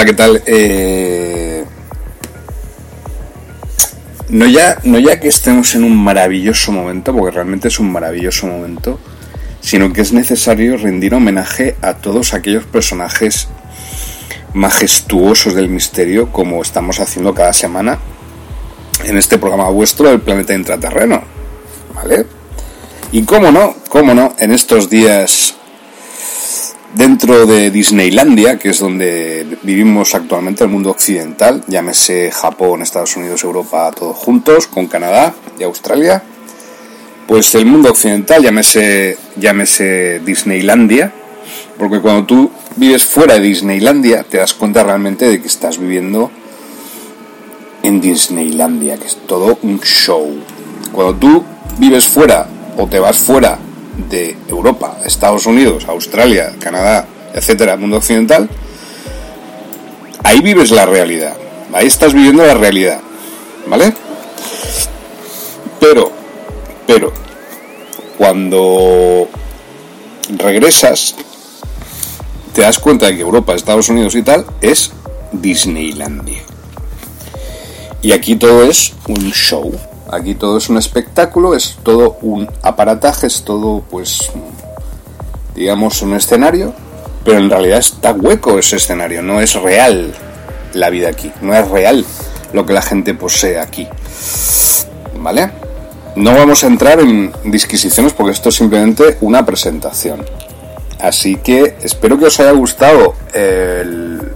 ¿Qué 0.06 0.12
tal? 0.12 0.40
Eh, 0.46 1.64
no, 4.28 4.46
ya, 4.46 4.78
no 4.84 5.00
ya 5.00 5.18
que 5.18 5.26
estemos 5.26 5.74
en 5.74 5.82
un 5.82 5.96
maravilloso 5.96 6.70
momento, 6.70 7.12
porque 7.12 7.34
realmente 7.34 7.66
es 7.66 7.80
un 7.80 7.90
maravilloso 7.90 8.46
momento, 8.46 9.00
sino 9.60 9.92
que 9.92 10.02
es 10.02 10.12
necesario 10.12 10.76
rendir 10.76 11.12
homenaje 11.12 11.74
a 11.82 11.94
todos 11.94 12.34
aquellos 12.34 12.64
personajes 12.64 13.48
majestuosos 14.54 15.54
del 15.54 15.68
misterio, 15.68 16.30
como 16.30 16.62
estamos 16.62 17.00
haciendo 17.00 17.34
cada 17.34 17.52
semana 17.52 17.98
en 19.04 19.16
este 19.18 19.38
programa 19.38 19.68
vuestro 19.70 20.08
del 20.08 20.20
planeta 20.20 20.54
intraterreno. 20.54 21.24
¿Vale? 21.96 22.26
Y 23.10 23.24
cómo 23.24 23.50
no, 23.50 23.74
cómo 23.88 24.14
no, 24.14 24.36
en 24.38 24.52
estos 24.52 24.88
días 24.88 25.55
dentro 26.96 27.44
de 27.44 27.70
Disneylandia, 27.70 28.58
que 28.58 28.70
es 28.70 28.78
donde 28.78 29.58
vivimos 29.62 30.14
actualmente 30.14 30.64
el 30.64 30.70
mundo 30.70 30.90
occidental, 30.90 31.62
llámese 31.66 32.30
Japón, 32.32 32.80
Estados 32.80 33.16
Unidos, 33.16 33.44
Europa, 33.44 33.92
todos 33.92 34.16
juntos, 34.16 34.66
con 34.66 34.86
Canadá 34.86 35.34
y 35.58 35.62
Australia, 35.62 36.22
pues 37.28 37.54
el 37.54 37.66
mundo 37.66 37.90
occidental, 37.90 38.42
llámese, 38.42 39.18
llámese 39.36 40.20
Disneylandia, 40.24 41.12
porque 41.78 42.00
cuando 42.00 42.24
tú 42.24 42.50
vives 42.76 43.04
fuera 43.04 43.34
de 43.34 43.40
Disneylandia 43.40 44.22
te 44.22 44.38
das 44.38 44.54
cuenta 44.54 44.82
realmente 44.82 45.28
de 45.28 45.40
que 45.40 45.48
estás 45.48 45.78
viviendo 45.78 46.30
en 47.82 48.00
Disneylandia, 48.00 48.96
que 48.96 49.06
es 49.06 49.18
todo 49.26 49.58
un 49.62 49.80
show. 49.80 50.34
Cuando 50.92 51.14
tú 51.16 51.44
vives 51.78 52.06
fuera 52.06 52.46
o 52.78 52.86
te 52.86 52.98
vas 52.98 53.18
fuera 53.18 53.58
de 54.08 54.36
Europa, 54.48 54.98
Estados 55.04 55.46
Unidos, 55.46 55.86
Australia, 55.88 56.54
Canadá, 56.58 57.06
etcétera, 57.34 57.76
mundo 57.76 57.96
occidental, 57.96 58.48
ahí 60.24 60.40
vives 60.40 60.70
la 60.70 60.86
realidad. 60.86 61.36
Ahí 61.72 61.86
estás 61.86 62.14
viviendo 62.14 62.44
la 62.44 62.54
realidad. 62.54 63.00
¿Vale? 63.66 63.92
Pero, 65.80 66.10
pero, 66.86 67.12
cuando 68.16 69.28
regresas, 70.38 71.14
te 72.52 72.62
das 72.62 72.78
cuenta 72.78 73.06
de 73.06 73.16
que 73.16 73.22
Europa, 73.22 73.54
Estados 73.54 73.88
Unidos 73.88 74.14
y 74.14 74.22
tal 74.22 74.46
es 74.60 74.92
Disneylandia. 75.32 76.42
Y 78.02 78.12
aquí 78.12 78.36
todo 78.36 78.64
es 78.64 78.94
un 79.08 79.32
show. 79.32 79.72
Aquí 80.10 80.34
todo 80.34 80.58
es 80.58 80.68
un 80.68 80.78
espectáculo, 80.78 81.54
es 81.54 81.76
todo 81.82 82.18
un 82.22 82.48
aparataje, 82.62 83.26
es 83.26 83.42
todo, 83.42 83.82
pues, 83.90 84.30
digamos, 85.54 86.00
un 86.02 86.14
escenario, 86.14 86.72
pero 87.24 87.38
en 87.38 87.50
realidad 87.50 87.78
está 87.78 88.12
hueco 88.12 88.58
ese 88.58 88.76
escenario, 88.76 89.22
no 89.22 89.40
es 89.40 89.54
real 89.54 90.14
la 90.74 90.90
vida 90.90 91.08
aquí, 91.08 91.32
no 91.40 91.54
es 91.54 91.68
real 91.68 92.04
lo 92.52 92.64
que 92.64 92.72
la 92.72 92.82
gente 92.82 93.14
posee 93.14 93.58
aquí. 93.58 93.88
¿Vale? 95.18 95.50
No 96.14 96.34
vamos 96.34 96.62
a 96.62 96.68
entrar 96.68 97.00
en 97.00 97.32
disquisiciones 97.44 98.12
porque 98.12 98.32
esto 98.32 98.50
es 98.50 98.54
simplemente 98.54 99.18
una 99.20 99.44
presentación. 99.44 100.24
Así 101.00 101.36
que 101.36 101.76
espero 101.82 102.18
que 102.18 102.26
os 102.26 102.40
haya 102.40 102.52
gustado 102.52 103.14
el, 103.34 104.32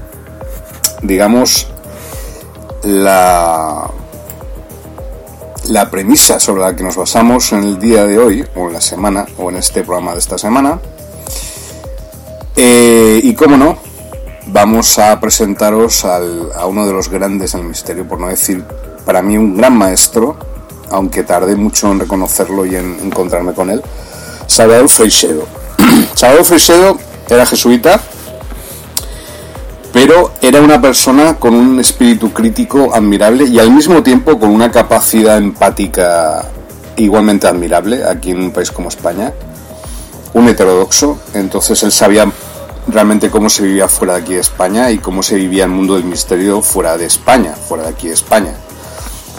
digamos, 1.02 1.68
la, 2.82 3.90
la 5.70 5.88
premisa 5.88 6.40
sobre 6.40 6.62
la 6.62 6.74
que 6.74 6.82
nos 6.82 6.96
basamos 6.96 7.52
en 7.52 7.62
el 7.62 7.78
día 7.78 8.04
de 8.04 8.18
hoy, 8.18 8.44
o 8.56 8.66
en 8.66 8.72
la 8.72 8.80
semana, 8.80 9.24
o 9.38 9.50
en 9.50 9.56
este 9.56 9.84
programa 9.84 10.12
de 10.12 10.18
esta 10.18 10.36
semana. 10.36 10.80
Eh, 12.56 13.20
y 13.22 13.32
como 13.34 13.56
no, 13.56 13.78
vamos 14.48 14.98
a 14.98 15.18
presentaros 15.20 16.04
a 16.04 16.66
uno 16.66 16.86
de 16.86 16.92
los 16.92 17.08
grandes 17.08 17.52
del 17.52 17.62
misterio, 17.62 18.06
por 18.06 18.18
no 18.18 18.26
decir 18.26 18.64
para 19.06 19.22
mí 19.22 19.38
un 19.38 19.56
gran 19.56 19.76
maestro, 19.78 20.36
aunque 20.90 21.22
tardé 21.22 21.54
mucho 21.54 21.90
en 21.92 22.00
reconocerlo 22.00 22.66
y 22.66 22.74
en 22.74 22.98
encontrarme 23.04 23.54
con 23.54 23.70
él, 23.70 23.80
Salvador 24.48 24.88
Freixedo. 24.88 25.46
Salvador 26.14 26.46
Freixedo 26.46 26.98
era 27.28 27.46
jesuita, 27.46 28.00
pero 29.92 30.32
era 30.40 30.60
una 30.60 30.80
persona 30.80 31.36
con 31.36 31.54
un 31.54 31.80
espíritu 31.80 32.32
crítico 32.32 32.94
admirable 32.94 33.44
y 33.44 33.58
al 33.58 33.70
mismo 33.70 34.02
tiempo 34.02 34.38
con 34.38 34.50
una 34.50 34.70
capacidad 34.70 35.38
empática 35.38 36.44
igualmente 36.96 37.46
admirable 37.46 38.04
aquí 38.04 38.30
en 38.30 38.40
un 38.40 38.50
país 38.52 38.70
como 38.70 38.88
España, 38.88 39.32
un 40.34 40.48
heterodoxo, 40.48 41.18
entonces 41.34 41.82
él 41.82 41.92
sabía 41.92 42.30
realmente 42.86 43.30
cómo 43.30 43.48
se 43.50 43.64
vivía 43.64 43.88
fuera 43.88 44.14
de 44.14 44.20
aquí 44.20 44.34
de 44.34 44.40
España 44.40 44.90
y 44.90 44.98
cómo 44.98 45.22
se 45.22 45.36
vivía 45.36 45.64
el 45.64 45.70
mundo 45.70 45.94
del 45.94 46.04
misterio 46.04 46.62
fuera 46.62 46.96
de 46.96 47.06
España, 47.06 47.54
fuera 47.54 47.84
de 47.84 47.90
aquí 47.90 48.08
de 48.08 48.14
España. 48.14 48.54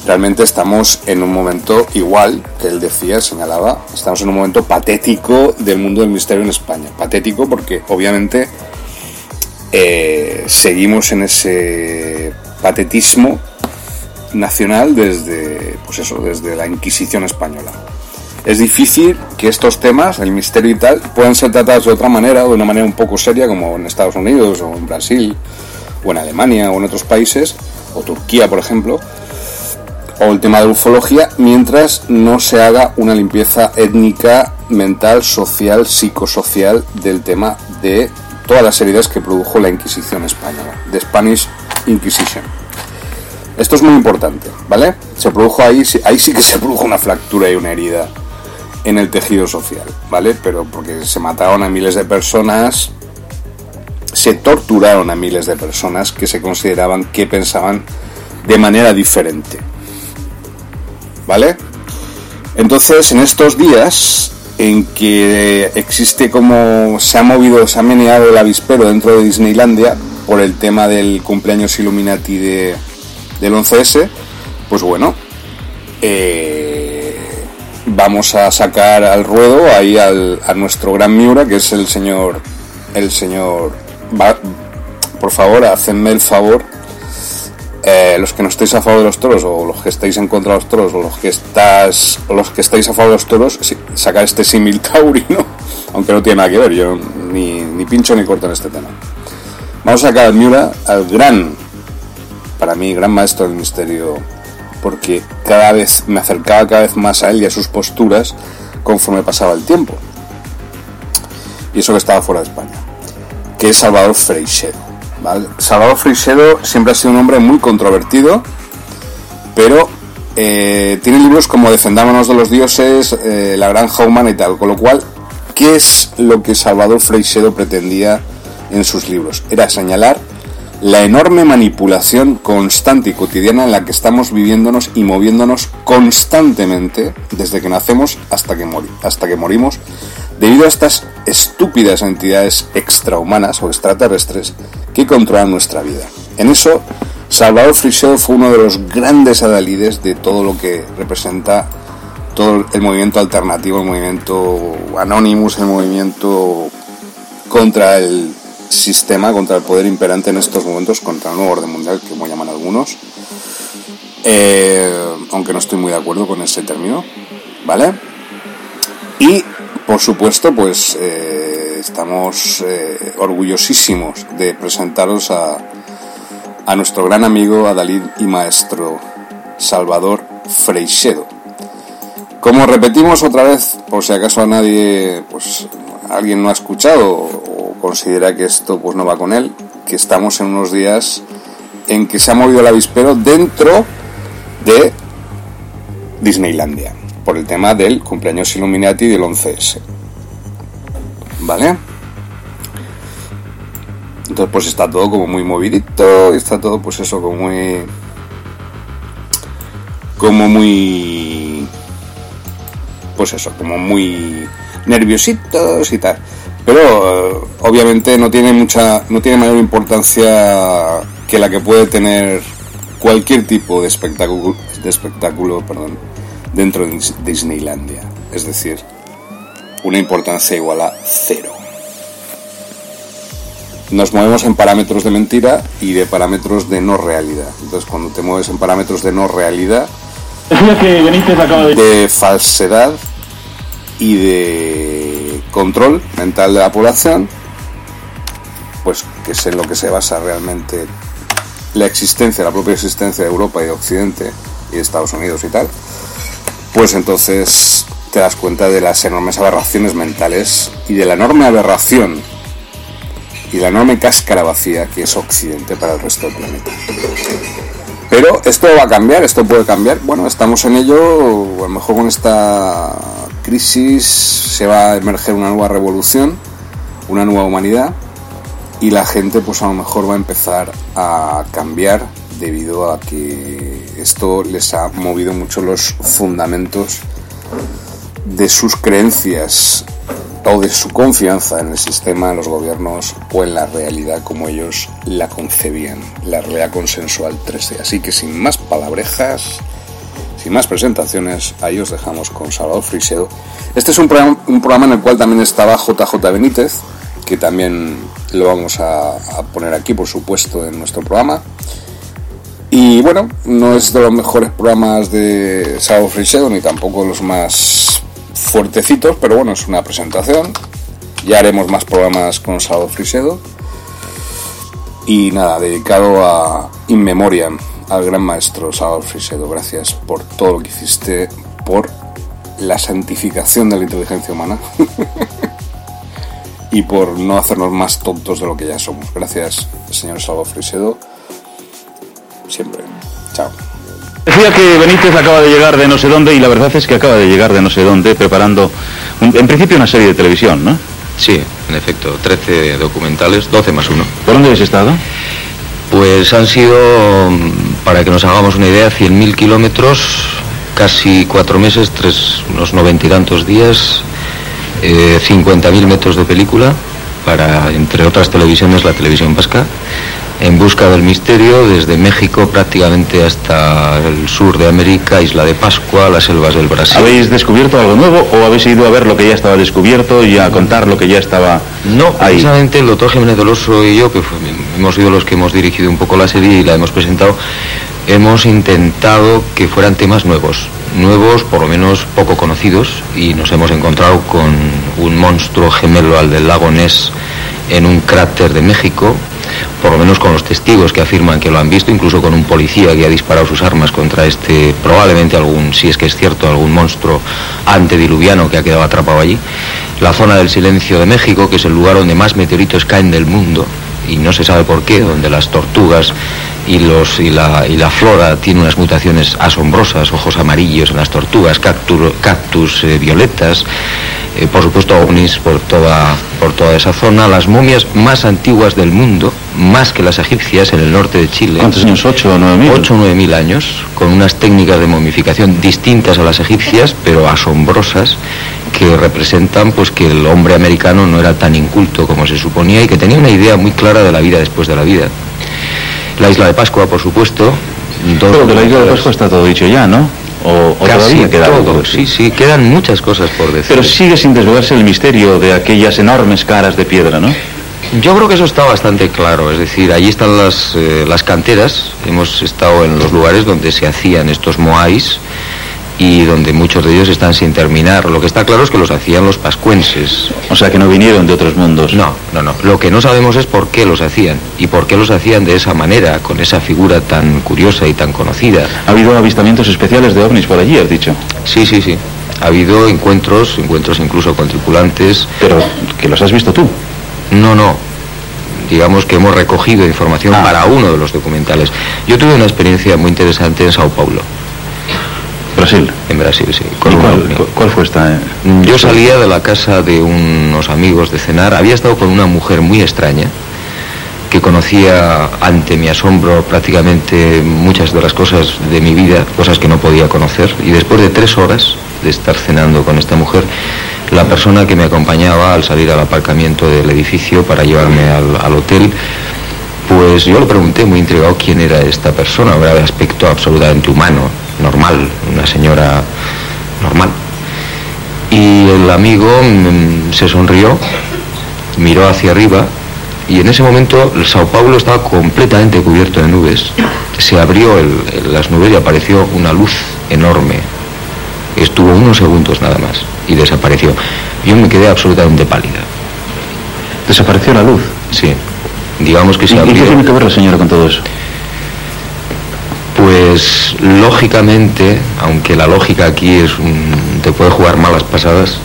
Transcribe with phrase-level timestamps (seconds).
[0.05, 5.53] Realmente estamos en un momento igual que él decía, señalaba, estamos en un momento patético
[5.59, 6.89] del mundo del misterio en España.
[6.97, 8.49] Patético porque obviamente
[9.71, 13.39] eh, seguimos en ese patetismo
[14.33, 17.71] nacional desde, pues eso, desde la Inquisición española.
[18.43, 22.41] Es difícil que estos temas, el misterio y tal, puedan ser tratados de otra manera
[22.41, 25.35] de una manera un poco seria como en Estados Unidos o en Brasil
[26.03, 27.55] o en Alemania o en otros países,
[27.93, 28.99] o Turquía por ejemplo,
[30.19, 35.85] o el tema de la ufología, mientras no se haga una limpieza étnica, mental, social,
[35.85, 38.09] psicosocial del tema de
[38.45, 41.47] todas las heridas que produjo la Inquisición española, The Spanish
[41.87, 42.43] Inquisition.
[43.57, 44.95] Esto es muy importante, ¿vale?
[45.17, 48.07] Se produjo ahí, ahí sí que se produjo una fractura y una herida
[48.83, 50.35] en el tejido social, ¿vale?
[50.41, 52.91] Pero porque se mataron a miles de personas,
[54.13, 57.83] se torturaron a miles de personas que se consideraban que pensaban
[58.47, 59.59] de manera diferente,
[61.27, 61.57] ¿vale?
[62.55, 64.31] Entonces, en estos días
[64.61, 69.95] en que existe como se ha movido, se ha meneado el avispero dentro de Disneylandia
[70.27, 72.75] por el tema del cumpleaños Illuminati de,
[73.39, 74.07] del 11S,
[74.69, 75.15] pues bueno,
[75.99, 77.17] eh,
[77.87, 82.39] vamos a sacar al ruedo ahí al, a nuestro gran Miura, que es el señor,
[82.93, 83.71] el señor,
[85.19, 86.63] por favor, hacedme el favor
[87.83, 90.27] eh, los que no estáis a favor de los toros o los que estáis en
[90.27, 93.15] contra de los toros o los que estás o los que estáis a favor de
[93.15, 93.59] los toros
[93.95, 95.45] sacar este símil taurino
[95.93, 98.89] aunque no tiene nada que ver yo ni, ni pincho ni corto en este tema.
[99.83, 101.55] Vamos a sacar al Miura al gran
[102.59, 104.17] para mí gran maestro del misterio
[104.83, 108.35] porque cada vez me acercaba cada vez más a él y a sus posturas
[108.83, 109.95] conforme pasaba el tiempo.
[111.73, 112.73] Y eso que estaba fuera de España
[113.61, 114.90] que es Salvador Freixedo
[115.57, 118.43] Salvador Freixedo siempre ha sido un hombre muy controvertido,
[119.55, 119.89] pero
[120.35, 124.69] eh, tiene libros como Defendámonos de los dioses, eh, La granja humana y tal, con
[124.69, 125.03] lo cual,
[125.53, 128.21] ¿qué es lo que Salvador Freixedo pretendía
[128.71, 129.43] en sus libros?
[129.49, 130.17] Era señalar
[130.81, 137.61] la enorme manipulación constante y cotidiana en la que estamos viviéndonos y moviéndonos constantemente desde
[137.61, 138.67] que nacemos hasta que,
[139.03, 139.79] hasta que morimos
[140.41, 144.55] debido a estas estúpidas entidades extrahumanas o extraterrestres
[144.91, 146.09] que controlan nuestra vida.
[146.37, 146.81] En eso,
[147.29, 151.69] Salvador Freixedo fue uno de los grandes adalides de todo lo que representa
[152.33, 156.69] todo el movimiento alternativo, el movimiento Anonymous, el movimiento
[157.47, 158.33] contra el
[158.67, 162.25] sistema, contra el poder imperante en estos momentos, contra el nuevo orden mundial, que como
[162.25, 162.97] llaman algunos.
[164.23, 167.03] Eh, aunque no estoy muy de acuerdo con ese término,
[167.65, 167.93] ¿vale?
[169.19, 169.43] Y,
[169.85, 175.57] por supuesto, pues eh, estamos eh, orgullosísimos de presentaros a,
[176.65, 178.99] a nuestro gran amigo, Adalid y maestro
[179.57, 181.25] Salvador Freixedo.
[182.39, 185.67] Como repetimos otra vez, por si acaso a nadie, pues
[186.09, 189.51] alguien no ha escuchado o considera que esto pues no va con él,
[189.85, 191.21] que estamos en unos días
[191.87, 193.85] en que se ha movido el avispero dentro
[194.65, 194.91] de
[196.21, 196.93] Disneylandia
[197.23, 199.79] por el tema del cumpleaños Illuminati del 11S.
[201.41, 201.77] ¿Vale?
[204.29, 207.81] Entonces pues está todo como muy movidito, está todo pues eso como muy
[210.17, 211.67] como muy
[213.17, 214.47] pues eso, como muy
[214.85, 216.17] nerviositos y tal.
[216.65, 222.41] Pero eh, obviamente no tiene mucha no tiene mayor importancia que la que puede tener
[222.99, 225.97] cualquier tipo de espectáculo de espectáculo, perdón,
[226.53, 228.79] dentro de Disneylandia, es decir,
[229.83, 231.51] una importancia igual a cero.
[233.91, 237.49] Nos movemos en parámetros de mentira y de parámetros de no realidad.
[237.61, 239.89] Entonces, cuando te mueves en parámetros de no realidad,
[241.75, 242.93] de falsedad
[243.99, 247.27] y de control mental de la población,
[248.83, 250.87] pues que es en lo que se basa realmente
[251.73, 254.31] la existencia, la propia existencia de Europa y de Occidente
[254.71, 255.67] y de Estados Unidos y tal,
[256.73, 262.21] pues entonces te das cuenta de las enormes aberraciones mentales y de la enorme aberración
[263.51, 266.71] y la enorme cáscara vacía que es Occidente para el resto del planeta.
[268.09, 269.99] Pero esto va a cambiar, esto puede cambiar.
[269.99, 272.93] Bueno, estamos en ello, a lo mejor con esta
[273.43, 276.37] crisis se va a emerger una nueva revolución,
[277.07, 277.93] una nueva humanidad
[278.81, 282.05] y la gente pues a lo mejor va a empezar a cambiar
[282.39, 286.99] debido a que esto les ha movido mucho los fundamentos
[288.25, 289.85] de sus creencias
[290.45, 294.47] o de su confianza en el sistema, en los gobiernos o en la realidad como
[294.47, 297.79] ellos la concebían, la realidad consensual 3D.
[297.79, 299.59] Así que sin más palabrejas,
[300.41, 303.29] sin más presentaciones, ahí os dejamos con Salvador Frisedo.
[303.75, 306.79] Este es un programa, un programa en el cual también estaba JJ Benítez,
[307.25, 307.97] que también
[308.33, 311.41] lo vamos a, a poner aquí, por supuesto, en nuestro programa.
[312.73, 318.01] Y bueno, no es de los mejores programas de Salvador Frisedo, ni tampoco los más
[318.33, 320.53] fuertecitos, pero bueno, es una presentación.
[321.27, 323.39] Ya haremos más programas con Salvador Frisedo.
[325.05, 327.59] Y nada, dedicado a In Memoriam,
[327.89, 329.49] al gran maestro Salvador Frisedo.
[329.49, 331.27] Gracias por todo lo que hiciste,
[331.65, 331.89] por
[332.59, 334.57] la santificación de la inteligencia humana
[336.71, 339.13] y por no hacernos más tontos de lo que ya somos.
[339.13, 341.10] Gracias, señor Salvador Frisedo.
[342.51, 342.83] Siempre.
[343.33, 343.49] Chao.
[344.25, 346.95] Decía que Benítez acaba de llegar de no sé dónde y la verdad es que
[346.95, 348.69] acaba de llegar de no sé dónde preparando,
[349.21, 350.77] un- en principio, una serie de televisión, ¿no?
[351.17, 354.03] Sí, en efecto, 13 documentales, 12 más 1.
[354.25, 354.91] ¿Por dónde habéis estado?
[355.89, 356.77] Pues han sido,
[357.83, 360.25] para que nos hagamos una idea, 100.000 kilómetros,
[360.75, 364.01] casi cuatro meses, tres, unos noventa y tantos días,
[364.83, 366.73] eh, 50.000 metros de película
[367.25, 369.65] para, entre otras televisiones, la televisión vasca,
[370.41, 376.09] en busca del misterio desde México prácticamente hasta el sur de América, Isla de Pascua,
[376.09, 376.97] las selvas del Brasil.
[376.97, 380.39] ¿Habéis descubierto algo nuevo o habéis ido a ver lo que ya estaba descubierto y
[380.39, 382.33] a contar lo que ya estaba No, ahí?
[382.33, 384.37] precisamente el doctor Jiménez Doloso y yo, que fue-
[384.77, 387.37] hemos sido los que hemos dirigido un poco la serie y la hemos presentado,
[388.07, 390.67] hemos intentado que fueran temas nuevos,
[390.97, 394.55] nuevos, por lo menos poco conocidos, y nos hemos encontrado con
[394.97, 397.11] un monstruo gemelo al del lago Ness
[397.69, 399.15] en un cráter de México,
[399.81, 402.43] por lo menos con los testigos que afirman que lo han visto, incluso con un
[402.43, 406.47] policía que ha disparado sus armas contra este, probablemente algún, si es que es cierto,
[406.47, 407.21] algún monstruo
[407.65, 409.37] antediluviano que ha quedado atrapado allí.
[409.99, 413.25] La zona del silencio de México, que es el lugar donde más meteoritos caen del
[413.25, 413.65] mundo,
[414.07, 416.13] y no se sabe por qué, donde las tortugas
[416.67, 422.97] y, la, flora tiene unas mutaciones asombrosas, ojos amarillos en las tortugas, cactus, cactus eh,
[422.99, 423.65] violetas,
[424.37, 428.91] eh, por supuesto ovnis por toda, por toda esa zona, las momias más antiguas del
[428.91, 431.59] mundo, más que las egipcias en el norte de Chile.
[431.59, 432.05] ¿Cuántos años?
[432.05, 432.71] ¿Ocho o nueve mil?
[432.71, 437.27] 8 o 9 mil años, con unas técnicas de momificación distintas a las egipcias, pero
[437.27, 438.15] asombrosas,
[438.77, 442.87] que representan pues que el hombre americano no era tan inculto como se suponía y
[442.87, 445.07] que tenía una idea muy clara de la vida después de la vida.
[446.19, 447.51] La isla de Pascua, por supuesto.
[448.19, 448.91] Pero de la isla de.
[448.91, 450.07] Pascua está todo dicho ya, ¿no?
[450.43, 453.67] O, o Casi queda todo, sí, sí, quedan muchas cosas por decir.
[453.69, 457.33] Pero sigue sin desvelarse el misterio de aquellas enormes caras de piedra, ¿no?
[458.01, 461.91] Yo creo que eso está bastante claro, es decir, allí están las, eh, las canteras,
[462.07, 465.19] hemos estado en los lugares donde se hacían estos moais
[466.03, 468.05] y donde muchos de ellos están sin terminar.
[468.05, 470.29] Lo que está claro es que los hacían los pascuenses.
[470.49, 471.93] O sea, que no vinieron de otros mundos.
[471.93, 472.55] No, no, no.
[472.63, 475.55] Lo que no sabemos es por qué los hacían y por qué los hacían de
[475.55, 478.65] esa manera, con esa figura tan curiosa y tan conocida.
[478.87, 481.13] Ha habido avistamientos especiales de ovnis por allí, has dicho.
[481.45, 481.95] Sí, sí, sí.
[482.41, 485.27] Ha habido encuentros, encuentros incluso con tripulantes.
[485.39, 485.63] Pero
[485.99, 486.67] que los has visto tú.
[487.29, 487.75] No, no.
[488.71, 490.41] Digamos que hemos recogido información Ah.
[490.43, 491.71] para uno de los documentales.
[492.07, 494.21] Yo tuve una experiencia muy interesante en Sao Paulo,
[495.61, 495.91] Brasil.
[496.09, 496.63] en Brasil, sí.
[496.71, 497.01] ¿Y Con un
[497.55, 498.13] cuál, fue esta?
[498.13, 498.17] eh?
[498.63, 501.53] Yo salía de la casa de unos amigos de cenar.
[501.53, 503.27] Había estado con una mujer muy extraña
[504.29, 509.67] que conocía ante mi asombro prácticamente muchas de las cosas de mi vida, cosas que
[509.67, 510.53] no podía conocer.
[510.65, 513.43] Y después de tres horas de estar cenando con esta mujer,
[514.11, 518.53] la persona que me acompañaba al salir al aparcamiento del edificio para llevarme al, al
[518.53, 518.91] hotel,
[519.89, 524.29] pues yo le pregunté muy intrigado quién era esta persona, era de aspecto absolutamente humano,
[524.61, 526.01] normal, una señora
[526.81, 527.09] normal.
[528.29, 530.77] Y el amigo mm, se sonrió,
[531.77, 532.65] miró hacia arriba
[533.27, 536.71] y en ese momento el Sao Paulo estaba completamente cubierto de nubes.
[537.17, 539.71] Se abrió el- el- las nubes y apareció una luz
[540.09, 540.55] enorme.
[541.55, 543.93] Estuvo unos segundos nada más y desapareció.
[544.45, 545.81] Yo me quedé absolutamente pálida.
[547.07, 547.81] Desapareció la luz.
[548.11, 548.33] Sí.
[548.99, 549.83] Digamos que ¿Y, se y qué abrió.
[549.85, 551.01] tiene que ver la señora con todo eso?
[552.95, 558.57] Pues lógicamente, aunque la lógica aquí es un- te puede jugar malas pasadas,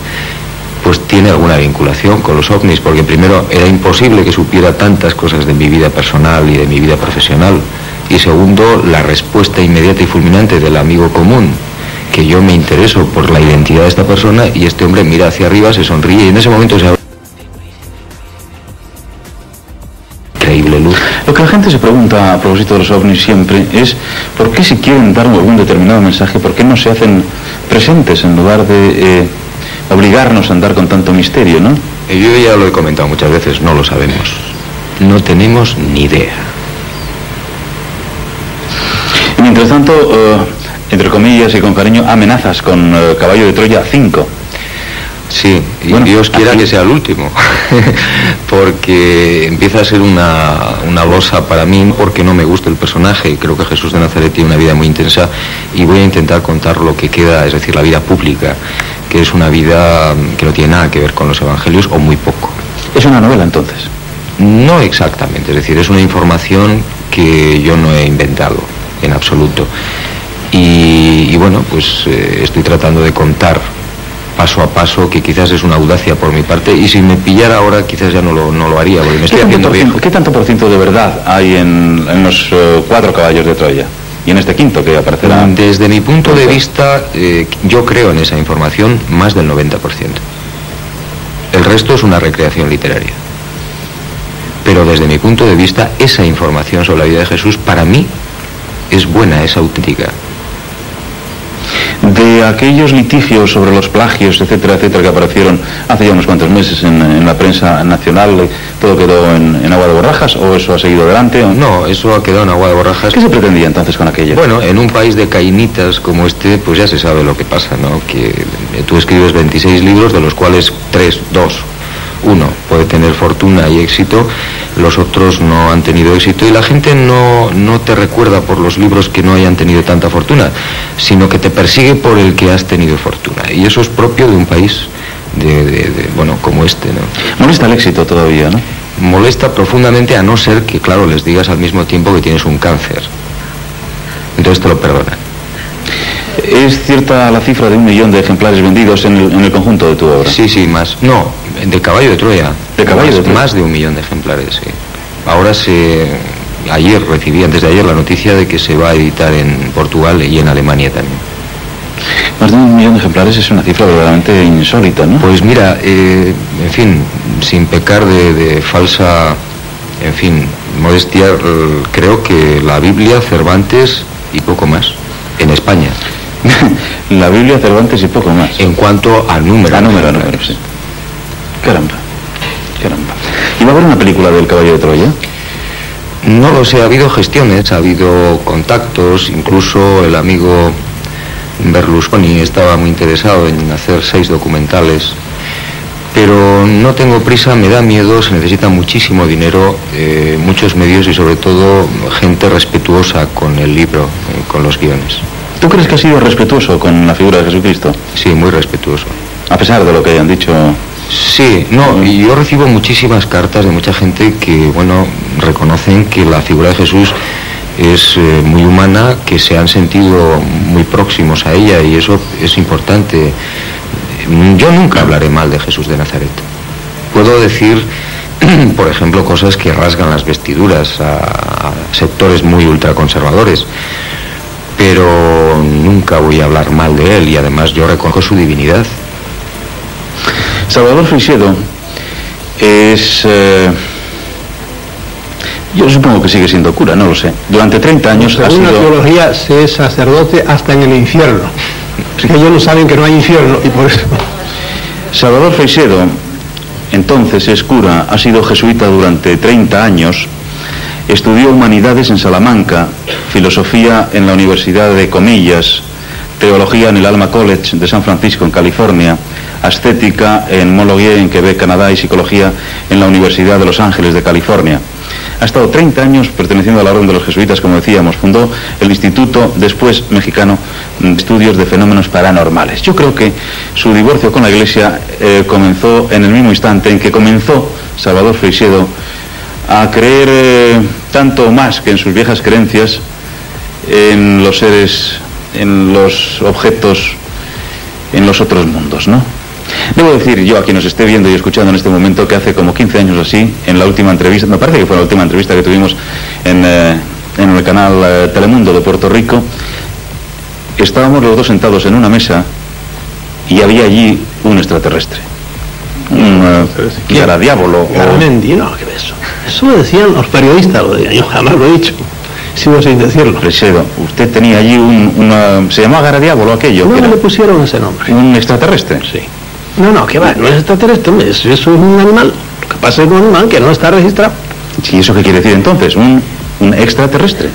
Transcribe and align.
pues 0.83 1.01
tiene 1.01 1.31
alguna 1.31 1.57
vinculación 1.57 2.21
con 2.23 2.37
los 2.37 2.51
ovnis, 2.51 2.81
porque 2.81 3.03
primero 3.03 3.47
era 3.51 3.67
imposible 3.67 4.25
que 4.25 4.33
supiera 4.33 4.77
tantas 4.77 5.15
cosas 5.15 5.47
de 5.47 5.55
mi 5.55 5.69
vida 5.69 5.89
personal 5.89 6.49
y 6.49 6.57
de 6.59 6.67
mi 6.67 6.81
vida 6.81 6.97
profesional, 6.97 7.61
y 8.11 8.19
segundo, 8.19 8.85
la 8.89 9.03
respuesta 9.03 9.61
inmediata 9.61 10.03
y 10.03 10.07
fulminante 10.07 10.61
del 10.61 10.77
amigo 10.77 11.09
común, 11.11 11.51
que 12.13 12.27
yo 12.27 12.41
me 12.43 12.53
intereso 12.55 13.05
por 13.07 13.31
la 13.31 13.41
identidad 13.41 13.83
de 13.83 13.89
esta 13.89 14.05
persona 14.05 14.45
y 14.55 14.67
este 14.67 14.85
hombre 14.85 15.03
mira 15.03 15.29
hacia 15.29 15.47
arriba, 15.47 15.73
se 15.73 15.83
sonríe 15.85 16.27
y 16.27 16.29
en 16.29 16.37
ese 16.37 16.49
momento 16.51 16.79
se 16.79 16.87
abre 16.87 16.96
Lo 20.81 21.35
que 21.35 21.43
la 21.43 21.49
gente 21.49 21.71
se 21.71 21.79
pregunta 21.79 22.35
a 22.35 22.41
propósito 22.41 22.75
de 22.75 22.81
los 22.81 22.91
ovnis 22.91 23.23
siempre 23.23 23.67
es 23.73 23.97
por 24.37 24.51
qué 24.51 24.63
si 24.63 24.77
quieren 24.77 25.13
dar 25.13 25.27
algún 25.27 25.57
determinado 25.57 26.01
mensaje, 26.01 26.39
por 26.39 26.55
qué 26.55 26.65
no 26.65 26.77
se 26.77 26.91
hacen 26.91 27.25
presentes 27.69 28.25
en 28.25 28.37
lugar 28.37 28.67
de 28.67 29.23
eh, 29.23 29.29
obligarnos 29.91 30.51
a 30.51 30.53
andar 30.53 30.75
con 30.75 30.89
tanto 30.89 31.13
misterio, 31.13 31.61
¿no? 31.61 31.71
Yo 32.09 32.37
ya 32.37 32.57
lo 32.57 32.67
he 32.67 32.73
comentado 32.73 33.09
muchas 33.09 33.31
veces, 33.31 33.61
no 33.61 33.75
lo 33.75 33.83
sabemos. 33.83 34.35
No 35.01 35.23
tenemos 35.23 35.77
ni 35.77 36.05
idea. 36.05 36.35
Y 39.39 39.43
mientras 39.43 39.69
tanto, 39.69 39.93
eh, 39.93 40.37
entre 40.91 41.11
comillas 41.11 41.55
y 41.55 41.61
con 41.61 41.75
cariño, 41.75 42.05
amenazas 42.09 42.63
con 42.63 42.95
eh, 42.95 43.17
Caballo 43.19 43.47
de 43.47 43.53
Troya 43.53 43.83
5. 43.85 44.27
Sí, 45.37 45.61
y 45.85 45.91
Bueno, 45.91 46.07
Dios 46.07 46.31
quiera 46.31 46.57
que 46.57 46.67
sea 46.67 46.81
el 46.81 46.89
último, 46.89 47.31
porque 48.49 49.47
empieza 49.47 49.81
a 49.81 49.85
ser 49.85 50.01
una, 50.01 50.57
una 50.89 51.05
losa 51.05 51.47
para 51.47 51.67
mí, 51.67 51.93
porque 51.99 52.25
no 52.25 52.33
me 52.33 52.43
gusta 52.43 52.71
el 52.71 52.77
personaje. 52.77 53.37
Creo 53.37 53.55
que 53.55 53.67
Jesús 53.67 53.93
de 53.93 54.01
Nazaret 54.01 54.33
tiene 54.33 54.49
una 54.49 54.57
vida 54.57 54.75
muy 54.75 54.87
intensa 54.87 55.29
y 55.75 55.85
voy 55.85 55.99
a 55.99 56.05
intentar 56.05 56.41
contar 56.41 56.79
lo 56.79 56.97
que 56.97 57.11
queda, 57.11 57.45
es 57.45 57.53
decir, 57.53 57.75
la 57.75 57.83
vida 57.83 58.01
pública, 58.01 58.57
que 59.11 59.21
es 59.21 59.35
una 59.35 59.51
vida 59.51 60.15
que 60.39 60.47
no 60.47 60.55
tiene 60.55 60.71
nada 60.71 60.91
que 60.91 61.01
ver 61.01 61.13
con 61.13 61.29
los 61.29 61.39
evangelios 61.43 61.87
o 61.93 61.99
muy 61.99 62.17
poco. 62.17 62.49
Es 62.95 63.05
una 63.05 63.21
novela 63.21 63.45
entonces. 63.45 63.89
No 64.39 64.81
exactamente, 64.81 65.51
es 65.51 65.57
decir, 65.57 65.77
es 65.77 65.91
una 65.91 66.01
información 66.01 66.83
que 67.11 67.61
yo 67.61 67.77
no 67.77 67.95
he 67.95 68.07
inventado 68.07 68.57
en 69.03 69.13
absoluto. 69.13 69.67
Y, 70.51 71.29
y 71.31 71.37
bueno, 71.37 71.63
pues 71.71 72.05
eh, 72.07 72.41
estoy 72.43 72.63
tratando 72.63 73.03
de 73.03 73.13
contar 73.13 73.76
paso 74.37 74.63
a 74.63 74.67
paso, 74.67 75.09
que 75.09 75.23
quizás 75.23 75.51
es 75.51 75.63
una 75.63 75.77
audacia 75.77 76.15
por 76.15 76.33
mi 76.33 76.43
parte, 76.43 76.73
y 76.73 76.87
si 76.89 77.01
me 77.01 77.17
pillara 77.17 77.57
ahora 77.57 77.87
quizás 77.87 78.13
ya 78.13 78.21
no 78.21 78.33
lo, 78.33 78.53
no 78.53 78.69
lo 78.69 78.79
haría, 78.79 79.01
porque 79.03 79.19
me 79.19 79.25
estoy 79.25 79.39
¿Qué 79.39 79.43
tanto, 79.43 79.47
haciendo 79.47 79.69
por 79.69 79.73
viejo. 79.77 79.89
ciento, 79.89 80.03
qué 80.03 80.11
tanto 80.11 80.33
por 80.33 80.45
ciento 80.45 80.69
de 80.69 80.77
verdad 80.77 81.23
hay 81.27 81.57
en, 81.57 82.07
en 82.09 82.23
los 82.23 82.49
eh, 82.53 82.83
cuatro 82.87 83.13
caballos 83.13 83.47
de 83.47 83.55
Troya? 83.55 83.87
Y 84.27 84.31
en 84.33 84.39
este 84.39 84.55
quinto 84.57 84.85
que 84.85 84.97
aparecerá. 84.97 85.47
Desde 85.47 85.89
mi 85.89 86.01
punto 86.01 86.35
de 86.35 86.47
vista, 86.47 87.05
eh, 87.15 87.47
yo 87.63 87.85
creo 87.85 88.11
en 88.11 88.19
esa 88.19 88.37
información 88.37 88.99
más 89.09 89.35
del 89.35 89.49
90%. 89.49 89.79
El 91.53 91.65
resto 91.65 91.95
es 91.95 92.03
una 92.03 92.19
recreación 92.19 92.69
literaria. 92.69 93.13
Pero 94.65 94.85
desde 94.85 95.07
mi 95.07 95.19
punto 95.19 95.47
de 95.47 95.55
vista, 95.55 95.93
esa 96.01 96.25
información 96.27 96.85
sobre 96.85 96.99
la 96.99 97.05
vida 97.05 97.21
de 97.21 97.27
Jesús 97.27 97.57
para 97.57 97.85
mí 97.85 98.05
es 98.91 99.07
buena, 99.07 99.45
es 99.45 99.57
auténtica. 99.57 100.09
De 102.15 102.45
aquellos 102.45 102.93
litigios 102.93 103.51
sobre 103.53 103.73
los 103.73 103.89
plagios, 103.89 104.41
etcétera, 104.41 104.75
etcétera, 104.75 105.03
que 105.03 105.09
aparecieron 105.09 105.59
hace 105.89 106.07
ya 106.07 106.13
unos 106.13 106.25
cuantos 106.27 106.49
meses 106.49 106.83
en, 106.85 107.01
en 107.03 107.27
la 107.27 107.35
prensa 107.35 107.83
nacional, 107.83 108.39
eh, 108.41 108.49
¿todo 108.81 108.97
quedó 108.97 109.35
en, 109.35 109.57
en 109.65 109.73
agua 109.73 109.89
de 109.89 109.93
borrajas 109.95 110.37
o 110.37 110.55
eso 110.55 110.75
ha 110.75 110.79
seguido 110.79 111.03
adelante? 111.03 111.43
o- 111.43 111.53
No, 111.53 111.87
eso 111.87 112.15
ha 112.15 112.23
quedado 112.23 112.45
en 112.45 112.51
agua 112.51 112.69
de 112.69 112.75
borrajas. 112.75 113.13
¿Qué 113.13 113.21
se 113.21 113.29
pretendía 113.29 113.67
entonces 113.67 113.97
con 113.97 114.07
aquello? 114.07 114.37
Bueno, 114.37 114.63
en 114.63 114.79
un 114.79 114.87
país 114.89 115.17
de 115.17 115.29
cainitas 115.29 115.99
como 115.99 116.27
este, 116.27 116.59
pues 116.59 116.79
ya 116.79 116.87
se 116.87 116.99
sabe 116.99 117.25
lo 117.25 117.37
que 117.37 117.45
pasa, 117.45 117.71
¿no? 117.81 118.01
Que 118.07 118.29
eh, 118.29 118.83
tú 118.87 118.97
escribes 118.99 119.33
26 119.33 119.83
libros, 119.83 120.13
de 120.13 120.21
los 120.21 120.35
cuales 120.35 120.73
3, 120.93 121.21
2, 121.33 121.55
uno 122.25 122.47
puede 122.69 122.85
tener 122.85 123.13
fortuna 123.15 123.69
y 123.69 123.81
éxito, 123.81 124.29
los 124.77 124.99
otros 124.99 125.41
no 125.41 125.71
han 125.73 125.83
tenido 125.83 126.15
éxito 126.15 126.47
y 126.47 126.51
la 126.51 126.63
gente 126.63 126.95
no, 126.95 127.51
no 127.53 127.81
te 127.81 127.95
recuerda 127.95 128.41
por 128.43 128.59
los 128.59 128.77
libros 128.79 129.09
que 129.09 129.23
no 129.23 129.35
hayan 129.35 129.57
tenido 129.57 129.83
tanta 129.83 130.11
fortuna, 130.11 130.51
sino 130.99 131.29
que 131.29 131.39
te 131.39 131.51
persigue 131.51 131.95
por 131.95 132.19
el 132.19 132.35
que 132.35 132.51
has 132.51 132.65
tenido 132.67 132.97
fortuna. 132.99 133.43
Y 133.53 133.65
eso 133.65 133.81
es 133.81 133.89
propio 133.89 134.29
de 134.29 134.37
un 134.37 134.47
país 134.47 134.89
de, 135.37 135.65
de- 135.65 135.91
de, 135.91 136.11
bueno, 136.15 136.37
como 136.43 136.65
este, 136.65 136.89
¿no? 136.89 137.01
Molesta 137.39 137.67
el 137.67 137.73
éxito 137.73 138.05
todavía, 138.07 138.51
¿no? 138.51 138.61
molesta 139.01 139.53
profundamente 139.55 140.17
a 140.17 140.23
no 140.23 140.39
ser 140.39 140.63
que, 140.65 140.81
claro, 140.81 141.07
les 141.07 141.23
digas 141.23 141.51
al 141.51 141.59
mismo 141.59 141.85
tiempo 141.85 142.15
que 142.15 142.23
tienes 142.23 142.45
un 142.47 142.57
cáncer. 142.57 143.03
Entonces 144.39 144.63
te 144.63 144.69
lo 144.69 144.81
perdonan. 144.81 145.26
¿Es 146.43 146.83
cierta 146.85 147.31
la 147.31 147.41
cifra 147.41 147.69
de 147.69 147.77
un 147.77 147.85
millón 147.85 148.11
de 148.11 148.21
ejemplares 148.21 148.61
vendidos 148.61 149.05
en 149.05 149.17
el, 149.17 149.33
en 149.33 149.41
el 149.45 149.53
conjunto 149.53 149.89
de 149.89 149.97
tu 149.97 150.07
obra? 150.07 150.31
Sí, 150.31 150.49
sí, 150.49 150.67
más. 150.67 150.97
No, 151.03 151.31
de 151.65 151.81
caballo 151.81 152.11
de 152.11 152.17
Troya. 152.17 152.53
De 152.77 152.85
Caballo 152.85 153.07
más, 153.07 153.15
de 153.17 153.23
Troya. 153.23 153.41
Más 153.41 153.53
de 153.55 153.63
un 153.63 153.73
millón 153.73 153.95
de 153.95 154.01
ejemplares, 154.01 154.55
sí. 154.57 154.71
Ahora 155.27 155.55
se... 155.55 156.07
Ayer 156.71 157.01
recibí, 157.07 157.45
antes 157.45 157.63
de 157.63 157.69
ayer, 157.69 157.85
la 157.85 157.93
noticia 157.93 158.35
de 158.35 158.49
que 158.49 158.59
se 158.59 158.77
va 158.77 158.91
a 158.91 158.95
editar 158.95 159.33
en 159.33 159.71
Portugal 159.73 160.21
y 160.23 160.39
en 160.41 160.49
Alemania 160.49 160.91
también. 160.91 161.17
Más 162.41 162.51
de 162.51 162.57
un 162.57 162.77
millón 162.77 162.95
de 162.95 162.99
ejemplares 162.99 163.37
es 163.37 163.51
una 163.51 163.63
cifra 163.63 163.87
verdaderamente 163.87 164.45
insólita, 164.45 165.07
¿no? 165.07 165.19
Pues 165.19 165.43
mira, 165.43 165.79
eh, 165.81 166.35
en 166.65 166.71
fin, 166.71 167.03
sin 167.41 167.67
pecar 167.67 168.05
de, 168.05 168.35
de 168.35 168.63
falsa, 168.63 169.37
en 170.05 170.13
fin, 170.13 170.47
modestia, 170.83 171.27
creo 171.93 172.23
que 172.23 172.61
la 172.63 172.81
Biblia, 172.81 173.21
Cervantes 173.21 174.03
y 174.33 174.41
poco 174.41 174.67
más, 174.67 174.87
en 175.39 175.51
España. 175.51 175.91
la 177.11 177.29
Biblia, 177.29 177.59
Cervantes 177.59 178.03
y 178.03 178.07
poco 178.09 178.31
más. 178.31 178.59
En 178.59 178.75
cuanto 178.75 179.27
a 179.29 179.39
número. 179.41 179.77
A 179.77 179.81
número, 179.81 180.09
a 180.09 180.13
número, 180.13 180.39
sí. 180.43 180.57
Caramba, 181.65 181.95
caramba. 182.83 183.15
¿Y 183.61 183.65
va 183.65 183.71
a 183.71 183.73
haber 183.73 183.85
una 183.87 183.99
película 183.99 184.31
del 184.31 184.47
Caballo 184.47 184.73
de 184.73 184.79
Troya? 184.79 185.13
No 186.27 186.51
lo 186.53 186.65
sé, 186.65 186.83
ha 186.83 186.87
habido 186.87 187.09
gestiones, 187.09 187.71
ha 187.73 187.77
habido 187.77 188.41
contactos, 188.45 189.31
incluso 189.31 190.05
el 190.05 190.17
amigo 190.17 190.73
Berlusconi 191.65 192.41
estaba 192.41 192.77
muy 192.77 192.89
interesado 192.91 193.47
en 193.47 193.71
hacer 193.71 194.03
seis 194.03 194.29
documentales, 194.29 195.13
pero 196.15 196.67
no 196.67 196.95
tengo 196.95 197.21
prisa, 197.21 197.55
me 197.55 197.69
da 197.69 197.81
miedo, 197.81 198.23
se 198.23 198.33
necesita 198.33 198.69
muchísimo 198.69 199.27
dinero, 199.27 199.77
eh, 199.95 200.39
muchos 200.45 200.75
medios 200.75 201.07
y 201.07 201.15
sobre 201.15 201.37
todo 201.37 201.89
gente 202.19 202.49
respetuosa 202.49 203.27
con 203.29 203.59
el 203.59 203.75
libro, 203.75 204.05
eh, 204.05 204.43
con 204.49 204.63
los 204.63 204.79
guiones. 204.79 205.19
¿Tú 205.61 205.69
crees 205.69 205.87
que 205.87 205.95
ha 205.95 205.99
sido 205.99 206.21
respetuoso 206.21 206.79
con 206.79 207.07
la 207.07 207.15
figura 207.15 207.39
de 207.39 207.45
Jesucristo? 207.45 207.93
Sí, 208.15 208.31
muy 208.31 208.51
respetuoso. 208.51 209.07
A 209.49 209.57
pesar 209.57 209.85
de 209.85 209.93
lo 209.93 210.03
que 210.03 210.11
hayan 210.11 210.29
dicho. 210.29 210.53
Sí, 211.09 211.67
no, 211.71 212.03
y 212.03 212.19
yo 212.19 212.35
recibo 212.35 212.67
muchísimas 212.67 213.27
cartas 213.27 213.65
de 213.65 213.71
mucha 213.71 213.93
gente 213.93 214.35
que, 214.41 214.71
bueno, 214.75 215.07
reconocen 215.39 216.07
que 216.07 216.25
la 216.25 216.43
figura 216.43 216.71
de 216.71 216.75
Jesús 216.75 217.15
es 217.79 218.17
eh, 218.17 218.43
muy 218.45 218.65
humana, 218.65 219.17
que 219.25 219.39
se 219.39 219.57
han 219.57 219.69
sentido 219.69 220.41
muy 220.41 220.83
próximos 220.83 221.47
a 221.47 221.53
ella 221.53 221.81
y 221.83 221.95
eso 221.95 222.21
es 222.43 222.59
importante. 222.59 223.33
Yo 224.57 224.73
nunca 224.73 225.03
hablaré 225.03 225.29
mal 225.29 225.51
de 225.51 225.61
Jesús 225.61 225.87
de 225.87 225.97
Nazaret. 225.97 226.31
Puedo 227.15 227.41
decir, 227.41 227.81
por 228.77 228.89
ejemplo, 228.89 229.25
cosas 229.25 229.57
que 229.57 229.73
rasgan 229.73 230.11
las 230.11 230.25
vestiduras 230.25 231.01
a, 231.01 231.19
a 231.19 231.73
sectores 231.93 232.43
muy 232.43 232.67
ultraconservadores, 232.67 233.65
pero 234.77 235.63
nunca 235.63 236.19
voy 236.19 236.41
a 236.41 236.45
hablar 236.45 236.71
mal 236.71 236.97
de 236.97 237.17
él 237.19 237.29
y 237.29 237.37
además 237.37 237.73
yo 237.73 237.87
reconozco 237.87 238.21
su 238.23 238.35
divinidad. 238.37 238.85
Salvador 240.69 241.07
Freixedo 241.07 241.55
es... 242.61 243.23
eh, 243.25 243.71
yo 245.75 245.91
supongo 245.91 246.23
que 246.23 246.29
sigue 246.29 246.49
siendo 246.49 246.75
cura, 246.75 246.97
no 246.97 247.07
lo 247.07 247.15
sé. 247.15 247.33
Durante 247.49 247.79
30 247.79 248.11
años 248.11 248.39
ha 248.39 248.49
Según 248.51 248.65
la 248.65 248.71
sido... 248.71 248.81
teología 248.81 249.35
se 249.35 249.65
es 249.65 249.73
sacerdote 249.75 250.45
hasta 250.47 250.73
en 250.73 250.83
el 250.83 250.95
infierno. 250.97 251.43
Que 252.21 252.27
ellos 252.35 252.51
no 252.51 252.61
saben 252.61 252.87
que 252.87 252.97
no 252.97 253.05
hay 253.05 253.13
infierno 253.15 253.59
y 253.63 253.69
por 253.69 253.87
eso. 253.87 254.01
Salvador 255.13 255.53
Freixedo, 255.53 255.99
entonces 256.93 257.49
es 257.49 257.63
cura, 257.63 258.07
ha 258.11 258.19
sido 258.19 258.43
jesuita 258.43 258.87
durante 258.87 259.37
30 259.37 259.85
años, 259.85 260.27
estudió 261.09 261.51
humanidades 261.51 262.11
en 262.11 262.19
Salamanca, 262.19 262.89
filosofía 263.33 264.09
en 264.13 264.27
la 264.27 264.35
Universidad 264.35 264.95
de 264.95 265.09
Comillas, 265.09 265.83
teología 266.39 266.89
en 266.89 266.99
el 266.99 267.07
Alma 267.07 267.31
College 267.31 267.77
de 267.77 267.87
San 267.87 268.03
Francisco 268.03 268.45
en 268.45 268.51
California, 268.51 269.17
ascética 269.63 270.47
en 270.51 270.75
Mologué 270.75 271.19
en 271.19 271.31
Quebec, 271.31 271.57
Canadá 271.57 271.91
y 271.91 271.97
psicología 271.97 272.53
en 272.91 273.01
la 273.01 273.07
Universidad 273.07 273.59
de 273.59 273.65
Los 273.65 273.81
Ángeles 273.81 274.15
de 274.15 274.23
California. 274.23 274.81
Ha 275.41 275.45
estado 275.45 275.69
30 275.69 276.03
años 276.03 276.29
perteneciendo 276.29 276.81
a 276.81 276.85
la 276.85 276.93
Orden 276.93 277.07
de 277.07 277.13
los 277.13 277.25
Jesuitas, 277.25 277.61
como 277.61 277.77
decíamos. 277.77 278.17
Fundó 278.17 278.51
el 278.81 278.89
Instituto, 278.89 279.53
después 279.57 280.05
mexicano, 280.11 280.59
de 280.99 281.13
Estudios 281.13 281.57
de 281.57 281.67
Fenómenos 281.67 282.09
Paranormales. 282.09 282.83
Yo 282.83 282.97
creo 282.97 283.15
que 283.15 283.33
su 283.75 283.93
divorcio 283.93 284.33
con 284.33 284.43
la 284.43 284.51
Iglesia 284.51 284.99
eh, 285.21 285.45
comenzó 285.47 286.09
en 286.11 286.25
el 286.25 286.31
mismo 286.31 286.51
instante 286.51 286.91
en 286.91 286.99
que 286.99 287.11
comenzó 287.11 287.71
Salvador 287.97 288.35
Freixedo 288.35 288.89
a 289.69 289.91
creer 289.91 290.29
eh, 290.31 290.81
tanto 291.13 291.51
más 291.51 291.81
que 291.81 291.91
en 291.91 291.99
sus 291.99 292.15
viejas 292.15 292.41
creencias 292.41 293.01
en 293.89 294.43
los 294.43 294.59
seres, 294.59 295.13
en 295.55 295.93
los 295.93 296.43
objetos, 296.43 297.13
en 298.13 298.27
los 298.27 298.41
otros 298.41 298.67
mundos, 298.67 299.09
¿no? 299.09 299.23
Debo 299.95 300.13
decir 300.13 300.43
yo 300.45 300.59
a 300.59 300.63
quien 300.63 300.77
nos 300.77 300.85
esté 300.85 301.05
viendo 301.05 301.29
y 301.29 301.35
escuchando 301.35 301.71
en 301.71 301.77
este 301.77 301.89
momento 301.89 302.27
que 302.27 302.37
hace 302.37 302.55
como 302.55 302.73
15 302.73 302.99
años 302.99 303.19
así, 303.19 303.53
en 303.67 303.79
la 303.79 303.87
última 303.87 304.11
entrevista, 304.11 304.47
me 304.47 304.59
parece 304.59 304.79
que 304.79 304.87
fue 304.87 304.97
la 304.97 305.03
última 305.03 305.23
entrevista 305.23 305.55
que 305.55 305.63
tuvimos 305.63 305.97
en, 306.45 306.63
eh, 306.65 306.97
en 307.39 307.57
el 307.57 307.63
canal 307.63 307.95
eh, 308.05 308.31
Telemundo 308.33 308.73
de 308.73 308.81
Puerto 308.81 309.09
Rico, 309.09 309.43
estábamos 310.79 311.23
los 311.23 311.37
dos 311.37 311.47
sentados 311.47 311.85
en 311.87 311.95
una 311.95 312.09
mesa 312.09 312.45
y 313.49 313.61
había 313.61 313.85
allí 313.85 314.21
un 314.45 314.59
extraterrestre. 314.59 315.36
Un 316.11 316.41
uh, 316.41 317.15
garadiábolo. 317.15 317.83
o- 317.83 317.89
Garamendi, 317.93 318.55
no, 318.55 318.73
¿qué 318.77 318.85
es 318.95 319.05
eso? 319.05 319.67
Lo 319.67 319.77
decían 319.79 320.13
los 320.15 320.27
periodistas, 320.27 320.83
lo 320.83 320.95
decían, 320.95 321.15
yo 321.15 321.27
jamás 321.27 321.55
lo 321.55 321.67
he 321.67 321.73
dicho. 321.73 321.93
Sigo 322.55 322.81
sin 322.81 322.99
decirlo. 322.99 323.39
Usted 324.05 324.31
tenía 324.33 324.59
allí 324.59 324.77
un, 324.77 325.13
una... 325.17 325.71
¿Se 325.71 325.83
llamaba 325.83 326.05
garadiábolo 326.05 326.53
aquello? 326.53 326.87
No 326.87 326.95
que 326.95 327.01
le 327.03 327.09
era 327.09 327.17
pusieron 327.17 327.63
ese 327.63 327.79
nombre. 327.81 328.13
¿Un 328.15 328.35
extraterrestre? 328.35 329.01
Sí. 329.11 329.21
No, 329.77 329.93
no, 329.93 330.07
que 330.07 330.19
va, 330.19 330.33
no 330.35 330.47
es 330.49 330.55
extraterrestre, 330.55 331.11
hombre, 331.11 331.31
eso, 331.31 331.51
es 331.51 331.67
un 331.67 331.99
animal. 332.01 332.33
Lo 332.63 332.69
que 332.69 332.77
pasa 332.77 333.03
es 333.03 333.09
que 333.09 333.15
un 333.15 333.23
animal 333.23 333.49
que 333.49 333.61
no 333.61 333.71
está 333.71 333.91
registrado. 333.91 334.33
Sí, 334.83 334.99
¿eso 334.99 335.13
qué 335.15 335.23
quiere 335.23 335.39
decir 335.41 335.53
entonces? 335.55 335.97
Un, 335.97 336.23
un 336.61 336.73
extraterrestre. 336.75 337.51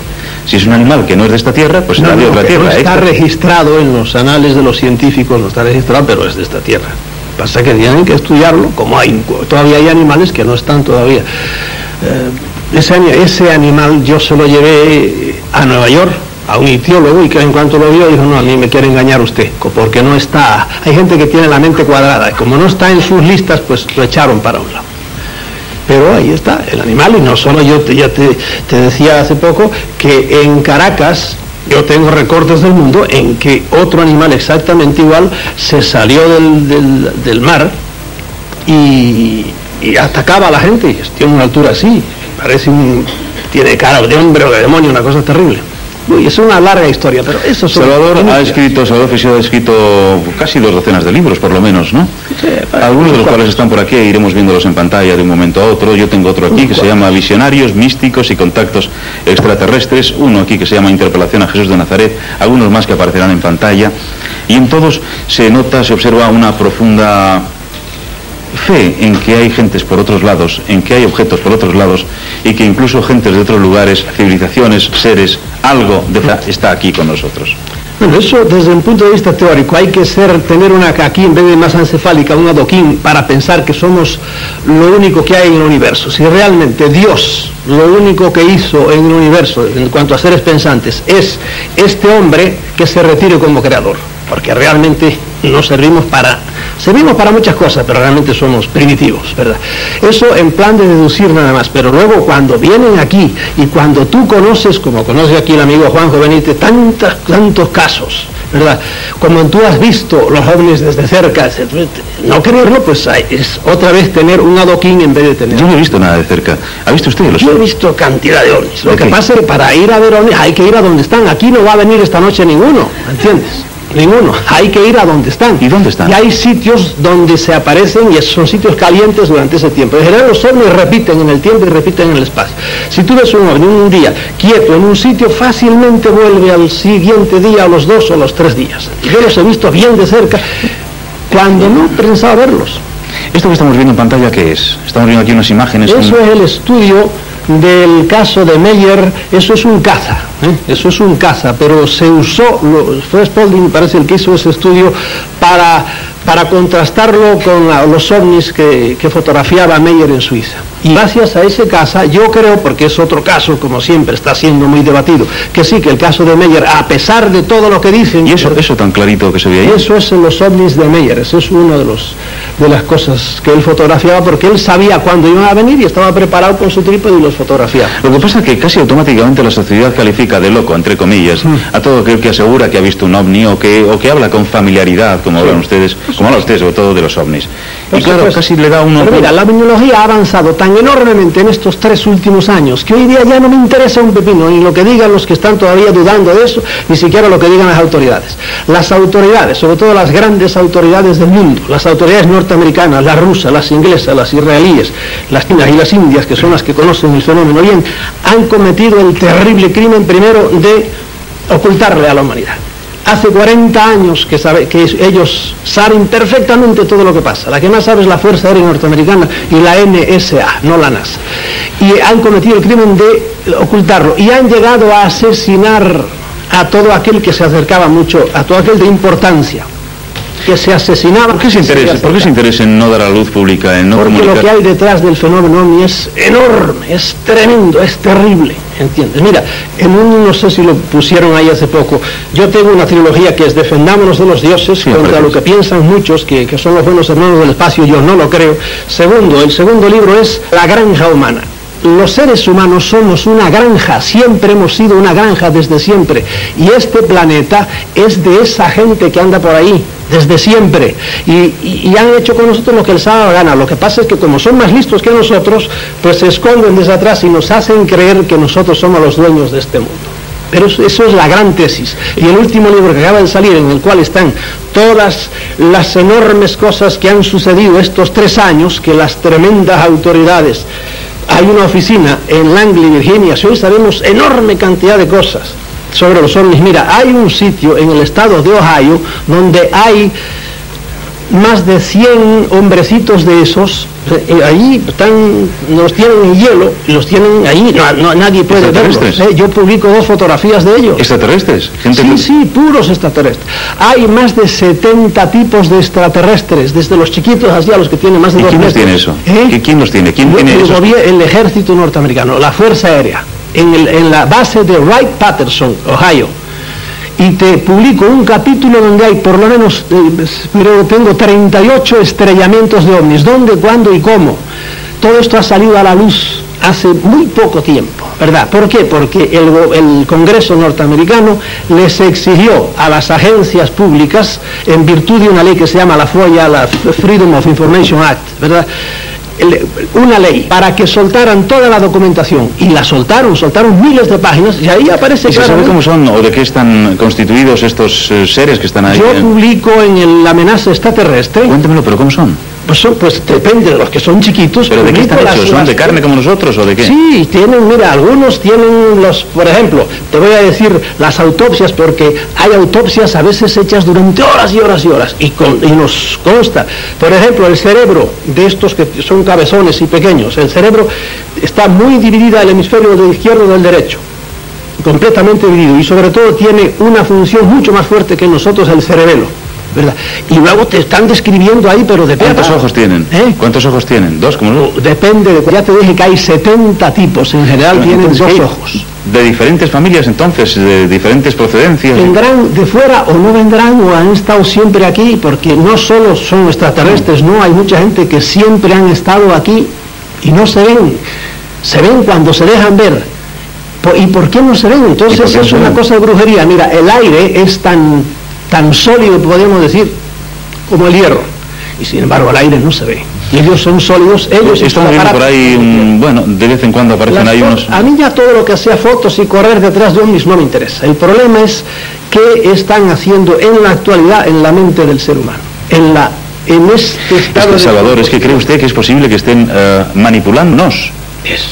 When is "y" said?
17.24-17.28, 22.30-22.34, 27.16-27.20, 38.66-39.46, 39.80-39.96, 58.30-58.36, 64.48-64.54, 72.44-72.54, 103.56-103.66, 125.60-125.68, 126.10-126.14, 128.12-128.20, 131.66-131.68, 160.84-160.94, 168.26-168.32, 175.80-175.84, 177.18-177.22, 187.92-188.00, 205.68-205.76, 219.50-219.56, 221.80-222.00, 224.16-224.30, 256.56-256.70, 261.26-261.96, 267.24-267.28, 272.16-272.26, 308.40-308.42, 317.18-317.30, 323.94-324.00, 342.58-342.68, 344.60-344.68, 345.28-345.32, 364.54-364.58, 364.84-364.88, 365.18-365.30, 365.62-365.70, 369.82-369.86, 375.78-375.84, 380.30-380.34, 400.22-400.30, 403.96-404.06, 404.78-404.94, 411.80-411.84, 413.32-413.38, 419.18-419.24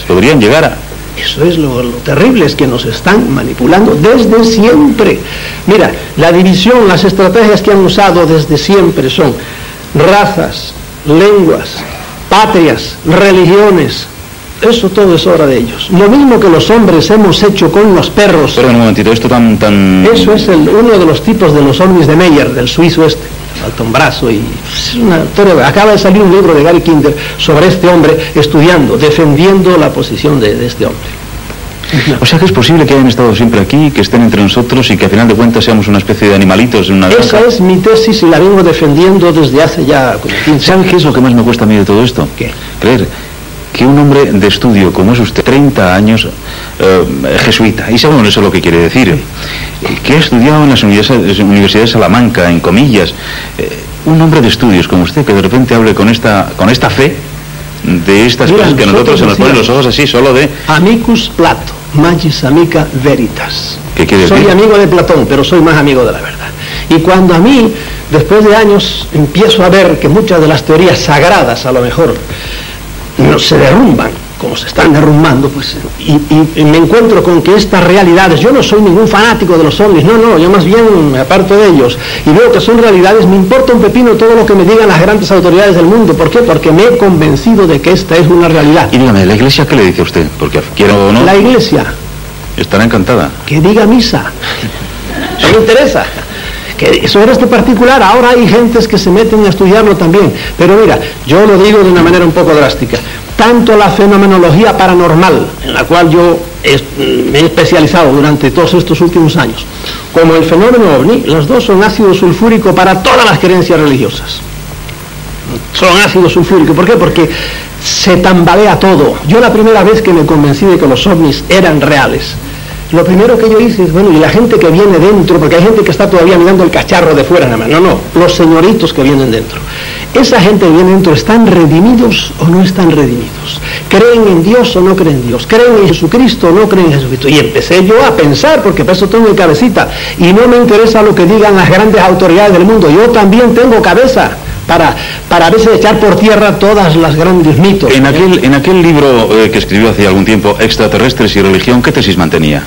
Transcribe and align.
Podrían 0.07 0.39
llegar 0.39 0.65
a... 0.67 0.77
eso 1.23 1.45
es 1.45 1.59
lo, 1.59 1.83
lo 1.83 1.91
terrible, 1.99 2.47
es 2.47 2.55
que 2.55 2.67
nos 2.67 2.85
están 2.85 3.33
manipulando 3.33 3.95
desde 3.95 4.45
siempre. 4.45 5.19
Mira, 5.67 5.93
la 6.17 6.33
división, 6.33 6.87
las 6.89 7.05
estrategias 7.05 7.63
que 7.63 7.73
han 7.73 7.85
usado 7.85 8.27
desde 8.27 8.57
siempre 8.59 9.09
son 9.11 9.35
razas, 9.95 10.73
lenguas, 11.07 11.77
patrias, 12.29 12.97
religiones, 13.05 14.07
Eso 14.61 14.91
todo 14.91 15.15
es 15.15 15.27
obra 15.27 15.47
de 15.47 15.57
ellos. 15.57 15.89
Lo 15.91 16.07
mismo 16.11 16.39
que 16.39 16.47
los 16.51 16.69
hombres 16.69 17.09
hemos 17.11 17.43
hecho 17.43 17.73
con 17.73 17.95
los 17.95 18.11
perros. 18.11 18.53
Pero 18.57 18.69
un 18.69 18.79
momentito, 18.79 19.11
esto 19.11 19.27
tan... 19.27 19.59
tan... 19.59 20.07
Eso 20.13 20.35
es 20.35 20.49
el- 20.49 20.69
uno 20.69 20.99
de 20.99 21.07
los 21.07 21.23
tipos 21.23 21.55
de 21.55 21.63
los 21.63 21.81
ovnis 21.81 22.07
de 22.07 22.15
Meyer, 22.15 22.53
del 22.53 22.69
suizo 22.69 23.07
este. 23.07 23.23
Falta 23.61 23.83
un 23.83 23.93
brazo 23.93 24.31
y 24.31 24.41
es 24.73 24.95
una 24.95 25.19
Acaba 25.67 25.93
de 25.93 25.99
salir 25.99 26.23
un 26.23 26.31
libro 26.31 26.55
de 26.55 26.63
Gary 26.63 26.81
Kinder 26.81 27.15
sobre 27.39 27.67
este 27.69 27.89
hombre 27.89 28.17
estudiando, 28.35 28.97
defendiendo 28.97 29.77
la 29.77 29.91
posición 29.91 30.41
de, 30.41 30.55
de 30.55 30.67
este 30.67 30.87
hombre. 30.87 31.09
O 32.21 32.25
sea 32.27 32.39
que 32.39 32.45
es 32.45 32.53
posible 32.53 32.87
que 32.87 32.95
hayan 32.95 33.09
estado 33.09 33.35
siempre 33.35 33.59
aquí, 33.61 33.91
que 33.91 34.03
estén 34.03 34.23
entre 34.23 34.41
nosotros 34.43 34.89
y 34.91 34.97
que 34.97 35.07
al 35.07 35.11
final 35.11 35.27
de 35.27 35.35
cuentas 35.35 35.65
seamos 35.65 35.89
una 35.89 35.99
especie 35.99 36.29
de 36.29 36.37
animalitos 36.37 36.89
en 36.89 36.97
una 36.97 37.09
Esa 37.09 37.39
granja. 37.39 37.49
es 37.49 37.61
mi 37.61 37.79
tesis 37.79 38.23
y 38.23 38.27
la 38.27 38.39
vengo 38.39 38.63
defendiendo 38.63 39.33
desde 39.33 39.61
hace 39.61 39.85
ya 39.85 40.13
como 40.15 40.33
15 40.45 40.65
¿Saben 40.67 40.81
años. 40.83 40.91
qué 40.91 40.97
es 40.99 41.05
lo 41.05 41.13
que 41.13 41.21
más 41.21 41.35
me 41.35 41.43
cuesta 41.43 41.65
a 41.65 41.67
mí 41.67 41.77
de 41.77 41.85
todo 41.85 42.05
esto? 42.05 42.29
¿Qué? 42.37 42.53
Creer 42.81 43.09
que 43.73 43.87
un 43.87 43.99
hombre 43.99 44.33
de 44.33 44.47
estudio 44.47 44.93
como 44.93 45.13
es 45.13 45.21
usted, 45.21 45.43
30 45.43 45.95
años, 45.95 46.29
eh, 46.79 47.39
jesuita, 47.45 47.91
y 47.91 47.99
saben 47.99 48.25
eso 48.27 48.41
lo 48.41 48.51
que 48.51 48.61
quiere 48.61 48.79
decir, 48.79 49.09
eh, 49.09 49.19
que 50.03 50.15
ha 50.15 50.19
estudiado 50.19 50.65
en 50.65 50.71
las 50.71 50.83
universidades, 50.83 51.39
universidades 51.39 51.91
de 51.91 51.93
Salamanca, 51.93 52.51
en 52.51 52.61
comillas, 52.61 53.15
eh, 53.59 53.79
un 54.07 54.21
hombre 54.21 54.41
de 54.41 54.49
estudios 54.49 54.89
como 54.89 55.05
usted, 55.05 55.25
que 55.25 55.35
de 55.35 55.43
repente 55.43 55.75
hable 55.75 55.95
con 55.95 56.09
esta, 56.09 56.51
con 56.57 56.69
esta 56.71 56.91
fe 56.91 57.17
de 57.85 58.27
estas 58.27 58.51
Mira, 58.51 58.65
cosas 58.65 58.77
que 58.77 58.83
a 58.85 58.87
nosotros 58.87 59.21
se 59.21 59.27
nos 59.27 59.37
ponen 59.37 59.57
los 59.57 59.69
ojos 59.69 59.87
así, 59.87 60.07
solo 60.07 60.33
de... 60.35 60.49
Amicus 60.69 61.31
Plato, 61.37 61.73
magis 61.95 62.45
amica 62.45 62.87
veritas. 63.03 63.79
¿Qué 63.95 64.07
quiere 64.07 64.27
soy 64.27 64.41
decir? 64.41 64.53
amigo 64.53 64.79
de 64.79 64.87
Platón, 64.87 65.27
pero 65.29 65.45
soy 65.45 65.61
más 65.61 65.77
amigo 65.77 66.05
de 66.05 66.13
la 66.13 66.21
verdad. 66.21 66.49
Y 66.89 66.97
cuando 66.97 67.35
a 67.35 67.39
mí, 67.39 67.73
después 68.11 68.45
de 68.45 68.57
años, 68.57 69.07
empiezo 69.13 69.63
a 69.65 69.69
ver 69.69 69.99
que 69.99 70.09
muchas 70.09 70.41
de 70.41 70.49
las 70.49 70.65
teorías 70.65 70.99
sagradas, 70.99 71.67
a 71.67 71.73
lo 71.73 71.81
mejor, 71.81 72.15
no 73.19 73.39
se 73.39 73.59
derrumban, 73.59 74.11
como 74.41 74.57
se 74.57 74.67
están 74.69 74.93
derrumbando, 74.93 75.49
pues, 75.51 75.77
y, 75.99 76.13
y- 76.13 76.51
y 76.57 76.65
me 76.65 76.79
encuentro 76.79 77.23
con 77.23 77.43
que 77.43 77.55
estas 77.55 77.85
realidades, 77.85 78.41
yo 78.41 78.51
no 78.53 78.63
soy 78.63 78.81
ningún 78.81 79.07
fanático 79.07 79.59
de 79.59 79.65
los 79.65 79.79
ovnis, 79.81 80.05
no, 80.05 80.17
no, 80.17 80.39
yo 80.39 80.49
más 80.49 80.65
bien 80.65 81.13
me 81.13 81.19
aparto 81.19 81.57
de 81.57 81.69
ellos, 81.69 81.99
y 82.25 82.31
veo 82.31 82.51
que 82.51 82.61
son 82.61 82.79
realidades, 82.79 83.27
me 83.27 83.37
importa 83.37 83.73
un 83.75 83.81
pepino 83.83 84.13
todo 84.13 84.35
lo 84.35 84.47
que 84.47 84.55
me 84.55 84.65
digan 84.65 84.89
las 84.89 85.01
grandes 85.01 85.31
autoridades 85.31 85.77
del 85.77 85.85
mundo, 85.87 86.15
¿por 86.15 86.31
qué? 86.31 86.39
Porque 86.39 86.73
me 86.73 86.85
he 86.85 86.97
convencido 86.97 87.67
de 87.67 87.81
que 87.81 87.93
esta 87.93 88.17
es 88.17 88.27
una 88.27 88.49
realidad. 88.49 88.89
Y 88.93 88.97
dígame, 88.99 89.27
¿la 89.27 89.35
iglesia 89.35 89.67
qué 89.67 89.77
le 89.77 89.85
dice 89.87 90.01
a 90.01 90.05
usted? 90.05 90.27
Porque 90.39 90.63
quiero 90.75 91.09
o 91.09 91.13
no, 91.13 91.23
La 91.25 91.37
iglesia, 91.37 91.85
estará 92.57 92.85
encantada. 92.85 93.31
que 93.47 93.61
diga 93.61 93.85
misa. 93.87 94.31
No 95.43 95.49
me 95.53 95.59
interesa. 95.59 96.05
Que 96.81 97.05
eso 97.05 97.23
este 97.23 97.47
particular, 97.47 98.03
ahora 98.03 98.31
hay 98.31 98.49
gentes 98.49 98.89
que 98.89 98.97
se 98.97 99.11
meten 99.11 99.45
a 99.45 99.51
estudiarlo 99.51 99.97
también. 99.97 100.33
Pero 100.57 100.79
mira, 100.79 100.99
yo 101.27 101.45
lo 101.45 101.59
digo 101.59 101.81
de 101.81 101.91
una 101.91 102.03
manera 102.03 102.25
un 102.25 102.33
poco 102.33 102.55
drástica. 102.55 102.97
Tanto 103.37 103.77
la 103.77 103.91
fenomenología 103.91 104.75
paranormal, 104.75 105.47
en 105.63 105.75
la 105.75 105.85
cual 105.85 106.09
yo 106.09 106.39
me 106.97 107.39
he 107.39 107.45
especializado 107.45 108.11
durante 108.13 108.51
todos 108.51 108.73
estos 108.73 108.99
últimos 109.03 109.37
años, 109.37 109.67
como 110.15 110.35
el 110.37 110.45
fenómeno 110.45 110.97
ovni, 110.97 111.25
los 111.27 111.47
dos 111.47 111.65
son 111.65 111.85
ácido 111.85 112.15
sulfúrico 112.15 112.75
para 112.75 113.03
todas 113.03 113.27
las 113.27 113.39
creencias 113.39 113.79
religiosas 113.79 114.41
son 115.73 115.89
ácido 115.99 116.29
sulfúrico. 116.29 116.75
¿Por 116.75 116.85
qué? 116.85 116.93
Porque 116.93 117.29
se 117.83 118.19
tambalea 118.19 118.79
todo. 118.79 119.17
Yo 119.27 119.41
la 119.41 119.53
primera 119.53 119.83
vez 119.83 120.03
que 120.03 120.13
me 120.13 120.25
convencí 120.27 120.67
de 120.67 120.79
que 120.79 120.87
los 120.87 121.07
ovnis 121.07 121.45
eran 121.49 121.81
reales, 121.81 122.35
lo 122.93 123.05
primero 123.05 123.39
que 123.39 123.49
yo 123.49 123.61
hice 123.61 123.85
es, 123.85 123.93
bueno, 123.93 124.11
y 124.13 124.19
la 124.19 124.29
gente 124.29 124.59
que 124.59 124.69
viene 124.69 124.99
dentro, 124.99 125.39
porque 125.39 125.57
hay 125.57 125.63
gente 125.63 125.83
que 125.83 125.91
está 125.91 126.11
todavía 126.11 126.37
mirando 126.37 126.65
el 126.65 126.71
cacharro 126.71 127.15
de 127.15 127.23
fuera 127.23 127.47
nada 127.47 127.59
más, 127.59 127.69
no, 127.69 127.81
no, 127.81 128.01
los 128.15 128.35
señoritos 128.35 128.93
que 128.93 129.03
vienen 129.03 129.31
dentro. 129.31 129.61
Esa 130.13 130.41
gente 130.41 130.67
que 130.67 130.73
viene 130.73 130.91
dentro, 130.91 131.13
¿están 131.13 131.47
redimidos 131.47 132.33
o 132.41 132.47
no 132.47 132.63
están 132.63 132.91
redimidos? 132.91 133.61
¿Creen 133.89 134.27
en 134.27 134.43
Dios 134.43 134.75
o 134.75 134.81
no 134.81 134.97
creen 134.97 135.17
en 135.17 135.29
Dios? 135.29 135.47
¿Creen 135.47 135.77
en 135.83 135.89
Jesucristo 135.89 136.49
o 136.49 136.51
no 136.51 136.69
creen 136.69 136.87
en 136.87 136.95
Jesucristo? 136.95 137.29
Y 137.29 137.39
empecé 137.39 137.85
yo 137.85 138.05
a 138.05 138.17
pensar, 138.17 138.63
porque 138.63 138.85
para 138.85 138.97
eso 138.97 139.09
tengo 139.09 139.29
mi 139.29 139.37
cabecita, 139.37 139.89
y 140.19 140.33
no 140.33 140.49
me 140.49 140.57
interesa 140.57 141.03
lo 141.03 141.15
que 141.15 141.27
digan 141.27 141.57
las 141.57 141.71
grandes 141.71 142.01
autoridades 142.01 142.53
del 142.55 142.65
mundo, 142.65 142.91
yo 142.91 143.11
también 143.11 143.55
tengo 143.55 143.81
cabeza 143.81 144.33
para, 144.67 144.97
para 145.29 145.47
a 145.47 145.51
veces 145.51 145.77
echar 145.77 145.99
por 145.99 146.17
tierra 146.17 146.59
todas 146.59 146.97
las 146.97 147.15
grandes 147.15 147.59
mitos. 147.59 147.93
En 147.93 148.07
aquel, 148.07 148.45
en 148.45 148.55
aquel 148.55 148.83
libro 148.83 149.29
eh, 149.33 149.51
que 149.51 149.59
escribió 149.59 149.91
hace 149.91 150.07
algún 150.07 150.25
tiempo, 150.25 150.57
Extraterrestres 150.59 151.35
y 151.37 151.43
Religión, 151.43 151.83
¿qué 151.83 151.93
tesis 151.93 152.17
mantenía? 152.17 152.63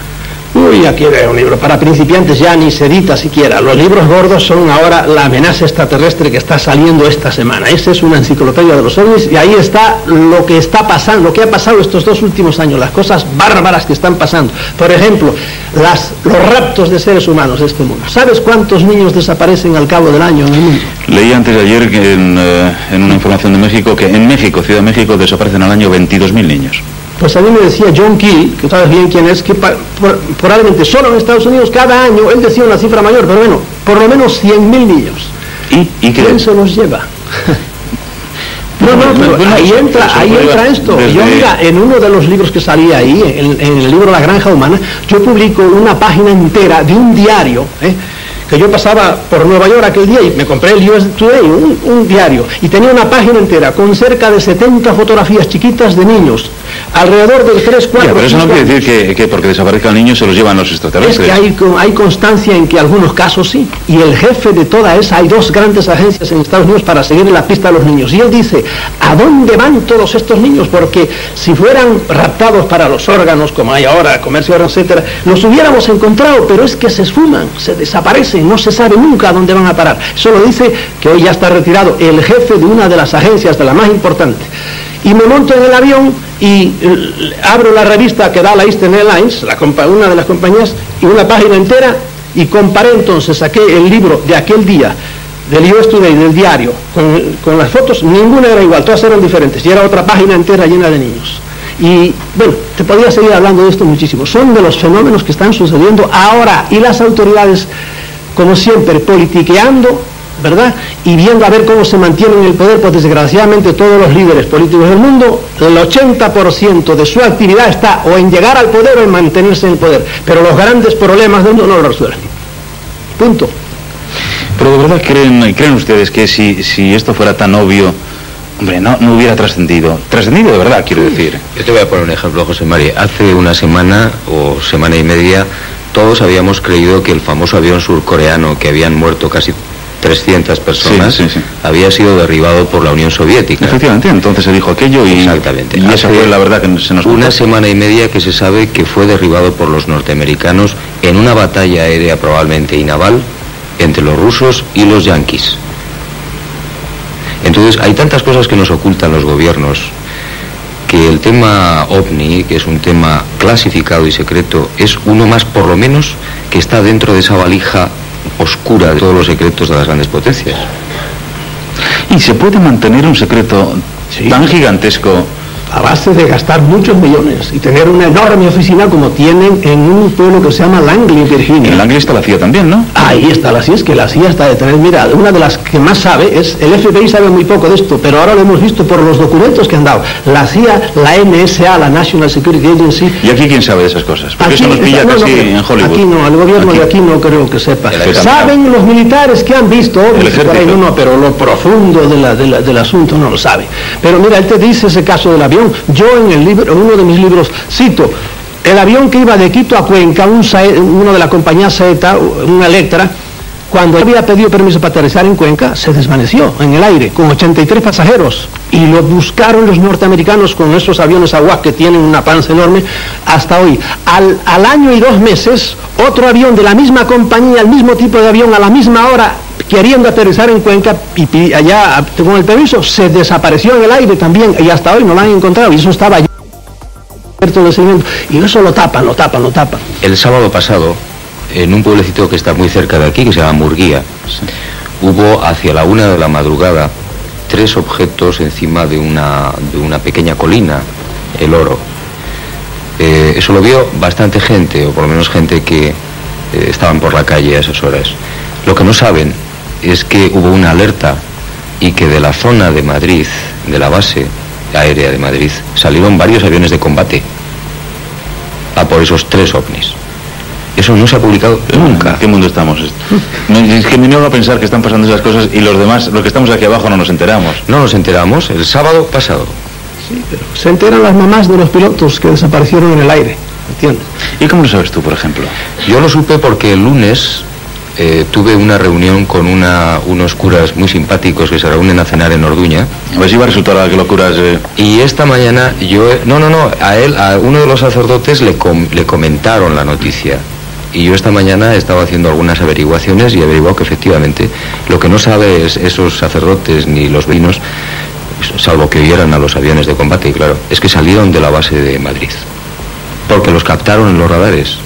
Uy, 0.56 0.86
aquí 0.86 1.06
era 1.06 1.28
un 1.28 1.36
libro 1.36 1.58
para 1.58 1.80
principiantes 1.80 2.38
ya 2.38 2.56
ni 2.56 2.70
se 2.70 2.86
edita 2.86 3.18
siquiera. 3.18 3.60
Los 3.60 3.76
libros 3.76 4.08
gordos 4.08 4.46
son 4.46 4.70
ahora 4.70 5.08
la 5.08 5.26
amenaza 5.26 5.66
extraterrestre 5.66 6.30
que 6.30 6.38
está 6.38 6.60
saliendo 6.60 7.08
esta 7.08 7.32
semana. 7.32 7.68
Esa 7.70 7.90
es 7.90 8.04
una 8.04 8.18
enciclopedia 8.18 8.76
de 8.76 8.84
los 8.84 8.96
ovnis 9.00 9.28
y 9.32 9.36
ahí 9.36 9.56
está 9.58 9.98
lo 10.06 10.46
que 10.46 10.60
está 10.60 10.88
pasando, 10.88 11.30
lo 11.30 11.34
que 11.34 11.42
ha 11.42 11.50
pasado 11.50 11.80
estos 11.80 12.06
dos 12.06 12.22
últimos 12.22 12.60
años, 12.60 12.80
las 12.80 12.92
cosas 12.92 13.26
bárbaras 13.36 13.88
que 13.88 13.94
están 13.94 14.16
pasando. 14.16 14.54
Por 14.78 14.92
ejemplo, 14.92 15.34
las, 15.82 16.12
los 16.24 16.38
raptos 16.54 16.90
de 16.90 17.00
seres 17.00 17.28
humanos 17.28 17.60
de 17.60 17.66
este 17.66 17.84
mundo. 17.84 18.08
¿Sabes 18.08 18.40
cuántos 18.40 18.84
niños 18.84 19.12
desaparecen 19.12 19.76
al 19.76 19.88
cabo 19.88 20.12
del 20.12 20.22
año 20.22 20.46
en 20.46 20.54
el 20.54 20.62
mundo? 20.62 20.82
Leí 21.08 21.34
antes 21.34 21.56
de 21.56 21.62
ayer 21.62 21.90
que 21.90 22.14
en, 22.14 22.38
eh, 22.40 22.76
en 22.92 23.02
una 23.02 23.16
información 23.16 23.54
de 23.54 23.60
México 23.60 23.96
que 23.96 24.06
en 24.06 24.28
México, 24.28 24.62
Ciudad 24.62 24.82
de 24.82 24.86
México, 24.86 25.18
desaparecen 25.18 25.64
al 25.64 25.72
año 25.72 25.90
22.000 25.90 26.46
niños. 26.46 26.84
Pues 27.20 27.36
a 27.38 27.42
mí 27.42 27.50
me 27.52 27.60
decía 27.60 27.86
John 27.96 28.18
Keel, 28.18 28.56
que 28.60 28.68
sabes 28.70 28.90
bien 28.90 29.08
quién 29.08 29.28
es, 29.30 29.42
que 29.44 29.54
probablemente 30.40 30.84
solo 30.84 31.10
en 31.10 31.18
Estados 31.18 31.46
Unidos 31.46 31.70
cada 31.72 32.04
año, 32.04 32.30
él 32.32 32.42
decía 32.42 32.64
una 32.64 32.78
cifra 32.78 33.02
mayor, 33.02 33.26
pero 33.26 33.40
bueno, 33.40 33.60
por 33.86 34.00
lo 34.02 34.08
menos 34.10 34.44
100.000 34.44 34.60
niños. 34.86 35.30
¿Y, 35.72 35.90
y 36.08 36.12
qué? 36.12 36.24
¿Quién 36.26 36.40
se 36.40 36.54
los 36.54 36.76
lleva? 36.76 37.02
No, 38.80 38.98
no, 38.98 39.14
pero 39.38 39.38
ahí 39.54 39.64
eso- 39.66 39.78
entra, 39.78 40.06
eso 40.08 40.16
ahí 40.20 40.38
entra 40.42 40.68
esto. 40.68 41.00
Yo 41.00 41.22
mira, 41.26 41.58
en 41.62 41.78
uno 41.78 42.00
de 42.02 42.10
los 42.10 42.28
libros 42.28 42.52
que 42.52 42.60
salía 42.60 42.98
ahí, 42.98 43.22
en, 43.38 43.52
en 43.62 43.78
el 43.78 43.90
libro 43.90 44.12
La 44.12 44.20
Granja 44.20 44.50
Humana, 44.52 44.78
yo 45.08 45.24
publico 45.24 45.62
una 45.62 45.98
página 45.98 46.32
entera 46.32 46.84
de 46.84 46.94
un 46.94 47.16
diario, 47.16 47.66
¿eh? 47.82 47.94
Que 48.50 48.58
yo 48.60 48.70
pasaba 48.70 49.16
por 49.30 49.46
Nueva 49.46 49.68
York 49.68 49.84
aquel 49.84 50.06
día 50.08 50.22
y 50.22 50.32
me 50.32 50.46
compré 50.46 50.72
el 50.72 50.90
US 50.90 51.06
Today, 51.16 51.42
un, 51.42 51.80
un 51.86 52.08
diario, 52.08 52.46
y 52.62 52.68
tenía 52.68 52.92
una 52.92 53.10
página 53.10 53.40
entera 53.40 53.72
con 53.72 53.96
cerca 53.96 54.30
de 54.32 54.40
70 54.42 54.94
fotografías 54.94 55.48
chiquitas 55.50 55.96
de 55.96 56.06
niños, 56.06 56.50
alrededor 56.94 57.46
de 57.46 57.62
3, 57.62 57.88
4, 57.88 58.08
Ya, 58.10 58.14
pero 58.14 58.26
eso 58.28 58.38
no 58.38 58.44
5 58.44 58.54
quiere 58.56 58.74
decir 58.74 59.08
que, 59.08 59.16
que 59.16 59.28
porque 59.28 59.48
desaparezca 59.48 59.90
el 59.90 59.96
niño 59.96 60.16
se 60.16 60.26
los 60.28 60.36
llevan 60.36 60.58
los 60.58 60.68
es 60.68 60.74
extraterrestres. 60.74 61.28
que 61.28 61.32
hay, 61.34 61.52
co- 61.54 61.78
hay 61.78 61.92
constancia 61.92 62.56
en 62.56 62.68
que 62.68 62.80
algunos 62.80 63.14
casos 63.14 63.50
sí. 63.50 63.68
Y 63.88 63.98
el 63.98 64.16
jefe 64.16 64.52
de 64.54 64.66
toda 64.66 64.96
esa, 64.96 65.18
hay 65.18 65.28
dos 65.28 65.52
grandes 65.52 65.88
agencias 65.90 66.32
en 66.32 66.42
Estados 66.42 66.66
Unidos 66.66 66.84
para 66.84 67.04
seguir 67.04 67.28
en 67.28 67.34
la 67.34 67.46
pista 67.48 67.70
a 67.70 67.72
los 67.72 67.84
niños. 67.84 68.14
Y 68.14 68.20
él 68.22 68.30
dice, 68.30 68.64
¿a 69.00 69.16
dónde 69.16 69.56
van 69.58 69.82
todos 69.82 70.16
estos 70.16 70.38
niños? 70.40 70.68
Porque 70.68 71.10
si 71.36 71.54
fueran 71.56 72.02
raptados 72.10 72.66
para 72.66 72.88
los 72.90 73.08
órganos, 73.10 73.52
como 73.52 73.74
hay 73.74 73.86
ahora, 73.86 74.20
comercio 74.22 74.54
de 74.54 74.56
órganos, 74.64 74.78
etcétera, 74.78 75.04
los 75.26 75.44
hubiéramos 75.44 75.88
encontrado, 75.90 76.46
pero 76.48 76.64
es 76.64 76.76
que 76.76 76.90
se 76.90 77.04
esfuman, 77.04 77.50
se 77.58 77.76
desaparecen, 77.76 78.43
no 78.44 78.58
se 78.58 78.72
sabe 78.72 78.98
nunca 78.98 79.30
a 79.30 79.34
dónde 79.34 79.54
van 79.54 79.66
a 79.66 79.76
parar. 79.76 79.98
Eso 80.16 80.32
lo 80.32 80.42
dice 80.42 80.72
que 81.02 81.10
hoy 81.10 81.24
ya 81.24 81.32
está 81.32 81.50
retirado 81.50 81.98
el 82.00 82.24
jefe 82.24 82.56
de 82.56 82.66
una 82.66 82.88
de 82.90 82.96
las 82.96 83.14
agencias, 83.14 83.58
de 83.58 83.64
la 83.64 83.74
más 83.74 83.88
importante. 83.88 84.44
Y 85.04 85.14
me 85.14 85.26
monto 85.26 85.54
en 85.54 85.64
el 85.64 85.74
avión 85.74 86.14
y 86.40 86.72
eh, 86.82 87.34
abro 87.44 87.74
la 87.74 87.84
revista 87.84 88.32
que 88.32 88.42
da 88.42 88.56
la 88.56 88.64
Eastern 88.64 88.94
Airlines, 88.94 89.44
una 89.44 90.08
de 90.08 90.16
las 90.16 90.26
compañías, 90.26 90.74
y 91.02 91.06
una 91.06 91.28
página 91.28 91.56
entera, 91.56 91.96
y 92.36 92.46
comparé 92.46 92.90
entonces, 92.94 93.38
saqué 93.38 93.62
el 93.78 93.90
libro 93.90 94.22
de 94.26 94.36
aquel 94.36 94.66
día, 94.66 94.96
del 95.50 95.74
US 95.74 95.90
Today, 95.90 96.16
del 96.16 96.34
diario, 96.34 96.74
con, 96.94 97.38
con 97.44 97.58
las 97.58 97.70
fotos, 97.70 98.04
ninguna 98.04 98.48
era 98.48 98.64
igual, 98.64 98.84
todas 98.84 99.04
eran 99.04 99.22
diferentes, 99.22 99.66
y 99.66 99.70
era 99.70 99.84
otra 99.84 100.06
página 100.06 100.34
entera 100.34 100.66
llena 100.66 100.90
de 100.90 101.00
niños. 101.00 101.42
Y 101.80 102.14
bueno, 102.36 102.54
te 102.78 102.84
podría 102.84 103.12
seguir 103.12 103.34
hablando 103.34 103.64
de 103.64 103.70
esto 103.70 103.84
muchísimo. 103.84 104.26
Son 104.26 104.54
de 104.54 104.62
los 104.62 104.78
fenómenos 104.78 105.24
que 105.24 105.32
están 105.32 105.54
sucediendo 105.54 106.10
ahora, 106.12 106.68
y 106.70 106.80
las 106.80 107.02
autoridades, 107.02 107.68
como 108.36 108.56
siempre, 108.56 109.00
politiqueando 109.00 110.02
¿verdad? 110.42 110.74
Y 111.06 111.16
viendo 111.16 111.46
a 111.46 111.50
ver 111.50 111.66
cómo 111.66 111.86
se 111.86 111.98
mantienen 111.98 112.40
en 112.40 112.46
el 112.46 112.54
poder, 112.54 112.82
pues 112.82 112.94
desgraciadamente 112.94 113.74
todos 113.74 114.00
los 114.00 114.14
líderes 114.14 114.46
políticos 114.46 114.90
del 114.90 114.98
mundo, 114.98 115.44
el 115.60 115.78
80% 115.78 116.96
de 116.96 117.06
su 117.06 117.22
actividad 117.22 117.70
está 117.70 118.04
o 118.06 118.18
en 118.18 118.32
llegar 118.32 118.58
al 118.58 118.68
poder 118.68 118.98
o 118.98 119.04
en 119.04 119.10
mantenerse 119.10 119.68
en 119.68 119.74
el 119.74 119.78
poder. 119.80 120.06
Pero 120.26 120.42
los 120.42 120.56
grandes 120.56 120.96
problemas 120.96 121.44
del 121.44 121.54
mundo 121.54 121.68
no 121.68 121.82
los 121.82 121.88
resuelven. 121.88 122.20
Punto. 123.18 123.50
Pero 124.58 124.72
de 124.72 124.78
verdad 124.78 125.02
creen, 125.06 125.54
creen 125.54 125.74
ustedes 125.74 126.12
que 126.12 126.28
si, 126.28 126.62
si 126.64 126.94
esto 126.94 127.14
fuera 127.14 127.36
tan 127.36 127.56
obvio, 127.56 127.94
hombre, 128.60 128.80
no, 128.80 128.98
no 129.00 129.16
hubiera 129.16 129.36
trascendido. 129.36 130.00
Trascendido 130.10 130.52
de 130.52 130.58
verdad, 130.58 130.84
quiero 130.86 131.04
decir. 131.04 131.40
Yo 131.58 131.64
te 131.64 131.72
voy 131.72 131.82
a 131.82 131.90
poner 131.90 132.04
un 132.04 132.12
ejemplo, 132.12 132.46
José 132.46 132.66
María. 132.66 132.94
Hace 132.98 133.34
una 133.34 133.54
semana 133.54 134.12
o 134.30 134.62
semana 134.62 134.96
y 134.98 135.04
media 135.04 135.46
todos 135.94 136.22
habíamos 136.22 136.60
creído 136.62 137.04
que 137.04 137.12
el 137.12 137.22
famoso 137.22 137.58
avión 137.58 137.80
surcoreano 137.80 138.58
que 138.60 138.70
habían 138.70 138.96
muerto 138.96 139.30
casi 139.30 139.54
300 140.02 140.60
personas 140.60 141.16
Sí, 141.16 141.24
sí, 141.24 141.36
sí. 141.36 141.42
había 141.64 141.90
sido 141.90 142.18
derribado 142.18 142.66
por 142.66 142.84
la 142.84 142.92
Unión 142.92 143.10
Soviética. 143.10 143.66
Efectivamente, 143.66 144.10
entonces 144.10 144.44
se 144.44 144.52
dijo 144.52 144.72
aquello 144.72 145.06
y, 145.08 145.14
Exactamente. 145.20 145.80
y 145.80 145.86
esa 145.94 146.10
fue 146.10 146.28
la 146.28 146.38
verdad 146.38 146.62
que 146.62 146.68
se 146.80 146.94
nos 146.94 147.06
Una 147.06 147.28
contó. 147.28 147.32
semana 147.32 147.70
y 147.70 147.76
media 147.76 148.12
que 148.12 148.20
se 148.20 148.34
sabe 148.34 148.68
que 148.70 148.84
fue 148.86 149.06
derribado 149.06 149.54
por 149.54 149.70
los 149.70 149.88
norteamericanos 149.88 150.76
en 151.04 151.16
una 151.16 151.34
batalla 151.34 151.84
aérea 151.84 152.18
probablemente 152.20 152.76
y 152.76 152.84
naval 152.84 153.22
entre 153.80 154.04
los 154.04 154.18
rusos 154.20 154.66
y 154.74 154.84
los 154.86 155.06
yanquis. 155.06 155.56
Entonces 157.46 157.80
hay 157.82 157.94
tantas 157.94 158.24
cosas 158.24 158.48
que 158.48 158.56
nos 158.56 158.72
ocultan 158.72 159.12
los 159.12 159.24
gobiernos 159.24 159.80
que 160.94 161.08
el 161.08 161.20
tema 161.20 161.88
ovni, 161.90 162.44
que 162.44 162.56
es 162.56 162.68
un 162.68 162.78
tema 162.78 163.24
clasificado 163.40 164.06
y 164.06 164.12
secreto, 164.12 164.70
es 164.78 164.96
uno 165.08 165.26
más 165.26 165.44
por 165.44 165.66
lo 165.66 165.76
menos 165.76 166.14
que 166.52 166.60
está 166.60 166.84
dentro 166.84 167.14
de 167.14 167.20
esa 167.22 167.36
valija 167.36 167.90
oscura 168.38 168.94
de 168.94 169.00
todos 169.00 169.16
los 169.16 169.26
secretos 169.26 169.70
de 169.70 169.76
las 169.76 169.88
grandes 169.88 170.06
potencias. 170.06 170.56
¿Y 172.16 172.20
se 172.20 172.36
puede 172.36 172.60
mantener 172.60 173.08
un 173.08 173.16
secreto 173.16 173.74
tan 174.30 174.48
gigantesco 174.48 175.26
a 175.76 175.82
base 175.82 176.14
de 176.14 176.28
gastar 176.28 176.62
muchos 176.62 176.96
millones 176.98 177.52
y 177.52 177.60
tener 177.60 177.90
una 177.90 178.06
enorme 178.08 178.48
oficina 178.48 178.86
como 178.88 179.10
tienen 179.10 179.60
en 179.64 179.80
un 179.80 180.12
pueblo 180.12 180.42
que 180.42 180.52
se 180.52 180.64
llama 180.64 180.82
Langley, 180.82 181.24
Virginia. 181.24 181.72
En 181.72 181.78
Langley 181.80 181.98
está 181.98 182.14
la 182.14 182.22
CIA 182.22 182.38
también, 182.40 182.70
¿no? 182.70 182.86
Ahí 182.94 183.28
está 183.32 183.52
la 183.52 183.62
CIA, 183.64 183.76
es 183.76 183.84
que 183.84 183.96
la 183.96 184.08
CIA 184.08 184.30
está 184.30 184.48
detrás. 184.48 184.74
Mira, 184.78 185.08
una 185.14 185.32
de 185.32 185.40
las 185.40 185.58
que 185.58 185.80
más 185.80 185.98
sabe 185.98 186.38
es, 186.38 186.58
el 186.62 186.74
FBI 186.80 187.08
sabe 187.10 187.30
muy 187.30 187.44
poco 187.44 187.68
de 187.70 187.76
esto, 187.76 188.00
pero 188.02 188.20
ahora 188.20 188.36
lo 188.36 188.42
hemos 188.42 188.62
visto 188.62 188.86
por 188.86 189.02
los 189.02 189.18
documentos 189.18 189.68
que 189.68 189.76
han 189.76 189.84
dado. 189.84 190.02
La 190.26 190.46
CIA, 190.46 190.80
la 190.96 191.18
NSA, 191.24 191.78
la 191.80 191.90
National 191.90 192.30
Security 192.30 192.68
Agency. 192.68 193.12
¿Y 193.24 193.30
aquí 193.32 193.48
quién 193.48 193.62
sabe 193.62 193.82
de 193.82 193.88
esas 193.90 194.04
cosas? 194.04 194.36
Porque 194.36 194.54
eso 194.54 194.68
nos 194.68 194.78
pilla 194.78 195.04
no, 195.04 195.10
casi 195.10 195.24
no, 195.24 195.28
en 195.42 195.58
Hollywood. 195.68 195.92
Aquí 195.92 196.06
no, 196.06 196.28
el 196.28 196.36
gobierno 196.36 196.70
Aquí. 196.70 196.78
de 196.80 196.86
aquí 196.86 197.00
no 197.00 197.20
creo 197.20 197.50
que 197.50 197.60
sepa. 197.60 197.92
Saben 198.14 198.72
los 198.72 198.84
militares 198.84 199.44
que 199.44 199.56
han 199.56 199.70
visto, 199.70 200.00
no, 200.68 200.78
no, 200.78 200.96
pero 200.96 201.18
lo 201.18 201.32
profundo 201.34 202.02
de 202.08 202.18
la- 202.18 202.36
de 202.36 202.48
la- 202.48 202.62
del 202.62 202.78
asunto 202.78 203.18
no 203.18 203.30
lo 203.30 203.38
sabe. 203.38 203.66
Pero 204.02 204.20
mira, 204.20 204.38
él 204.38 204.46
te 204.46 204.58
dice 204.60 204.88
ese 204.88 205.04
caso 205.04 205.32
del 205.32 205.42
avión. 205.42 205.63
Yo 205.88 206.06
en 206.18 206.32
el 206.32 206.46
libro, 206.46 206.74
uno 206.76 206.96
de 206.96 207.04
mis 207.04 207.20
libros, 207.20 207.52
cito, 207.70 208.10
el 208.64 208.78
avión 208.78 209.10
que 209.10 209.20
iba 209.20 209.36
de 209.38 209.52
Quito 209.52 209.78
a 209.78 209.86
Cuenca, 209.86 210.26
un 210.26 210.42
uno 210.78 211.14
de 211.14 211.20
la 211.20 211.30
compañía 211.30 211.70
Zeta, 211.70 212.18
una 212.18 212.68
Electra, 212.68 213.10
cuando 213.74 213.98
había 213.98 214.24
pedido 214.24 214.52
permiso 214.52 214.80
para 214.80 214.92
aterrizar 214.92 215.26
en 215.26 215.36
Cuenca, 215.36 215.76
se 215.76 215.92
desvaneció 215.92 216.54
en 216.60 216.76
el 216.76 216.84
aire 216.84 217.10
con 217.10 217.32
83 217.32 217.82
pasajeros. 217.82 218.48
Y 218.70 218.86
lo 218.86 219.02
buscaron 219.02 219.66
los 219.66 219.80
norteamericanos 219.80 220.54
con 220.54 220.76
esos 220.76 221.00
aviones 221.00 221.34
aguas 221.34 221.58
que 221.58 221.72
tienen 221.72 222.00
una 222.00 222.24
panza 222.24 222.54
enorme 222.54 222.84
hasta 223.26 223.60
hoy. 223.60 223.80
Al, 224.06 224.40
al 224.46 224.66
año 224.68 224.94
y 224.94 225.00
dos 225.00 225.20
meses, 225.20 225.76
otro 226.08 226.28
avión 226.28 226.56
de 226.56 226.62
la 226.62 226.76
misma 226.76 227.08
compañía, 227.08 227.62
el 227.62 227.68
mismo 227.68 227.94
tipo 227.94 228.20
de 228.20 228.28
avión, 228.28 228.54
a 228.54 228.60
la 228.60 228.70
misma 228.70 229.08
hora, 229.08 229.34
queriendo 229.68 230.08
aterrizar 230.08 230.52
en 230.52 230.60
Cuenca 230.60 230.96
y 231.16 231.52
allá 231.52 232.06
con 232.16 232.36
el 232.36 232.46
permiso, 232.46 232.84
se 232.84 233.10
desapareció 233.10 233.76
en 233.78 233.86
el 233.86 233.92
aire 233.92 234.16
también 234.18 234.56
y 234.60 234.70
hasta 234.70 234.94
hoy 234.94 235.04
no 235.04 235.16
lo 235.16 235.20
han 235.20 235.30
encontrado. 235.30 235.74
Y 235.74 235.78
eso 235.78 235.90
estaba 235.90 236.18
allí. 236.18 236.28
Y 238.30 238.38
eso 238.38 238.62
lo 238.62 238.72
tapan, 238.72 239.04
lo 239.04 239.16
tapan, 239.16 239.42
lo 239.42 239.50
tapan. 239.50 239.80
El 240.04 240.16
sábado 240.16 240.52
pasado, 240.52 240.96
en 241.54 241.74
un 241.74 241.84
pueblecito 241.84 242.30
que 242.30 242.36
está 242.36 242.54
muy 242.54 242.70
cerca 242.70 243.00
de 243.00 243.08
aquí, 243.08 243.26
que 243.26 243.34
se 243.34 243.40
llama 243.40 243.54
Murguía, 243.54 244.04
hubo 245.02 245.44
hacia 245.44 245.74
la 245.74 245.84
una 245.84 246.08
de 246.08 246.18
la 246.18 246.28
madrugada 246.28 246.90
tres 247.48 247.78
objetos 247.78 248.40
encima 248.40 248.86
de 248.86 248.98
una, 248.98 249.52
de 249.72 249.78
una 249.78 250.00
pequeña 250.00 250.36
colina, 250.36 250.82
el 251.40 251.54
oro. 251.54 251.78
Eh, 253.00 253.36
eso 253.38 253.54
lo 253.54 253.62
vio 253.62 253.88
bastante 254.00 254.40
gente, 254.40 254.86
o 254.86 254.92
por 254.92 255.04
lo 255.04 255.10
menos 255.10 255.30
gente 255.30 255.62
que 255.62 255.90
eh, 255.90 255.94
estaban 256.68 257.00
por 257.00 257.14
la 257.14 257.26
calle 257.26 257.56
a 257.56 257.60
esas 257.60 257.84
horas. 257.84 258.10
Lo 258.66 258.74
que 258.74 258.84
no 258.84 258.94
saben 258.94 259.34
es 259.82 260.04
que 260.06 260.32
hubo 260.34 260.50
una 260.50 260.72
alerta 260.72 261.16
y 261.80 261.92
que 261.92 262.08
de 262.08 262.20
la 262.20 262.34
zona 262.34 262.72
de 262.72 262.82
Madrid, 262.82 263.28
de 263.68 263.80
la 263.80 263.90
base 263.90 264.26
aérea 264.74 265.12
de 265.12 265.18
Madrid, 265.18 265.52
salieron 265.76 266.18
varios 266.18 266.44
aviones 266.44 266.72
de 266.72 266.80
combate 266.80 267.22
a 268.76 268.86
por 268.86 269.02
esos 269.02 269.30
tres 269.30 269.54
ovnis. 269.54 269.94
Eso 270.76 270.96
no 270.96 271.06
se 271.06 271.16
ha 271.16 271.20
publicado 271.20 271.60
nunca. 271.78 272.12
¿En 272.12 272.16
qué 272.18 272.28
mundo 272.28 272.48
estamos? 272.48 272.80
Es 272.82 273.86
que 273.86 273.98
me 273.98 274.08
niego 274.08 274.26
a 274.26 274.30
pensar 274.30 274.58
que 274.60 274.66
están 274.66 274.82
pasando 274.82 275.08
esas 275.08 275.22
cosas 275.22 275.48
y 275.54 275.60
los 275.60 275.78
demás, 275.78 276.08
los 276.08 276.22
que 276.22 276.28
estamos 276.30 276.50
aquí 276.50 276.66
abajo, 276.66 276.90
no 276.90 276.98
nos 276.98 277.10
enteramos. 277.10 277.56
No 277.68 277.80
nos 277.80 277.94
enteramos 277.94 278.50
el 278.50 278.66
sábado 278.66 279.06
pasado. 279.08 279.46
Se 280.56 280.70
enteran 280.70 281.04
las 281.04 281.14
mamás 281.14 281.48
de 281.48 281.58
los 281.58 281.70
pilotos 281.70 282.20
que 282.20 282.30
desaparecieron 282.30 282.92
en 282.94 283.00
el 283.00 283.10
aire. 283.10 283.38
¿Entiendes? 283.70 284.04
¿Y 284.40 284.48
cómo 284.48 284.64
lo 284.64 284.70
sabes 284.70 284.92
tú, 284.92 285.02
por 285.02 285.14
ejemplo? 285.14 285.46
Yo 285.88 286.00
lo 286.02 286.10
supe 286.10 286.38
porque 286.38 286.74
el 286.74 286.84
lunes 286.84 287.44
eh, 287.98 288.26
tuve 288.32 288.56
una 288.56 288.78
reunión 288.78 289.26
con 289.26 289.48
una, 289.48 290.00
unos 290.08 290.36
curas 290.36 290.76
muy 290.76 290.88
simpáticos 290.90 291.50
que 291.50 291.60
se 291.60 291.70
reúnen 291.70 291.98
a 292.00 292.06
cenar 292.06 292.32
en 292.34 292.44
Orduña. 292.44 292.86
A 293.16 293.20
ver 293.20 293.30
si 293.30 293.38
va 293.38 293.44
a 293.44 293.48
resultar 293.48 293.78
a 293.78 293.88
que 293.88 293.96
locuras. 293.96 294.34
eh, 294.36 294.60
Y 294.78 295.00
esta 295.00 295.26
mañana 295.26 295.74
yo... 295.80 296.04
No, 296.26 296.40
no, 296.40 296.50
no. 296.50 296.70
A 296.82 296.98
él, 296.98 297.16
a 297.16 297.38
uno 297.38 297.60
de 297.60 297.68
los 297.68 297.80
sacerdotes 297.80 298.42
le, 298.42 298.58
com- 298.58 298.88
le 298.92 299.06
comentaron 299.06 299.76
la 299.76 299.86
noticia. 299.86 300.40
Y 300.94 301.06
yo 301.06 301.16
esta 301.16 301.32
mañana 301.32 301.76
estaba 301.76 302.04
haciendo 302.04 302.30
algunas 302.30 302.62
averiguaciones 302.62 303.34
y 303.34 303.40
he 303.40 303.44
averiguado 303.44 303.76
que 303.76 303.84
efectivamente 303.84 304.50
lo 304.90 305.00
que 305.00 305.10
no 305.10 305.18
sabe 305.18 305.66
es 305.66 305.76
esos 305.78 306.18
sacerdotes 306.20 306.86
ni 306.86 307.10
los 307.10 307.26
vinos, 307.26 307.60
salvo 308.58 308.90
que 308.90 309.00
oyeran 309.00 309.34
a 309.34 309.40
los 309.40 309.56
aviones 309.56 309.88
de 309.88 309.96
combate, 309.96 310.30
y 310.30 310.34
claro, 310.34 310.58
es 310.70 310.80
que 310.80 310.90
salieron 310.90 311.32
de 311.32 311.40
la 311.40 311.50
base 311.50 311.76
de 311.76 311.98
Madrid. 311.98 312.30
Porque 313.28 313.52
los 313.52 313.64
captaron 313.64 314.10
en 314.10 314.20
los 314.20 314.30
radares. 314.30 314.78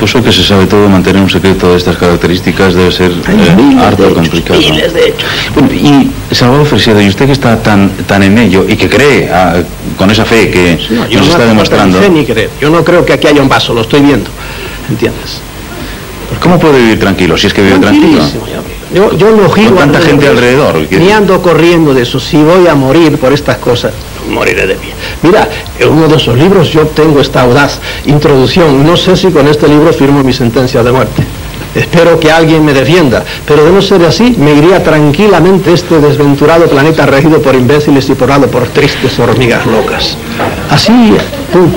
Pues 0.00 0.14
hoy 0.14 0.22
que 0.22 0.32
se 0.32 0.42
sabe 0.42 0.64
todo, 0.64 0.88
mantener 0.88 1.20
un 1.20 1.28
secreto 1.28 1.72
de 1.72 1.76
estas 1.76 1.94
características 1.98 2.72
debe 2.72 2.90
ser 2.90 3.10
eh, 3.10 3.74
de 3.74 3.80
harto 3.84 4.04
hechos, 4.04 4.14
complicado. 4.14 4.58
miles 4.58 4.94
de 4.94 5.08
hechos. 5.08 5.28
Bueno, 5.54 5.70
y 5.74 6.34
Salvador 6.34 6.64
Fresedo, 6.64 7.02
y 7.02 7.08
usted 7.08 7.26
que 7.26 7.32
está 7.32 7.62
tan, 7.62 7.90
tan 8.06 8.22
en 8.22 8.38
ello 8.38 8.64
y 8.66 8.76
que 8.76 8.88
cree 8.88 9.30
ah, 9.30 9.62
con 9.98 10.10
esa 10.10 10.24
fe 10.24 10.50
que 10.50 10.78
No, 10.88 11.06
yo 11.06 11.18
nos 11.18 11.28
no 11.28 11.32
está 11.34 11.44
demostrando, 11.44 12.00
fe 12.00 12.08
ni 12.08 12.24
creer. 12.24 12.48
Yo 12.58 12.70
no 12.70 12.82
creo 12.82 13.04
que 13.04 13.12
aquí 13.12 13.26
haya 13.26 13.42
un 13.42 13.48
vaso, 13.50 13.74
lo 13.74 13.82
estoy 13.82 14.00
viendo. 14.00 14.30
¿Entiendes? 14.88 15.42
¿cómo 16.40 16.58
puede 16.58 16.78
vivir 16.78 16.98
tranquilo 16.98 17.36
si 17.36 17.48
es 17.48 17.52
que 17.52 17.60
vive 17.60 17.78
tranquilo? 17.78 18.22
Yo, 18.94 19.16
yo 19.16 19.30
no 19.32 19.50
giro 19.50 19.76
Con 19.76 19.92
tanta 19.92 20.00
gente 20.00 20.24
de 20.24 20.30
alrededor, 20.30 20.86
Ni 20.90 21.10
ando 21.10 21.42
corriendo 21.42 21.92
de 21.92 22.02
eso. 22.02 22.18
Si 22.18 22.38
voy 22.42 22.66
a 22.66 22.74
morir 22.74 23.18
por 23.18 23.32
estas 23.32 23.58
cosas, 23.58 23.92
moriré 24.28 24.66
de 24.66 24.74
pie. 24.74 24.90
Mira, 25.22 25.48
en 25.78 25.88
uno 25.88 26.08
de 26.08 26.16
esos 26.16 26.36
libros 26.36 26.68
yo 26.70 26.82
tengo 26.88 27.20
esta 27.20 27.42
audaz 27.42 27.78
introducción. 28.06 28.84
No 28.86 28.96
sé 28.96 29.16
si 29.16 29.28
con 29.30 29.46
este 29.48 29.68
libro 29.68 29.92
firmo 29.92 30.22
mi 30.22 30.32
sentencia 30.32 30.82
de 30.82 30.92
muerte. 30.92 31.22
Espero 31.74 32.18
que 32.18 32.32
alguien 32.32 32.64
me 32.64 32.72
defienda, 32.72 33.24
pero 33.46 33.64
de 33.64 33.70
no 33.70 33.80
ser 33.80 34.04
así, 34.04 34.34
me 34.38 34.54
iría 34.54 34.82
tranquilamente 34.82 35.72
este 35.72 36.00
desventurado 36.00 36.66
planeta 36.66 37.06
regido 37.06 37.40
por 37.40 37.54
imbéciles 37.54 38.08
y 38.08 38.14
porado 38.14 38.48
por 38.48 38.66
tristes 38.68 39.16
hormigas 39.20 39.64
locas. 39.66 40.16
Así, 40.68 40.92
pum, 41.52 41.70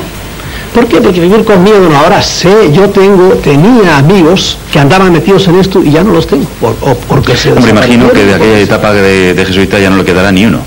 ¿Por 0.74 0.88
qué? 0.88 1.00
Porque 1.00 1.20
vivir 1.20 1.46
con 1.46 1.62
miedo, 1.62 1.88
no, 1.88 1.96
ahora 1.96 2.20
sé, 2.24 2.72
yo 2.72 2.90
tengo, 2.90 3.34
tenía 3.44 3.96
amigos 4.00 4.58
que 4.72 4.80
andaban 4.80 5.14
metidos 5.14 5.48
en 5.48 5.60
esto 5.60 5.84
y 5.84 5.92
ya 5.92 6.04
no 6.04 6.12
los 6.14 6.26
tengo, 6.26 6.46
por- 6.60 6.76
o 6.82 6.96
porque 7.08 7.38
se 7.38 7.52
Hombre, 7.52 7.70
imagino 7.70 8.12
que 8.12 8.26
de 8.26 8.34
aquella 8.34 8.60
etapa 8.60 8.92
de, 8.92 9.36
de 9.36 9.46
jesuita 9.46 9.78
ya 9.78 9.92
no 9.92 9.98
le 9.98 10.04
quedará 10.06 10.32
ni 10.32 10.48
uno. 10.48 10.62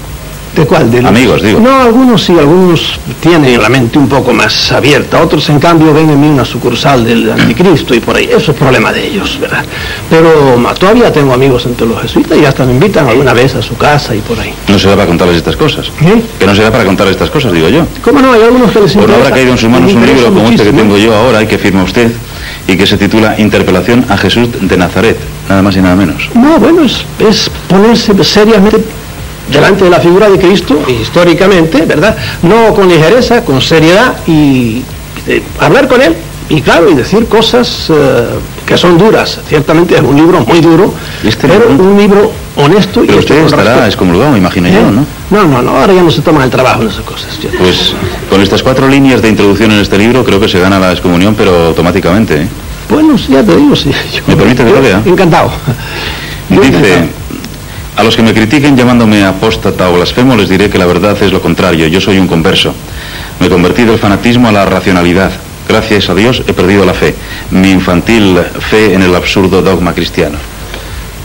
¿De 0.56 0.64
cuál? 0.66 0.90
De 0.90 1.02
los- 1.02 1.10
Amigos, 1.10 1.42
digo. 1.42 1.60
No, 1.60 1.82
algunos 1.82 2.24
sí, 2.24 2.32
algunos 2.38 2.98
tienen 3.20 3.60
la 3.60 3.68
mente 3.68 3.98
un 3.98 4.08
poco 4.08 4.32
más 4.32 4.72
abierta, 4.72 5.20
otros 5.22 5.46
en 5.50 5.60
cambio 5.60 5.92
ven 5.92 6.08
en 6.08 6.18
mí 6.20 6.28
una 6.28 6.44
sucursal 6.46 7.04
del 7.04 7.30
anticristo 7.30 7.94
y 7.94 8.00
por 8.00 8.16
ahí, 8.16 8.30
eso 8.34 8.52
es 8.52 8.56
problema 8.56 8.90
de 8.90 9.06
ellos, 9.06 9.38
¿verdad? 9.38 9.62
Pero 10.08 10.56
ma, 10.56 10.72
todavía 10.74 11.12
tengo 11.12 11.34
amigos 11.34 11.66
entre 11.66 11.86
los 11.86 12.00
jesuitas 12.00 12.38
y 12.38 12.44
hasta 12.46 12.64
me 12.64 12.72
invitan 12.72 13.06
alguna 13.06 13.34
vez 13.34 13.54
a 13.54 13.60
su 13.62 13.76
casa 13.76 14.14
y 14.14 14.20
por 14.20 14.40
ahí. 14.40 14.54
No 14.68 14.78
será 14.78 14.94
para 14.96 15.06
contarles 15.06 15.36
estas 15.36 15.56
cosas. 15.56 15.88
¿Eh? 16.00 16.22
Que 16.38 16.46
no 16.46 16.54
será 16.54 16.70
para 16.72 16.84
contarles 16.84 17.16
estas 17.16 17.28
cosas, 17.30 17.52
digo 17.52 17.68
yo. 17.68 17.86
¿Cómo 18.02 18.20
no? 18.22 18.32
Hay 18.32 18.42
algunos 18.42 18.72
que 18.72 18.80
les 18.80 18.92
Pues 18.94 18.96
no 18.96 19.02
habrá 19.02 19.16
interesa- 19.28 19.34
caído 19.34 19.52
en 19.52 19.58
sus 19.58 19.68
manos 19.68 19.92
un 19.92 19.98
interesa 20.00 20.16
libro 20.28 20.34
como 20.40 20.48
este 20.50 20.64
que 20.64 20.72
tengo 20.72 20.96
yo 20.96 21.14
ahora 21.14 21.42
y 21.42 21.46
que 21.46 21.58
firma 21.58 21.82
usted 21.82 22.10
y 22.66 22.76
que 22.76 22.86
se 22.86 22.96
titula 22.96 23.34
Interpelación 23.38 24.06
a 24.08 24.16
Jesús 24.16 24.48
de 24.58 24.76
Nazaret, 24.78 25.18
nada 25.50 25.60
más 25.60 25.76
y 25.76 25.82
nada 25.82 25.96
menos. 25.96 26.30
No, 26.34 26.58
bueno, 26.58 26.82
es, 26.82 27.04
es 27.18 27.50
ponerse 27.68 28.12
seriamente 28.24 28.78
delante 29.50 29.84
de 29.84 29.90
la 29.90 30.00
figura 30.00 30.28
de 30.30 30.38
Cristo, 30.38 30.78
históricamente, 30.88 31.82
¿verdad? 31.86 32.16
No 32.42 32.74
con 32.74 32.88
ligereza, 32.88 33.44
con 33.44 33.60
seriedad 33.60 34.16
y 34.26 34.82
eh, 35.26 35.42
hablar 35.60 35.88
con 35.88 36.02
Él. 36.02 36.14
Y 36.48 36.60
claro, 36.60 36.88
y 36.88 36.94
decir 36.94 37.26
cosas 37.26 37.86
eh, 37.90 38.26
que 38.64 38.76
son 38.76 38.96
duras. 38.96 39.40
Ciertamente 39.48 39.96
es 39.96 40.00
un 40.02 40.14
libro 40.14 40.40
muy 40.46 40.60
duro, 40.60 40.94
Este 41.24 41.48
pero 41.48 41.68
libro- 41.70 41.84
un 41.84 41.98
libro 41.98 42.32
honesto 42.54 43.02
y 43.02 43.08
Pero 43.08 43.18
usted 43.18 43.44
estará 43.44 43.84
excomulgado, 43.86 44.30
me 44.30 44.38
imagino 44.38 44.68
¿Eh? 44.68 44.72
yo, 44.72 44.90
¿no? 44.92 45.04
No, 45.30 45.44
no, 45.48 45.60
no, 45.62 45.76
ahora 45.76 45.92
ya 45.92 46.02
no 46.02 46.10
se 46.10 46.22
toman 46.22 46.42
el 46.42 46.50
trabajo 46.50 46.82
en 46.82 46.88
esas 46.88 47.02
cosas. 47.04 47.30
Pues 47.58 47.94
con 48.30 48.40
estas 48.40 48.62
cuatro 48.62 48.86
líneas 48.86 49.22
de 49.22 49.28
introducción 49.28 49.72
en 49.72 49.80
este 49.80 49.98
libro 49.98 50.24
creo 50.24 50.38
que 50.38 50.48
se 50.48 50.60
gana 50.60 50.78
la 50.78 50.92
excomunión, 50.92 51.34
pero 51.34 51.66
automáticamente. 51.66 52.42
¿eh? 52.42 52.48
Bueno, 52.88 53.16
ya 53.16 53.42
te 53.42 53.56
digo, 53.56 53.74
sí. 53.74 53.90
Yo- 54.14 54.22
¿Me 54.28 54.36
permite 54.36 54.64
que 54.64 54.70
lo 54.70 54.80
vea? 54.80 55.02
Encantado. 55.04 55.50
Dice, 56.48 56.66
encantado. 56.68 57.08
A 57.96 58.02
los 58.02 58.14
que 58.14 58.22
me 58.22 58.34
critiquen 58.34 58.76
llamándome 58.76 59.24
apóstata 59.24 59.88
o 59.88 59.94
blasfemo 59.94 60.36
les 60.36 60.48
diré 60.48 60.68
que 60.68 60.78
la 60.78 60.86
verdad 60.86 61.16
es 61.20 61.32
lo 61.32 61.40
contrario, 61.40 61.86
yo 61.86 62.00
soy 62.00 62.18
un 62.18 62.28
converso. 62.28 62.74
Me 63.40 63.48
convertí 63.48 63.84
del 63.84 63.98
fanatismo 63.98 64.48
a 64.48 64.52
la 64.52 64.66
racionalidad. 64.66 65.32
Gracias 65.68 66.08
a 66.08 66.14
Dios 66.14 66.42
he 66.46 66.52
perdido 66.52 66.84
la 66.84 66.94
fe, 66.94 67.14
mi 67.50 67.70
infantil 67.70 68.38
fe 68.70 68.94
en 68.94 69.02
el 69.02 69.14
absurdo 69.14 69.62
dogma 69.62 69.94
cristiano. 69.94 70.38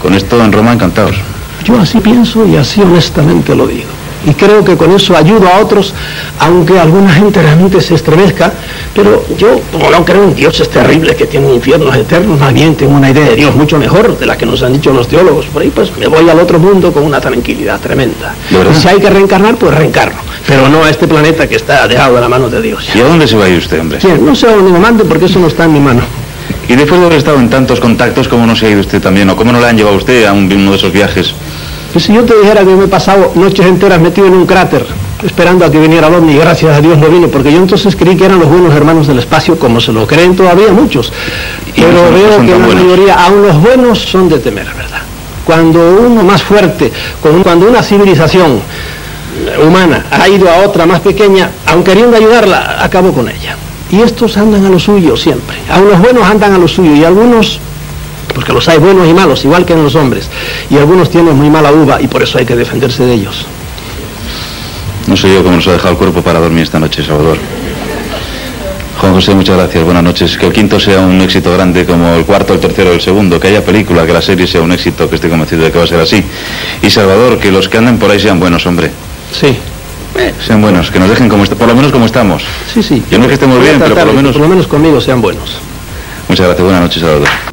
Con 0.02 0.14
esto 0.14 0.43
en 0.43 0.52
Roma 0.52 0.73
encantados. 0.73 1.15
Yo 1.64 1.80
así 1.80 1.99
pienso 1.99 2.48
y 2.48 2.56
así 2.56 2.81
honestamente 2.81 3.53
lo 3.56 3.68
digo. 3.68 4.01
Y 4.26 4.34
creo 4.34 4.64
que 4.64 4.77
con 4.77 4.91
eso 4.91 5.15
ayudo 5.18 5.48
a 5.48 5.60
otros, 5.60 5.93
aunque 6.39 6.80
alguna 6.80 7.11
gente 7.11 7.41
realmente 7.41 7.81
se 7.81 7.95
estremezca, 7.95 8.53
pero 8.93 9.26
yo, 9.38 9.60
como 9.72 9.89
no 9.89 10.06
creo 10.06 10.23
en 10.26 10.35
dioses 10.35 10.69
terribles 10.69 11.15
que 11.15 11.26
tienen 11.26 11.53
infiernos 11.56 11.95
eternos, 11.95 12.39
más 12.39 12.53
bien 12.53 12.76
tengo 12.76 12.93
una 12.93 13.10
idea 13.10 13.30
de 13.30 13.35
Dios 13.35 13.56
mucho 13.56 13.80
mejor 13.80 14.18
de 14.19 14.26
la 14.27 14.38
que 14.38 14.45
nos 14.45 14.61
han 14.61 14.73
dicho 14.73 14.93
los 14.93 15.07
teólogos 15.07 15.48
por 15.48 15.64
ahí, 15.64 15.72
pues 15.73 15.91
me 15.98 16.07
voy 16.07 16.30
al 16.30 16.39
otro 16.39 16.60
mundo 16.60 16.91
con 16.93 17.03
una 17.03 17.19
tranquilidad 17.19 17.80
tremenda. 17.80 18.35
Y 18.72 18.76
si 18.76 18.88
hay 18.89 18.99
que 18.99 19.10
reencarnar, 19.10 19.56
pues 19.56 19.73
reencarno, 19.73 20.19
pero 20.48 20.69
no 20.69 20.84
a 20.84 20.89
este 20.91 21.07
planeta 21.07 21.48
que 21.48 21.56
está 21.56 21.88
dejado 21.88 22.15
de 22.15 22.22
la 22.22 22.30
mano 22.30 22.48
de 22.48 22.61
Dios. 22.61 22.88
¿Y 22.93 22.99
a 22.99 23.06
dónde 23.06 23.27
se 23.27 23.35
va 23.38 23.45
a 23.45 23.49
ir 23.49 23.57
usted, 23.57 23.80
hombre? 23.80 23.98
Bien, 24.03 24.23
no 24.23 24.35
sé 24.35 24.48
a 24.48 24.52
dónde 24.56 24.72
me 24.72 24.80
mande 24.80 25.03
porque 25.03 25.26
eso 25.26 25.39
no 25.39 25.48
está 25.48 25.64
en 25.65 25.73
mi 25.73 25.80
mano. 25.80 26.02
Y 26.69 26.76
después 26.76 26.99
de 26.99 27.06
haber 27.07 27.18
estado 27.18 27.39
en 27.39 27.49
tantos 27.49 27.80
contactos, 27.80 28.27
¿cómo 28.27 28.45
no 28.45 28.56
se 28.56 28.68
ha 28.68 28.69
ido 28.69 28.81
usted 28.81 29.02
también? 29.02 29.30
¿O 29.31 29.35
cómo 29.35 29.52
no 29.52 29.60
le 29.60 29.65
han 29.65 29.76
llevado 29.77 29.95
a 29.95 29.98
usted 29.98 30.26
a 30.26 30.31
un- 30.34 30.52
uno 30.52 30.72
de 30.72 30.77
esos 30.77 30.91
viajes? 30.93 31.34
Pues 31.91 32.05
si 32.05 32.13
yo 32.13 32.23
te 32.23 32.38
dijera 32.38 32.61
que 32.61 32.73
me 32.76 32.85
he 32.85 32.88
pasado 32.88 33.31
noches 33.35 33.65
enteras 33.65 33.99
metido 33.99 34.27
en 34.27 34.34
un 34.34 34.45
cráter, 34.45 34.85
esperando 35.26 35.65
a 35.65 35.72
que 35.72 35.77
viniera 35.77 36.07
el 36.07 36.13
ovni, 36.15 36.34
y 36.34 36.38
gracias 36.38 36.77
a 36.77 36.81
Dios 36.81 36.97
no 36.97 37.07
vino, 37.09 37.27
porque 37.27 37.51
yo 37.51 37.57
entonces 37.57 37.95
creí 37.95 38.15
que 38.15 38.26
eran 38.26 38.39
los 38.39 38.47
buenos 38.47 38.73
hermanos 38.73 39.07
del 39.07 39.19
espacio, 39.19 39.59
como 39.59 39.81
se 39.81 39.91
lo 39.91 40.07
creen 40.07 40.35
todavía 40.35 40.72
muchos. 40.72 41.11
Y 41.76 41.81
Pero 41.81 41.91
no 41.91 42.11
veo 42.11 42.39
que 42.41 42.51
la 42.51 42.65
buenos. 42.65 42.84
mayoría, 42.84 43.15
aun 43.26 43.41
los 43.41 43.61
buenos, 43.61 43.99
son 43.99 44.30
de 44.30 44.39
temer, 44.39 44.68
¿verdad? 44.68 45.01
Cuando 45.45 45.80
uno 46.07 46.23
más 46.23 46.41
fuerte, 46.41 46.91
cuando 47.43 47.68
una 47.68 47.84
civilización 47.84 48.61
humana 49.65 50.05
ha 50.11 50.30
ido 50.30 50.49
a 50.49 50.65
otra 50.65 50.85
más 50.85 51.01
pequeña, 51.01 51.49
aun 51.65 51.84
queriendo 51.84 52.15
ayudarla, 52.15 52.77
acabó 52.81 53.11
con 53.11 53.27
ella. 53.27 53.57
Y 53.91 54.01
estos 54.01 54.38
andan 54.38 54.63
a 54.65 54.69
lo 54.69 54.80
suyo 54.80 55.18
siempre. 55.18 55.57
Aun 55.69 55.89
los 55.89 55.99
buenos 55.99 56.23
andan 56.23 56.53
a 56.53 56.57
lo 56.57 56.68
suyo 56.69 56.93
y 56.95 57.03
algunos 57.03 57.59
porque 58.34 58.53
los 58.53 58.68
hay 58.68 58.78
buenos 58.78 59.08
y 59.08 59.14
malos, 59.14 59.44
igual 59.45 59.66
que 59.66 59.74
en 59.74 59.84
los 59.84 59.95
hombres. 59.95 60.30
Y 60.70 60.78
algunos 60.78 61.10
tienen 61.10 61.36
muy 61.36 61.49
mala 61.49 61.72
uva 61.72 62.02
y 62.02 62.08
por 62.08 62.24
eso 62.24 62.38
hay 62.38 62.45
que 62.45 62.56
defenderse 62.56 63.03
de 63.06 63.14
ellos. 63.14 63.45
No 65.08 65.18
sé 65.18 65.34
yo 65.34 65.44
cómo 65.44 65.56
nos 65.56 65.68
ha 65.68 65.74
dejado 65.74 65.91
el 65.91 65.98
cuerpo 65.98 66.22
para 66.22 66.40
dormir 66.40 66.64
esta 66.64 66.80
noche, 66.80 67.03
Salvador. 67.03 67.38
Juan 68.99 69.14
José, 69.14 69.34
muchas 69.34 69.58
gracias, 69.58 69.84
buenas 69.84 70.03
noches. 70.03 70.38
Que 70.38 70.45
el 70.45 70.53
quinto 70.53 70.80
sea 70.80 70.99
un 70.99 71.20
éxito 71.22 71.52
grande 71.52 71.86
como 71.86 72.14
el 72.14 72.24
cuarto, 72.24 72.53
el 72.53 72.60
tercero, 72.60 72.94
el 72.94 73.02
segundo. 73.02 73.40
Que 73.40 73.48
haya 73.48 73.66
película, 73.66 74.06
que 74.06 74.14
la 74.14 74.22
serie 74.22 74.45
sea 74.45 74.62
un 74.62 74.72
éxito, 74.72 75.10
que 75.10 75.16
estoy 75.16 75.30
convencido 75.30 75.64
de 75.64 75.72
que 75.72 75.78
va 75.80 75.86
a 75.86 75.88
ser 75.88 75.99
así. 75.99 76.24
Y 76.84 76.90
Salvador, 76.90 77.40
que 77.40 77.52
los 77.52 77.68
que 77.68 77.80
anden 77.80 77.98
por 77.98 78.12
ahí 78.12 78.20
sean 78.20 78.40
buenos, 78.40 78.66
hombre. 78.68 78.91
Sí, 79.34 79.58
Sean 80.45 80.62
buenos, 80.62 80.91
que 80.91 80.99
nos 80.99 81.10
dejen 81.10 81.30
como 81.30 81.45
por 81.45 81.68
lo 81.68 81.76
menos 81.76 81.91
como 81.91 82.06
estamos. 82.06 82.44
sí, 82.74 82.84
sí. 82.84 83.03
Yo 83.10 83.18
no 83.18 83.24
es 83.24 83.30
que 83.30 83.34
estemos 83.36 83.60
bien, 83.62 83.80
pero 83.80 84.06
lo 84.06 84.14
menos... 84.14 84.34
Por 84.34 84.41
lo 84.41 84.49
menos 84.49 84.68
conmigo 84.68 84.99
sean 84.99 85.22
buenos. 85.22 85.58
Muchas 86.28 86.45
gracias, 86.48 86.64
buenas 86.64 86.82
noches, 86.82 87.02
Salvador. 87.02 87.51